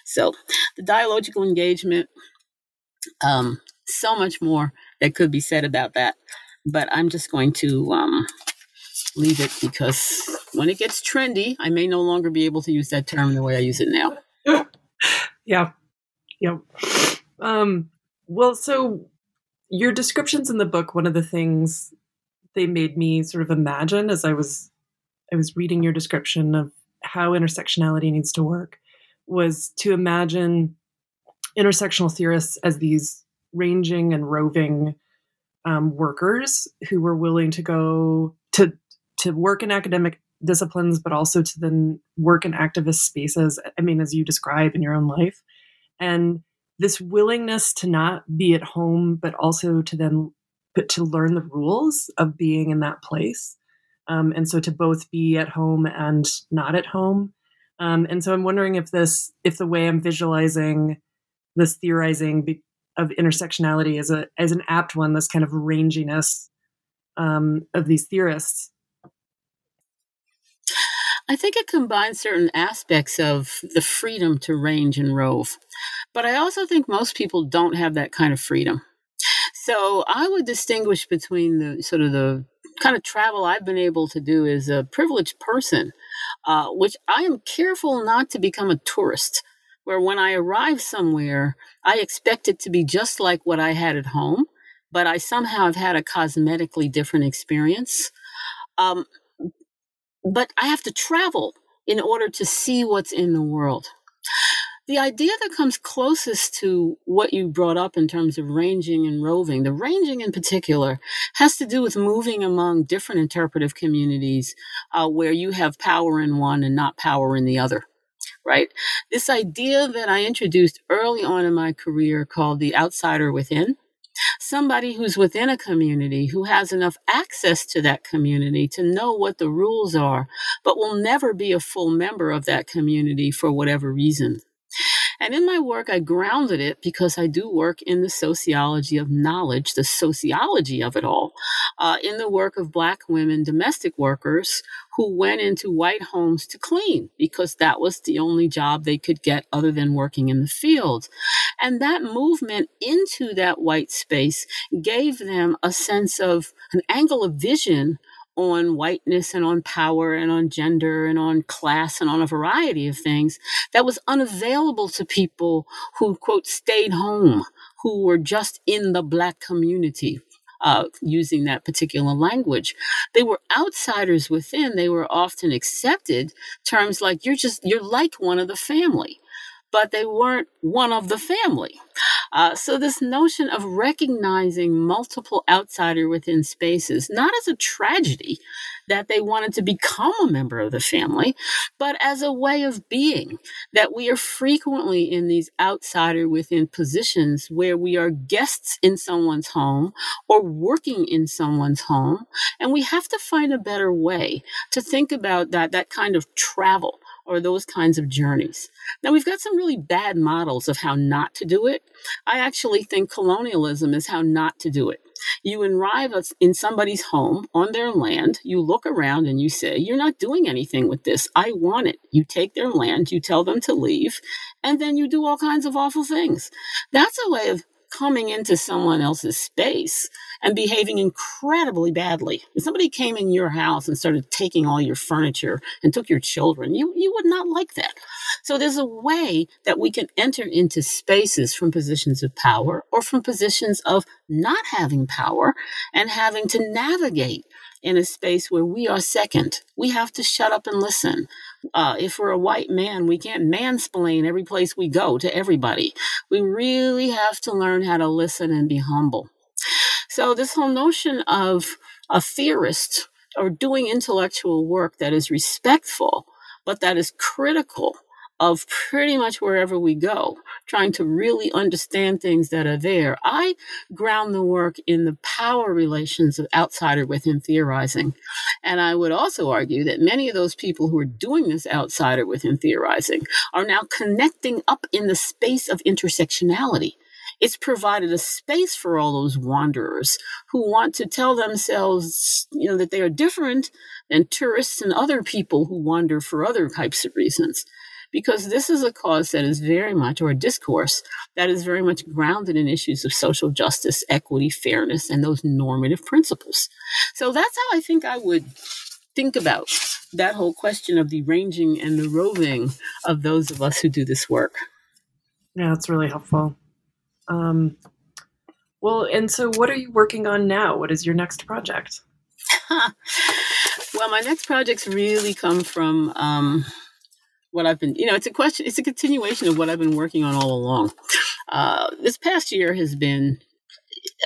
So 0.05 0.33
the 0.77 0.83
dialogical 0.83 1.43
engagement, 1.43 2.09
um, 3.25 3.61
so 3.87 4.15
much 4.15 4.41
more 4.41 4.73
that 5.01 5.15
could 5.15 5.31
be 5.31 5.41
said 5.41 5.65
about 5.65 5.93
that, 5.95 6.15
but 6.65 6.89
I'm 6.91 7.09
just 7.09 7.31
going 7.31 7.53
to 7.55 7.91
um, 7.93 8.27
leave 9.15 9.39
it 9.39 9.51
because 9.61 10.23
when 10.53 10.69
it 10.69 10.77
gets 10.77 11.01
trendy, 11.01 11.55
I 11.59 11.69
may 11.69 11.87
no 11.87 12.01
longer 12.01 12.29
be 12.29 12.45
able 12.45 12.61
to 12.63 12.71
use 12.71 12.89
that 12.89 13.07
term 13.07 13.33
the 13.33 13.43
way 13.43 13.55
I 13.55 13.59
use 13.59 13.79
it 13.79 13.89
now. 13.89 14.17
yeah. 15.45 15.71
Yep. 16.39 16.59
Um, 17.39 17.89
well, 18.27 18.55
so 18.55 19.07
your 19.69 19.91
descriptions 19.91 20.49
in 20.49 20.57
the 20.57 20.65
book, 20.65 20.95
one 20.95 21.07
of 21.07 21.13
the 21.13 21.23
things 21.23 21.93
they 22.55 22.67
made 22.67 22.97
me 22.97 23.23
sort 23.23 23.41
of 23.41 23.49
imagine 23.49 24.09
as 24.09 24.23
I 24.23 24.33
was 24.33 24.69
I 25.31 25.35
was 25.35 25.55
reading 25.55 25.81
your 25.81 25.93
description 25.93 26.53
of 26.53 26.71
how 27.01 27.31
intersectionality 27.31 28.11
needs 28.11 28.31
to 28.33 28.43
work 28.43 28.77
was 29.25 29.69
to 29.77 29.91
imagine 29.91 30.75
intersectional 31.57 32.15
theorists 32.15 32.57
as 32.57 32.77
these 32.77 33.23
ranging 33.51 34.13
and 34.13 34.29
roving 34.29 34.95
um, 35.65 35.95
workers 35.95 36.67
who 36.89 37.01
were 37.01 37.15
willing 37.15 37.51
to 37.51 37.61
go 37.61 38.35
to 38.53 38.73
to 39.23 39.31
work 39.31 39.63
in 39.63 39.71
academic 39.71 40.21
disciplines, 40.43 40.99
but 40.99 41.13
also 41.13 41.41
to 41.41 41.59
then 41.59 41.99
work 42.17 42.45
in 42.45 42.53
activist 42.53 42.99
spaces. 42.99 43.59
I 43.77 43.81
mean, 43.81 44.01
as 44.01 44.13
you 44.13 44.23
describe 44.23 44.75
in 44.75 44.81
your 44.81 44.93
own 44.93 45.07
life, 45.07 45.41
and 45.99 46.41
this 46.79 46.99
willingness 46.99 47.73
to 47.75 47.87
not 47.87 48.23
be 48.35 48.53
at 48.53 48.63
home, 48.63 49.17
but 49.21 49.33
also 49.35 49.81
to 49.81 49.97
then 49.97 50.31
but 50.75 50.89
to 50.89 51.03
learn 51.03 51.35
the 51.35 51.41
rules 51.41 52.09
of 52.17 52.35
being 52.35 52.71
in 52.71 52.79
that 52.79 53.01
place. 53.03 53.57
Um, 54.07 54.33
and 54.35 54.49
so 54.49 54.59
to 54.59 54.71
both 54.71 55.09
be 55.11 55.37
at 55.37 55.49
home 55.49 55.85
and 55.85 56.25
not 56.51 56.75
at 56.75 56.87
home. 56.87 57.33
Um, 57.79 58.07
and 58.09 58.23
so 58.23 58.33
I'm 58.33 58.43
wondering 58.43 58.75
if 58.75 58.91
this, 58.91 59.31
if 59.43 59.57
the 59.57 59.67
way 59.67 59.87
I'm 59.87 60.01
visualizing 60.01 60.97
this 61.55 61.75
theorizing 61.75 62.61
of 62.97 63.09
intersectionality 63.09 63.99
is 63.99 64.09
a 64.09 64.27
as 64.37 64.51
an 64.51 64.63
apt 64.67 64.95
one, 64.95 65.13
this 65.13 65.27
kind 65.27 65.43
of 65.43 65.51
ranginess 65.51 66.49
um, 67.17 67.61
of 67.73 67.85
these 67.85 68.07
theorists. 68.07 68.71
I 71.29 71.35
think 71.35 71.55
it 71.55 71.67
combines 71.67 72.19
certain 72.19 72.51
aspects 72.53 73.19
of 73.19 73.59
the 73.73 73.81
freedom 73.81 74.37
to 74.39 74.55
range 74.55 74.97
and 74.97 75.15
rove. 75.15 75.57
But 76.13 76.25
I 76.25 76.35
also 76.35 76.65
think 76.65 76.87
most 76.87 77.15
people 77.15 77.45
don't 77.45 77.75
have 77.75 77.93
that 77.93 78.11
kind 78.11 78.33
of 78.33 78.39
freedom. 78.39 78.81
So 79.53 80.03
I 80.07 80.27
would 80.27 80.45
distinguish 80.45 81.07
between 81.07 81.59
the 81.59 81.81
sort 81.81 82.01
of 82.01 82.11
the 82.11 82.45
kind 82.81 82.97
of 82.97 83.03
travel 83.03 83.45
I've 83.45 83.65
been 83.65 83.77
able 83.77 84.09
to 84.09 84.19
do 84.19 84.45
as 84.45 84.67
a 84.67 84.83
privileged 84.83 85.39
person, 85.39 85.91
uh, 86.45 86.67
which 86.69 86.97
I 87.07 87.21
am 87.21 87.39
careful 87.39 88.03
not 88.03 88.29
to 88.31 88.39
become 88.39 88.69
a 88.69 88.79
tourist, 88.79 89.41
where 89.85 90.01
when 90.01 90.19
I 90.19 90.33
arrive 90.33 90.81
somewhere, 90.81 91.55
I 91.85 91.99
expect 91.99 92.49
it 92.49 92.59
to 92.59 92.69
be 92.69 92.83
just 92.83 93.21
like 93.21 93.41
what 93.45 93.59
I 93.59 93.71
had 93.71 93.95
at 93.95 94.07
home, 94.07 94.45
but 94.91 95.07
I 95.07 95.17
somehow 95.17 95.65
have 95.65 95.75
had 95.75 95.95
a 95.95 96.03
cosmetically 96.03 96.91
different 96.91 97.25
experience. 97.25 98.11
Um, 98.77 99.05
but 100.25 100.53
I 100.61 100.67
have 100.67 100.83
to 100.83 100.91
travel 100.91 101.55
in 101.87 101.99
order 101.99 102.29
to 102.29 102.45
see 102.45 102.83
what's 102.83 103.11
in 103.11 103.33
the 103.33 103.41
world. 103.41 103.87
The 104.87 104.97
idea 104.97 105.31
that 105.41 105.55
comes 105.55 105.77
closest 105.77 106.55
to 106.55 106.97
what 107.05 107.33
you 107.33 107.47
brought 107.47 107.77
up 107.77 107.95
in 107.95 108.07
terms 108.07 108.37
of 108.37 108.49
ranging 108.49 109.07
and 109.07 109.23
roving, 109.23 109.63
the 109.63 109.71
ranging 109.71 110.21
in 110.21 110.33
particular, 110.33 110.99
has 111.35 111.57
to 111.57 111.65
do 111.65 111.81
with 111.81 111.95
moving 111.95 112.43
among 112.43 112.83
different 112.83 113.21
interpretive 113.21 113.75
communities 113.75 114.55
uh, 114.93 115.07
where 115.07 115.31
you 115.31 115.51
have 115.51 115.79
power 115.79 116.19
in 116.19 116.37
one 116.37 116.63
and 116.63 116.75
not 116.75 116.97
power 116.97 117.37
in 117.37 117.45
the 117.45 117.59
other 117.59 117.85
right? 118.45 118.73
This 119.11 119.29
idea 119.29 119.87
that 119.87 120.09
I 120.09 120.25
introduced 120.25 120.81
early 120.89 121.23
on 121.23 121.45
in 121.45 121.53
my 121.53 121.73
career 121.73 122.25
called 122.25 122.59
the 122.59 122.75
outsider 122.75 123.31
within, 123.31 123.77
somebody 124.53 124.93
who's 124.93 125.17
within 125.17 125.49
a 125.49 125.57
community 125.57 126.27
who 126.27 126.43
has 126.43 126.71
enough 126.71 126.95
access 127.11 127.65
to 127.65 127.81
that 127.81 128.03
community 128.03 128.67
to 128.67 128.83
know 128.83 129.11
what 129.11 129.39
the 129.39 129.49
rules 129.49 129.95
are, 129.95 130.27
but 130.63 130.77
will 130.77 130.93
never 130.93 131.33
be 131.33 131.51
a 131.51 131.59
full 131.59 131.89
member 131.89 132.29
of 132.29 132.45
that 132.45 132.67
community 132.67 133.31
for 133.31 133.51
whatever 133.51 133.91
reason. 133.91 134.39
And 135.19 135.33
in 135.33 135.45
my 135.45 135.59
work, 135.59 135.89
I 135.89 135.99
grounded 135.99 136.59
it 136.59 136.81
because 136.83 137.17
I 137.17 137.27
do 137.27 137.49
work 137.49 137.81
in 137.81 138.01
the 138.01 138.09
sociology 138.09 138.97
of 138.97 139.09
knowledge, 139.09 139.73
the 139.73 139.83
sociology 139.83 140.83
of 140.83 140.95
it 140.95 141.03
all, 141.03 141.33
uh, 141.79 141.97
in 142.03 142.17
the 142.17 142.29
work 142.29 142.57
of 142.57 142.71
Black 142.71 143.01
women 143.07 143.43
domestic 143.43 143.97
workers 143.97 144.61
who 144.97 145.15
went 145.15 145.41
into 145.41 145.71
white 145.71 146.03
homes 146.03 146.45
to 146.47 146.59
clean 146.59 147.09
because 147.17 147.55
that 147.55 147.79
was 147.79 148.01
the 148.01 148.19
only 148.19 148.47
job 148.47 148.83
they 148.83 148.97
could 148.97 149.23
get 149.23 149.47
other 149.51 149.71
than 149.71 149.95
working 149.95 150.29
in 150.29 150.41
the 150.41 150.47
field. 150.47 151.09
And 151.63 151.81
that 151.81 152.03
movement 152.03 152.69
into 152.81 153.33
that 153.35 153.61
white 153.61 153.89
space 153.89 154.45
gave 154.81 155.19
them 155.19 155.55
a 155.63 155.71
sense 155.71 156.19
of 156.19 156.53
an 156.73 156.81
angle 156.89 157.23
of 157.23 157.35
vision 157.35 157.99
on 158.35 158.75
whiteness 158.75 159.33
and 159.33 159.45
on 159.45 159.61
power 159.61 160.13
and 160.13 160.29
on 160.29 160.49
gender 160.49 161.05
and 161.05 161.17
on 161.17 161.43
class 161.43 162.01
and 162.01 162.09
on 162.09 162.21
a 162.21 162.27
variety 162.27 162.87
of 162.87 162.97
things 162.97 163.39
that 163.71 163.85
was 163.85 163.97
unavailable 164.07 164.89
to 164.89 165.05
people 165.05 165.65
who, 165.99 166.15
quote, 166.15 166.47
stayed 166.47 166.91
home, 166.91 167.45
who 167.81 168.03
were 168.03 168.17
just 168.17 168.59
in 168.65 168.91
the 168.91 169.03
black 169.03 169.39
community. 169.39 170.19
Uh, 170.65 170.85
using 171.01 171.43
that 171.43 171.65
particular 171.65 172.13
language. 172.13 172.73
They 173.13 173.21
were 173.21 173.41
outsiders 173.57 174.29
within. 174.29 174.77
They 174.77 174.87
were 174.87 175.11
often 175.11 175.51
accepted 175.51 176.31
terms 176.63 177.01
like 177.01 177.25
you're 177.25 177.35
just, 177.35 177.65
you're 177.65 177.83
like 177.83 178.15
one 178.15 178.39
of 178.39 178.47
the 178.47 178.55
family 178.55 179.19
but 179.73 179.91
they 179.91 180.05
weren't 180.05 180.47
one 180.61 180.93
of 180.93 181.09
the 181.09 181.17
family. 181.17 181.81
Uh, 182.31 182.55
so, 182.55 182.77
this 182.77 183.01
notion 183.01 183.49
of 183.49 183.63
recognizing 183.65 184.73
multiple 184.73 185.43
outsider 185.49 186.07
within 186.07 186.43
spaces, 186.43 187.09
not 187.11 187.33
as 187.41 187.47
a 187.47 187.55
tragedy 187.55 188.39
that 188.87 189.07
they 189.07 189.21
wanted 189.21 189.53
to 189.53 189.61
become 189.61 190.13
a 190.21 190.31
member 190.31 190.59
of 190.59 190.71
the 190.71 190.79
family, 190.79 191.35
but 191.77 191.95
as 192.01 192.21
a 192.21 192.33
way 192.33 192.63
of 192.63 192.87
being, 192.89 193.37
that 193.73 193.93
we 193.95 194.09
are 194.09 194.17
frequently 194.17 195.03
in 195.11 195.27
these 195.27 195.49
outsider 195.59 196.27
within 196.27 196.67
positions 196.67 197.47
where 197.49 197.77
we 197.77 197.95
are 197.97 198.09
guests 198.09 198.79
in 198.81 198.97
someone's 198.97 199.49
home 199.49 199.93
or 200.27 200.43
working 200.43 201.05
in 201.05 201.27
someone's 201.27 201.81
home. 201.81 202.25
And 202.59 202.71
we 202.71 202.81
have 202.83 203.07
to 203.09 203.19
find 203.19 203.53
a 203.53 203.57
better 203.57 203.91
way 203.93 204.43
to 204.71 204.81
think 204.81 205.11
about 205.11 205.51
that, 205.51 205.71
that 205.71 205.89
kind 205.89 206.15
of 206.15 206.33
travel 206.35 206.99
or 207.25 207.39
those 207.39 207.65
kinds 207.65 207.97
of 207.97 208.09
journeys. 208.09 208.69
Now, 209.03 209.11
we've 209.11 209.25
got 209.25 209.39
some 209.39 209.57
really 209.57 209.77
bad 209.77 210.17
models 210.17 210.67
of 210.67 210.77
how 210.77 210.95
not 210.95 211.33
to 211.35 211.45
do 211.45 211.67
it. 211.67 211.83
I 212.27 212.39
actually 212.39 212.83
think 212.83 213.11
colonialism 213.11 213.93
is 213.93 214.07
how 214.07 214.21
not 214.21 214.59
to 214.59 214.69
do 214.69 214.89
it. 214.89 215.01
You 215.43 215.61
arrive 215.61 216.13
in 216.39 216.53
somebody's 216.53 217.03
home 217.03 217.47
on 217.53 217.71
their 217.71 217.91
land, 217.91 218.39
you 218.43 218.59
look 218.59 218.85
around 218.85 219.25
and 219.27 219.39
you 219.41 219.49
say, 219.49 219.77
You're 219.77 219.97
not 219.97 220.19
doing 220.19 220.47
anything 220.47 220.87
with 220.89 221.03
this. 221.03 221.29
I 221.35 221.51
want 221.53 221.87
it. 221.87 221.97
You 222.11 222.25
take 222.25 222.55
their 222.55 222.69
land, 222.69 223.11
you 223.11 223.19
tell 223.21 223.43
them 223.43 223.61
to 223.61 223.73
leave, 223.73 224.19
and 224.63 224.81
then 224.81 224.97
you 224.97 225.07
do 225.07 225.25
all 225.25 225.37
kinds 225.37 225.65
of 225.65 225.75
awful 225.75 226.03
things. 226.03 226.51
That's 226.91 227.17
a 227.25 227.31
way 227.31 227.49
of 227.49 227.63
coming 227.89 228.29
into 228.29 228.57
someone 228.57 229.01
else's 229.01 229.37
space 229.37 230.09
and 230.43 230.55
behaving 230.55 230.99
incredibly 230.99 231.91
badly. 231.91 232.43
If 232.53 232.63
somebody 232.63 232.89
came 232.89 233.17
in 233.17 233.31
your 233.31 233.49
house 233.49 233.87
and 233.87 233.97
started 233.97 234.29
taking 234.29 234.67
all 234.67 234.81
your 234.81 234.95
furniture 234.95 235.61
and 235.81 235.93
took 235.93 236.09
your 236.09 236.19
children, 236.19 236.75
you, 236.75 236.93
you 236.95 237.11
would 237.15 237.25
not 237.25 237.47
like 237.47 237.75
that. 237.75 237.93
So 238.43 238.57
there's 238.57 238.77
a 238.77 238.85
way 238.85 239.47
that 239.65 239.79
we 239.79 239.91
can 239.91 240.07
enter 240.17 240.43
into 240.43 240.83
spaces 240.83 241.55
from 241.55 241.71
positions 241.71 242.21
of 242.21 242.35
power 242.35 242.83
or 242.91 243.01
from 243.01 243.23
positions 243.23 243.81
of 243.85 244.05
not 244.29 244.65
having 244.71 245.07
power 245.07 245.55
and 245.93 246.11
having 246.11 246.47
to 246.49 246.71
navigate 246.71 247.45
in 247.81 247.97
a 247.97 248.05
space 248.05 248.51
where 248.51 248.65
we 248.65 248.87
are 248.87 248.99
second. 248.99 249.61
We 249.75 249.89
have 249.91 250.11
to 250.13 250.23
shut 250.23 250.51
up 250.51 250.67
and 250.67 250.79
listen. 250.79 251.27
Uh, 251.73 251.95
if 251.99 252.19
we're 252.19 252.31
a 252.31 252.37
white 252.37 252.69
man, 252.69 253.07
we 253.07 253.17
can't 253.17 253.51
mansplain 253.51 254.25
every 254.25 254.43
place 254.43 254.77
we 254.77 254.87
go 254.87 255.17
to 255.17 255.35
everybody. 255.35 255.93
We 256.29 256.41
really 256.41 257.09
have 257.09 257.39
to 257.41 257.53
learn 257.53 257.83
how 257.83 257.97
to 257.97 258.07
listen 258.07 258.51
and 258.51 258.69
be 258.69 258.77
humble. 258.77 259.29
So, 260.15 260.35
this 260.35 260.53
whole 260.53 260.69
notion 260.69 261.21
of 261.21 261.77
a 262.07 262.21
theorist 262.21 263.09
or 263.35 263.49
doing 263.49 263.87
intellectual 263.87 264.63
work 264.67 264.97
that 264.97 265.11
is 265.11 265.31
respectful, 265.31 266.27
but 266.65 266.81
that 266.81 266.97
is 266.97 267.11
critical 267.17 267.97
of 268.39 268.67
pretty 268.67 269.17
much 269.17 269.41
wherever 269.41 269.79
we 269.79 269.95
go, 269.95 270.37
trying 270.67 270.91
to 270.91 271.03
really 271.03 271.51
understand 271.53 272.21
things 272.21 272.49
that 272.49 272.67
are 272.67 272.77
there. 272.77 273.17
I 273.23 273.55
ground 273.95 274.35
the 274.35 274.43
work 274.43 274.75
in 274.85 275.05
the 275.05 275.17
power 275.23 275.73
relations 275.73 276.37
of 276.37 276.45
outsider 276.53 277.07
within 277.07 277.41
theorizing. 277.41 278.13
And 278.63 278.79
I 278.79 278.93
would 278.93 279.11
also 279.11 279.49
argue 279.49 279.83
that 279.85 279.99
many 279.99 280.29
of 280.29 280.35
those 280.35 280.53
people 280.53 280.89
who 280.89 280.99
are 280.99 281.05
doing 281.05 281.49
this 281.49 281.65
outsider 281.65 282.27
within 282.27 282.59
theorizing 282.59 283.23
are 283.51 283.65
now 283.65 283.81
connecting 283.89 284.61
up 284.67 284.85
in 284.91 285.07
the 285.07 285.15
space 285.15 285.67
of 285.67 285.81
intersectionality. 285.87 286.97
It's 287.43 287.57
provided 287.57 288.13
a 288.13 288.17
space 288.17 288.73
for 288.73 288.97
all 288.97 289.11
those 289.21 289.37
wanderers 289.37 290.17
who 290.51 290.71
want 290.71 290.95
to 290.95 291.05
tell 291.05 291.35
themselves, 291.35 292.47
you 292.53 292.69
know, 292.69 292.77
that 292.77 292.89
they 292.89 293.01
are 293.01 293.09
different 293.09 293.69
than 294.09 294.27
tourists 294.27 294.81
and 294.81 294.93
other 294.93 295.21
people 295.21 295.65
who 295.65 295.83
wander 295.83 296.21
for 296.21 296.45
other 296.45 296.69
types 296.69 297.03
of 297.03 297.11
reasons 297.17 297.65
because 298.13 298.47
this 298.47 298.69
is 298.69 298.81
a 298.81 298.93
cause 298.93 299.31
that 299.31 299.43
is 299.43 299.59
very 299.59 299.93
much, 299.93 300.21
or 300.21 300.29
a 300.29 300.35
discourse 300.35 301.03
that 301.35 301.49
is 301.49 301.65
very 301.65 301.81
much 301.81 302.07
grounded 302.07 302.55
in 302.55 302.69
issues 302.69 303.03
of 303.03 303.11
social 303.11 303.49
justice, 303.49 304.05
equity, 304.07 304.49
fairness, 304.49 305.09
and 305.09 305.21
those 305.21 305.43
normative 305.43 306.05
principles. 306.05 306.69
So 307.13 307.33
that's 307.33 307.57
how 307.57 307.77
I 307.77 307.81
think 307.81 308.05
I 308.05 308.19
would 308.19 308.45
think 309.17 309.35
about 309.35 309.67
that 310.13 310.35
whole 310.35 310.53
question 310.53 310.97
of 310.97 311.09
the 311.09 311.23
ranging 311.23 311.81
and 311.81 311.99
the 311.99 312.07
roving 312.07 312.71
of 313.03 313.21
those 313.21 313.51
of 313.51 313.61
us 313.61 313.79
who 313.79 313.89
do 313.89 314.05
this 314.05 314.29
work. 314.29 314.55
Yeah, 315.55 315.69
that's 315.69 315.89
really 315.89 316.07
helpful. 316.07 316.55
Um, 317.27 317.77
well, 318.81 319.03
and 319.03 319.31
so 319.31 319.49
what 319.55 319.69
are 319.69 319.75
you 319.75 319.91
working 319.91 320.27
on 320.27 320.47
now? 320.47 320.77
What 320.77 320.91
is 320.91 321.05
your 321.05 321.15
next 321.15 321.45
project? 321.45 322.01
well, 322.69 324.09
my 324.09 324.19
next 324.19 324.45
projects 324.45 324.87
really 324.87 325.33
come 325.33 325.63
from 325.63 326.11
um, 326.15 326.65
what 327.51 327.65
I've 327.65 327.79
been, 327.79 327.95
you 327.95 328.05
know, 328.05 328.15
it's 328.15 328.27
a 328.27 328.31
question, 328.31 328.65
it's 328.65 328.77
a 328.77 328.83
continuation 328.83 329.47
of 329.47 329.57
what 329.57 329.69
I've 329.69 329.79
been 329.79 329.95
working 329.95 330.23
on 330.23 330.35
all 330.35 330.51
along. 330.51 330.91
Uh, 331.49 331.91
this 332.01 332.17
past 332.17 332.51
year 332.51 332.73
has 332.73 332.95
been 332.95 333.37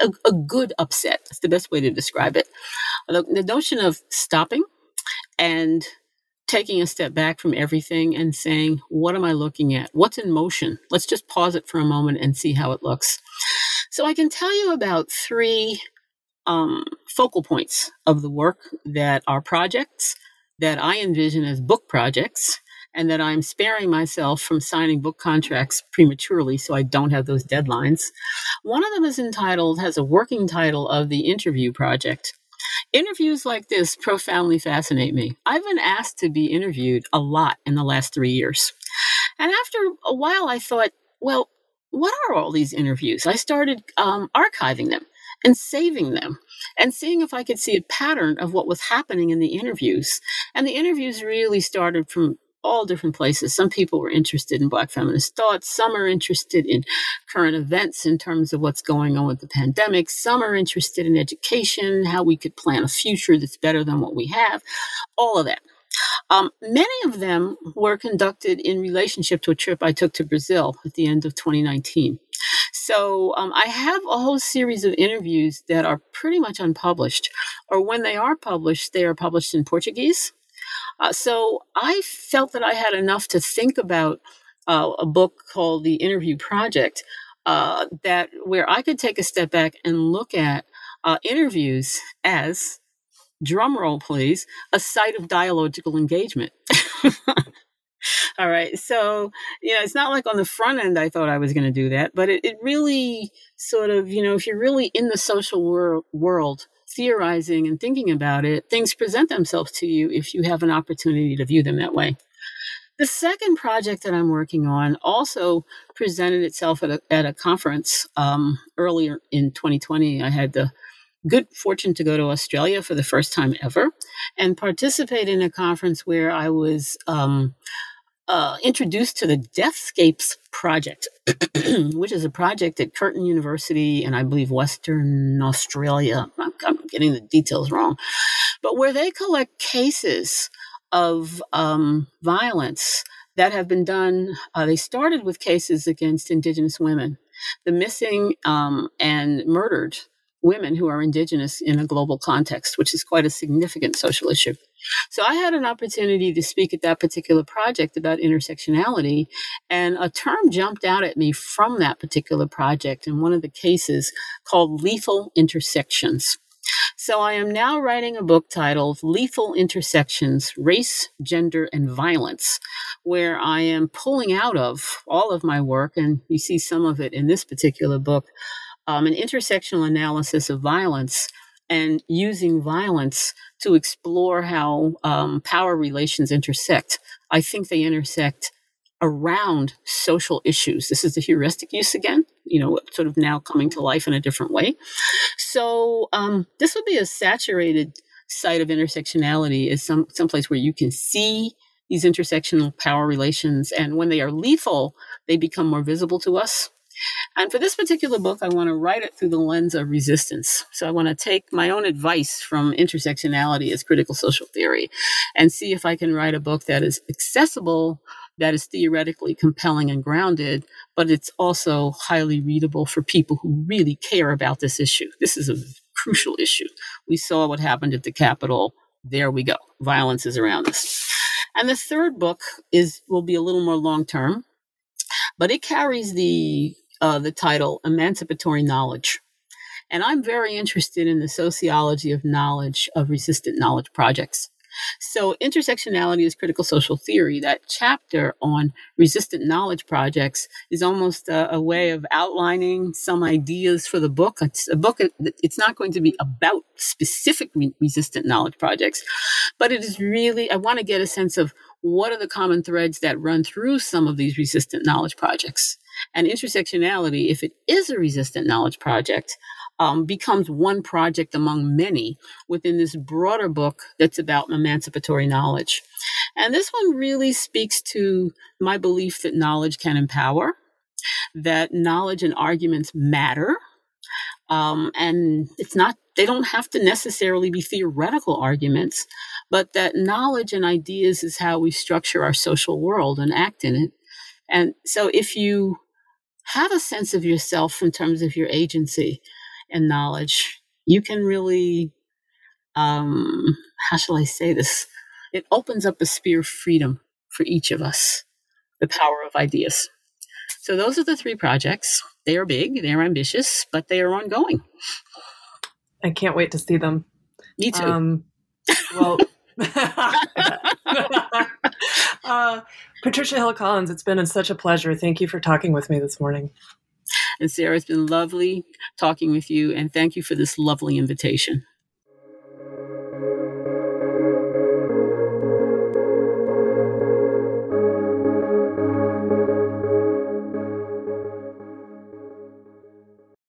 a, 0.02 0.10
a, 0.26 0.32
good 0.32 0.74
upset. 0.80 1.20
That's 1.26 1.40
the 1.40 1.50
best 1.50 1.70
way 1.70 1.82
to 1.82 1.92
describe 1.92 2.38
it. 2.38 2.48
The, 3.08 3.24
the 3.24 3.44
notion 3.44 3.80
of 3.80 4.00
stopping 4.10 4.64
and 5.38 5.86
taking 6.48 6.82
a 6.82 6.88
step 6.88 7.14
back 7.14 7.40
from 7.40 7.54
everything 7.54 8.16
and 8.16 8.34
saying, 8.34 8.80
what 8.90 9.16
am 9.16 9.24
I 9.24 9.34
looking 9.34 9.74
at? 9.74 9.90
What's 9.94 10.18
in 10.18 10.32
motion? 10.32 10.80
Let's 10.90 11.06
just 11.06 11.28
pause 11.28 11.56
it 11.56 11.68
for 11.68 11.80
a 11.80 11.86
moment 11.86 12.20
and 12.22 12.36
see 12.36 12.54
how 12.54 12.72
it 12.72 12.82
looks. 12.82 13.20
So 13.92 14.06
I 14.06 14.14
can 14.14 14.30
tell 14.30 14.54
you 14.54 14.74
about 14.74 15.12
three 15.12 15.82
um, 16.46 16.86
focal 17.08 17.44
points 17.44 17.92
of 18.06 18.22
the 18.22 18.30
work 18.30 18.60
that 18.86 19.24
are 19.28 19.42
projects 19.42 20.16
that 20.60 20.82
I 20.82 21.00
envision 21.00 21.44
as 21.44 21.62
book 21.62 21.88
projects 21.88 22.60
and 22.94 23.10
that 23.12 23.22
I'm 23.22 23.42
sparing 23.42 23.90
myself 23.90 24.42
from 24.42 24.60
signing 24.60 25.02
book 25.02 25.20
contracts 25.20 25.84
prematurely 25.92 26.58
so 26.58 26.74
I 26.74 26.82
don't 26.82 27.12
have 27.12 27.26
those 27.26 27.44
deadlines. 27.44 28.02
One 28.64 28.84
of 28.84 28.92
them 28.94 29.06
is 29.06 29.20
entitled, 29.20 29.80
has 29.80 29.98
a 29.98 30.04
working 30.04 30.48
title 30.48 30.90
of 30.90 31.10
The 31.10 31.30
Interview 31.30 31.72
Project. 31.72 32.34
Interviews 32.94 33.46
like 33.46 33.68
this 33.68 33.96
profoundly 33.96 34.60
fascinate 34.60 35.14
me. 35.14 35.36
I've 35.46 35.64
been 35.64 35.80
asked 35.80 36.20
to 36.20 36.30
be 36.30 36.48
interviewed 36.48 37.04
a 37.12 37.20
lot 37.20 37.58
in 37.66 37.76
the 37.76 37.84
last 37.84 38.14
three 38.14 38.32
years. 38.32 38.74
And 39.40 39.52
after 39.52 39.78
a 40.06 40.16
while, 40.16 40.48
I 40.48 40.60
thought, 40.60 40.90
well, 41.20 41.50
what 41.92 42.14
are 42.30 42.36
all 42.36 42.52
these 42.52 42.74
interviews? 42.74 43.26
I 43.26 43.36
started 43.36 43.84
um, 43.98 44.30
archiving 44.36 44.90
them 44.90 45.06
and 45.44 45.56
saving 45.56 46.12
them 46.12 46.40
and 46.78 46.94
seeing 46.94 47.22
if 47.22 47.34
I 47.34 47.44
could 47.44 47.60
see 47.60 47.76
a 47.76 47.82
pattern 47.82 48.40
of 48.40 48.54
what 48.54 48.68
was 48.68 48.82
happening 48.82 49.30
in 49.30 49.40
the 49.40 49.58
interviews. 49.58 50.20
And 50.56 50.66
the 50.66 50.76
interviews 50.76 51.24
really 51.24 51.60
started 51.60 52.10
from 52.10 52.38
all 52.64 52.86
different 52.86 53.16
places. 53.16 53.54
Some 53.56 53.70
people 53.70 54.00
were 54.00 54.10
interested 54.10 54.62
in 54.62 54.70
Black 54.70 54.90
feminist 54.90 55.36
thought. 55.36 55.64
Some 55.64 55.96
are 55.96 56.08
interested 56.08 56.66
in 56.66 56.84
current 57.32 57.56
events 57.56 58.06
in 58.06 58.18
terms 58.18 58.54
of 58.54 58.62
what's 58.62 58.82
going 58.82 59.18
on 59.18 59.28
with 59.28 59.40
the 59.40 59.48
pandemic. 59.48 60.10
Some 60.10 60.42
are 60.44 60.56
interested 60.56 61.06
in 61.06 61.18
education, 61.18 62.06
how 62.06 62.24
we 62.24 62.38
could 62.38 62.56
plan 62.58 62.84
a 62.84 62.88
future 62.88 63.38
that's 63.38 63.58
better 63.58 63.84
than 63.84 64.02
what 64.02 64.16
we 64.16 64.28
have, 64.28 64.62
all 65.18 65.38
of 65.38 65.46
that. 65.46 65.62
Um, 66.30 66.52
many 66.62 66.86
of 67.06 67.20
them 67.20 67.58
were 67.76 67.98
conducted 67.98 68.60
in 68.60 68.82
relationship 68.82 69.42
to 69.44 69.52
a 69.52 69.56
trip 69.56 69.82
I 69.82 69.94
took 69.94 70.14
to 70.14 70.26
Brazil 70.26 70.76
at 70.86 70.94
the 70.94 71.08
end 71.08 71.26
of 71.26 71.36
2019. 71.36 72.20
So 72.74 73.34
um, 73.36 73.52
I 73.56 73.68
have 73.68 74.02
a 74.06 74.18
whole 74.20 74.40
series 74.40 74.84
of 74.84 74.94
interviews 74.98 75.64
that 75.68 75.86
are 75.86 76.02
pretty 76.12 76.40
much 76.40 76.60
unpublished, 76.60 77.30
or 77.70 77.82
when 77.82 78.04
they 78.04 78.16
are 78.16 78.36
published, 78.36 78.94
they 78.94 79.06
are 79.06 79.16
published 79.16 79.56
in 79.56 79.64
Portuguese 79.64 80.34
uh, 81.00 81.14
so 81.14 81.64
I 81.76 82.02
felt 82.04 82.54
that 82.54 82.64
I 82.64 82.74
had 82.74 82.94
enough 82.94 83.28
to 83.30 83.40
think 83.40 83.78
about 83.78 84.20
uh, 84.68 84.92
a 85.00 85.06
book 85.06 85.44
called 85.52 85.84
The 85.84 85.96
Interview 85.96 86.38
Project 86.38 87.04
uh, 87.46 87.86
that 88.04 88.30
where 88.46 88.70
I 88.70 88.82
could 88.82 89.00
take 89.00 89.18
a 89.18 89.24
step 89.24 89.52
back 89.52 89.76
and 89.86 90.12
look 90.12 90.34
at 90.34 90.66
uh, 91.04 91.18
interviews 91.24 92.00
as 92.24 92.80
drum 93.44 93.78
roll 93.78 94.00
please 94.00 94.46
a 94.74 94.80
site 94.80 95.16
of 95.16 95.28
dialogical 95.28 95.98
engagement. 95.98 96.52
All 98.40 98.50
right 98.50 98.78
so 98.78 99.32
you 99.62 99.74
know 99.74 99.82
it's 99.82 99.96
not 99.96 100.12
like 100.12 100.26
on 100.28 100.38
the 100.38 100.46
front 100.46 100.80
end 100.80 100.98
i 101.00 101.10
thought 101.10 101.30
i 101.30 101.40
was 101.40 101.52
going 101.52 101.64
to 101.64 101.72
do 101.72 101.90
that 101.90 102.12
but 102.14 102.30
it, 102.30 102.46
it 102.46 102.56
really 102.62 103.32
sort 103.58 103.90
of 103.90 104.10
you 104.10 104.22
know 104.22 104.36
if 104.36 104.46
you're 104.46 104.58
really 104.60 104.92
in 104.94 105.10
the 105.10 105.18
social 105.18 105.64
wor- 105.64 106.04
world 106.14 106.68
theorizing 106.98 107.68
and 107.68 107.80
thinking 107.80 108.10
about 108.10 108.44
it, 108.44 108.70
things 108.70 108.96
present 108.96 109.30
themselves 109.30 109.72
to 109.72 109.86
you 109.86 110.10
if 110.10 110.34
you 110.34 110.42
have 110.44 110.64
an 110.64 110.72
opportunity 110.72 111.36
to 111.36 111.46
view 111.46 111.64
them 111.64 111.78
that 111.78 111.94
way. 111.94 112.18
The 112.98 113.06
second 113.06 113.58
project 113.58 114.04
that 114.04 114.16
I'm 114.16 114.30
working 114.30 114.66
on 114.66 114.98
also 115.04 115.66
presented 115.96 116.44
itself 116.44 116.82
at 116.82 116.90
a, 116.90 117.02
at 117.12 117.28
a 117.28 117.34
conference 117.34 118.08
um, 118.18 118.58
earlier 118.78 119.22
in 119.32 119.52
2020. 119.52 120.24
I 120.24 120.30
had 120.30 120.54
the 120.54 120.72
good 121.28 121.48
fortune 121.56 121.94
to 121.94 122.04
go 122.04 122.18
to 122.18 122.24
Australia 122.24 122.82
for 122.82 122.96
the 122.96 123.04
first 123.04 123.34
time 123.34 123.54
ever 123.62 123.92
and 124.38 124.58
participate 124.58 125.30
in 125.30 125.44
a 125.44 125.50
conference 125.50 126.08
where 126.08 126.32
I 126.32 126.50
was 126.50 126.98
um, 127.06 127.54
uh, 128.28 128.58
introduced 128.64 129.18
to 129.18 129.28
the 129.28 129.38
Deathscapes 129.38 130.38
Project, 130.52 131.08
which 131.94 132.12
is 132.12 132.26
a 132.26 132.30
project 132.30 132.80
at 132.80 132.96
Curtin 132.96 133.26
University 133.26 134.04
and 134.04 134.16
I 134.16 134.24
believe 134.24 134.52
Western 134.52 135.42
Australia. 135.42 136.28
I'm, 136.38 136.54
I'm 136.66 136.78
getting 136.88 137.14
the 137.14 137.22
details 137.22 137.72
wrong, 137.72 137.98
but 138.62 138.78
where 138.78 138.94
they 138.94 139.12
collect 139.12 139.60
cases 139.60 140.50
of 140.92 141.42
um, 141.54 142.08
violence 142.22 143.04
that 143.36 143.54
have 143.54 143.68
been 143.68 143.86
done. 143.86 144.36
Uh, 144.54 144.66
they 144.66 144.76
started 144.76 145.24
with 145.24 145.40
cases 145.40 145.88
against 145.88 146.32
Indigenous 146.32 146.80
women, 146.80 147.18
the 147.66 147.72
missing 147.72 148.34
um, 148.46 148.90
and 149.00 149.46
murdered 149.46 149.98
women 150.42 150.76
who 150.76 150.88
are 150.88 151.02
Indigenous 151.02 151.62
in 151.62 151.80
a 151.80 151.86
global 151.86 152.18
context, 152.18 152.78
which 152.78 152.94
is 152.94 153.04
quite 153.04 153.26
a 153.26 153.30
significant 153.30 153.96
social 153.96 154.30
issue. 154.30 154.54
So 155.10 155.24
I 155.28 155.36
had 155.36 155.54
an 155.54 155.66
opportunity 155.66 156.34
to 156.34 156.42
speak 156.42 156.74
at 156.74 156.82
that 156.82 157.00
particular 157.00 157.44
project 157.44 157.98
about 157.98 158.20
intersectionality, 158.20 159.28
and 159.70 159.98
a 160.00 160.10
term 160.10 160.50
jumped 160.50 160.84
out 160.84 161.04
at 161.04 161.18
me 161.18 161.32
from 161.32 161.80
that 161.80 162.00
particular 162.00 162.48
project 162.48 163.08
in 163.08 163.22
one 163.22 163.34
of 163.34 163.42
the 163.42 163.50
cases 163.50 164.12
called 164.44 164.82
lethal 164.82 165.32
intersections. 165.36 166.38
So 166.96 167.22
I 167.22 167.34
am 167.34 167.52
now 167.52 167.80
writing 167.80 168.18
a 168.18 168.24
book 168.24 168.50
titled 168.50 169.00
Lethal 169.04 169.54
Intersections 169.54 170.54
Race, 170.58 171.10
Gender, 171.22 171.70
and 171.72 171.90
Violence, 171.90 172.60
where 173.04 173.40
I 173.40 173.62
am 173.62 173.88
pulling 173.88 174.34
out 174.34 174.58
of 174.58 175.04
all 175.08 175.32
of 175.32 175.44
my 175.44 175.62
work, 175.62 175.94
and 175.96 176.22
you 176.28 176.38
see 176.38 176.58
some 176.58 176.86
of 176.86 177.00
it 177.00 177.14
in 177.14 177.28
this 177.28 177.46
particular 177.46 178.00
book, 178.00 178.26
um, 178.88 179.06
an 179.06 179.14
intersectional 179.14 179.88
analysis 179.88 180.50
of 180.50 180.62
violence 180.62 181.30
and 181.70 182.04
using 182.08 182.62
violence 182.62 183.34
to 183.62 183.76
explore 183.76 184.42
how 184.44 184.94
um, 185.04 185.42
power 185.42 185.76
relations 185.76 186.32
intersect. 186.32 187.00
I 187.32 187.42
think 187.42 187.68
they 187.68 187.84
intersect 187.84 188.52
around 189.02 189.74
social 189.84 190.42
issues. 190.44 190.88
This 190.90 191.04
is 191.04 191.16
the 191.16 191.22
heuristic 191.22 191.72
use 191.72 191.94
again, 191.94 192.26
you 192.46 192.60
know, 192.60 192.80
sort 192.92 193.08
of 193.08 193.16
now 193.18 193.40
coming 193.40 193.70
to 193.72 193.80
life 193.80 194.08
in 194.08 194.14
a 194.14 194.20
different 194.20 194.52
way. 194.52 194.76
So 195.38 196.10
um, 196.14 196.48
this 196.60 196.74
would 196.76 196.86
be 196.86 196.98
a 196.98 197.06
saturated 197.06 197.94
site 198.28 198.62
of 198.62 198.68
intersectionality 198.68 199.70
is 199.70 199.84
some 199.84 200.06
someplace 200.10 200.50
where 200.50 200.60
you 200.60 200.74
can 200.74 200.92
see 200.92 201.52
these 201.90 202.04
intersectional 202.04 202.78
power 202.78 203.08
relations 203.08 203.72
and 203.72 203.96
when 203.96 204.10
they 204.10 204.20
are 204.20 204.32
lethal 204.32 204.96
they 205.28 205.38
become 205.38 205.66
more 205.66 205.82
visible 205.82 206.20
to 206.20 206.36
us 206.38 206.70
and 207.36 207.52
for 207.52 207.60
this 207.60 207.76
particular 207.76 208.20
book, 208.20 208.40
I 208.42 208.50
want 208.50 208.68
to 208.68 208.76
write 208.76 209.04
it 209.04 209.16
through 209.16 209.30
the 209.30 209.40
lens 209.40 209.76
of 209.76 209.90
resistance. 209.90 210.66
So 210.72 210.88
I 210.88 210.92
want 210.92 211.08
to 211.08 211.16
take 211.16 211.52
my 211.54 211.70
own 211.70 211.86
advice 211.86 212.42
from 212.42 212.74
intersectionality 212.74 213.72
as 213.72 213.84
critical 213.84 214.16
social 214.16 214.48
theory 214.48 214.90
and 215.36 215.52
see 215.52 215.72
if 215.72 215.86
I 215.86 215.96
can 215.96 216.14
write 216.14 216.36
a 216.36 216.40
book 216.40 216.66
that 216.66 216.84
is 216.84 217.02
accessible, 217.10 218.02
that 218.38 218.54
is 218.54 218.66
theoretically 218.66 219.36
compelling 219.36 219.92
and 219.92 220.04
grounded, 220.04 220.66
but 220.96 221.10
it's 221.12 221.32
also 221.38 221.92
highly 221.92 222.42
readable 222.42 222.86
for 222.86 223.04
people 223.04 223.38
who 223.42 223.64
really 223.68 223.96
care 223.96 224.32
about 224.32 224.60
this 224.60 224.80
issue. 224.80 225.10
This 225.20 225.38
is 225.38 225.50
a 225.50 225.56
crucial 225.96 226.36
issue. 226.40 226.68
We 227.08 227.18
saw 227.18 227.48
what 227.48 227.60
happened 227.60 227.94
at 227.94 228.04
the 228.04 228.12
Capitol. 228.12 228.74
There 229.04 229.32
we 229.32 229.44
go. 229.44 229.56
Violence 229.82 230.26
is 230.26 230.38
around 230.38 230.68
us. 230.68 231.08
And 231.56 231.70
the 231.70 231.76
third 231.76 232.20
book 232.20 232.42
is 232.72 233.02
will 233.10 233.24
be 233.24 233.36
a 233.36 233.42
little 233.42 233.64
more 233.64 233.76
long 233.76 234.06
term, 234.06 234.46
but 235.38 235.52
it 235.52 235.62
carries 235.62 236.14
the 236.14 236.76
uh, 237.02 237.20
the 237.20 237.32
title 237.32 237.82
Emancipatory 237.84 238.64
Knowledge. 238.64 239.20
And 239.90 240.04
I'm 240.04 240.24
very 240.24 240.56
interested 240.56 241.08
in 241.08 241.20
the 241.20 241.30
sociology 241.30 242.12
of 242.12 242.26
knowledge, 242.26 242.90
of 242.96 243.10
resistant 243.10 243.58
knowledge 243.58 243.92
projects. 243.94 244.50
So, 245.00 245.36
intersectionality 245.42 246.26
is 246.26 246.36
critical 246.36 246.64
social 246.64 246.98
theory. 246.98 247.40
That 247.40 247.62
chapter 247.68 248.36
on 248.42 248.74
resistant 248.98 249.46
knowledge 249.46 249.86
projects 249.88 250.48
is 250.70 250.84
almost 250.84 251.30
a, 251.30 251.54
a, 251.56 251.62
way 251.62 251.90
of 251.90 252.06
outlining 252.12 252.94
some 252.94 253.24
ideas 253.24 253.88
for 253.88 254.00
the 254.00 254.10
book. 254.10 254.38
It's 254.42 254.68
a 254.68 254.76
book, 254.76 255.00
it's 255.20 255.58
not 255.58 255.76
going 255.76 255.92
to 255.94 256.02
be 256.02 256.16
about 256.20 256.64
specific 256.76 257.50
re- 257.56 257.74
resistant 257.80 258.26
knowledge 258.26 258.58
projects, 258.58 259.04
but 259.58 259.72
it 259.72 259.84
is 259.84 260.00
really, 260.00 260.50
I 260.52 260.58
want 260.58 260.80
to 260.80 260.86
get 260.86 261.02
a 261.02 261.08
sense 261.08 261.38
of 261.38 261.54
what 261.82 262.12
are 262.12 262.20
the 262.20 262.28
common 262.28 262.64
threads 262.64 263.00
that 263.00 263.20
run 263.20 263.44
through 263.44 263.80
some 263.80 264.08
of 264.08 264.18
these 264.18 264.38
resistant 264.38 264.86
knowledge 264.86 265.18
projects. 265.18 265.78
And 266.14 266.28
intersectionality, 266.28 267.30
if 267.30 267.44
it 267.44 267.54
is 267.68 267.90
a 267.90 268.00
resistant 268.00 268.48
knowledge 268.48 268.80
project, 268.80 269.38
um, 269.80 270.06
becomes 270.06 270.50
one 270.50 270.82
project 270.82 271.36
among 271.36 271.76
many 271.76 272.18
within 272.48 272.78
this 272.78 272.96
broader 272.96 273.50
book 273.50 273.84
that's 274.00 274.20
about 274.20 274.50
emancipatory 274.50 275.28
knowledge. 275.28 275.84
And 276.36 276.54
this 276.54 276.70
one 276.70 276.96
really 276.96 277.34
speaks 277.34 277.82
to 277.94 278.32
my 278.60 278.78
belief 278.78 279.22
that 279.22 279.36
knowledge 279.36 279.78
can 279.78 279.98
empower, 279.98 280.56
that 281.36 281.74
knowledge 281.74 282.24
and 282.24 282.34
arguments 282.36 282.92
matter. 282.94 283.58
Um, 284.50 284.92
and 284.98 285.50
it's 285.58 285.76
not, 285.76 285.96
they 286.16 286.26
don't 286.26 286.48
have 286.48 286.70
to 286.72 286.84
necessarily 286.84 287.52
be 287.52 287.62
theoretical 287.62 288.38
arguments, 288.38 289.06
but 289.52 289.74
that 289.74 289.96
knowledge 289.96 290.54
and 290.54 290.66
ideas 290.66 291.24
is 291.24 291.38
how 291.38 291.60
we 291.60 291.70
structure 291.70 292.24
our 292.24 292.34
social 292.34 292.80
world 292.80 293.20
and 293.20 293.34
act 293.34 293.64
in 293.64 293.76
it. 293.76 293.92
And 294.50 294.74
so 294.86 295.12
if 295.14 295.36
you 295.36 295.78
have 296.48 296.72
a 296.72 296.80
sense 296.80 297.14
of 297.14 297.26
yourself 297.26 297.82
in 297.82 297.92
terms 297.92 298.22
of 298.22 298.36
your 298.36 298.48
agency 298.48 299.22
and 299.70 299.88
knowledge, 299.88 300.62
you 300.86 301.02
can 301.02 301.24
really, 301.24 301.92
um, 302.76 303.58
how 303.90 303.98
shall 303.98 304.18
I 304.18 304.24
say 304.24 304.54
this? 304.54 304.88
It 305.34 305.46
opens 305.52 305.86
up 305.86 306.02
a 306.02 306.06
sphere 306.06 306.40
of 306.40 306.48
freedom 306.48 307.02
for 307.30 307.44
each 307.46 307.72
of 307.72 307.82
us, 307.82 308.24
the 308.80 308.88
power 308.88 309.18
of 309.28 309.36
ideas. 309.36 309.90
So 310.62 310.78
those 310.78 310.98
are 310.98 311.04
the 311.04 311.18
three 311.18 311.36
projects. 311.36 312.02
They 312.26 312.38
are 312.38 312.46
big, 312.46 312.82
they're 312.82 313.02
ambitious, 313.02 313.66
but 313.72 313.90
they 313.90 314.02
are 314.02 314.14
ongoing. 314.14 314.62
I 316.04 316.12
can't 316.12 316.36
wait 316.36 316.52
to 316.52 316.60
see 316.60 316.78
them. 316.78 317.06
Me 317.58 317.72
too. 317.72 317.84
Um, 317.84 318.24
well, 318.96 319.18
uh, 322.28 322.62
Patricia 323.04 323.36
Hill 323.36 323.54
Collins, 323.54 323.90
it's 323.90 324.04
been 324.04 324.24
such 324.26 324.50
a 324.50 324.56
pleasure. 324.56 324.94
Thank 324.96 325.22
you 325.22 325.28
for 325.28 325.40
talking 325.40 325.72
with 325.72 325.90
me 325.90 326.00
this 326.00 326.20
morning. 326.20 326.52
And 327.40 327.52
Sarah, 327.52 327.76
it's 327.76 327.86
been 327.86 328.08
lovely 328.08 328.66
talking 328.98 329.32
with 329.32 329.50
you, 329.50 329.74
and 329.74 329.92
thank 329.92 330.16
you 330.16 330.24
for 330.24 330.36
this 330.36 330.58
lovely 330.58 330.98
invitation. 330.98 331.64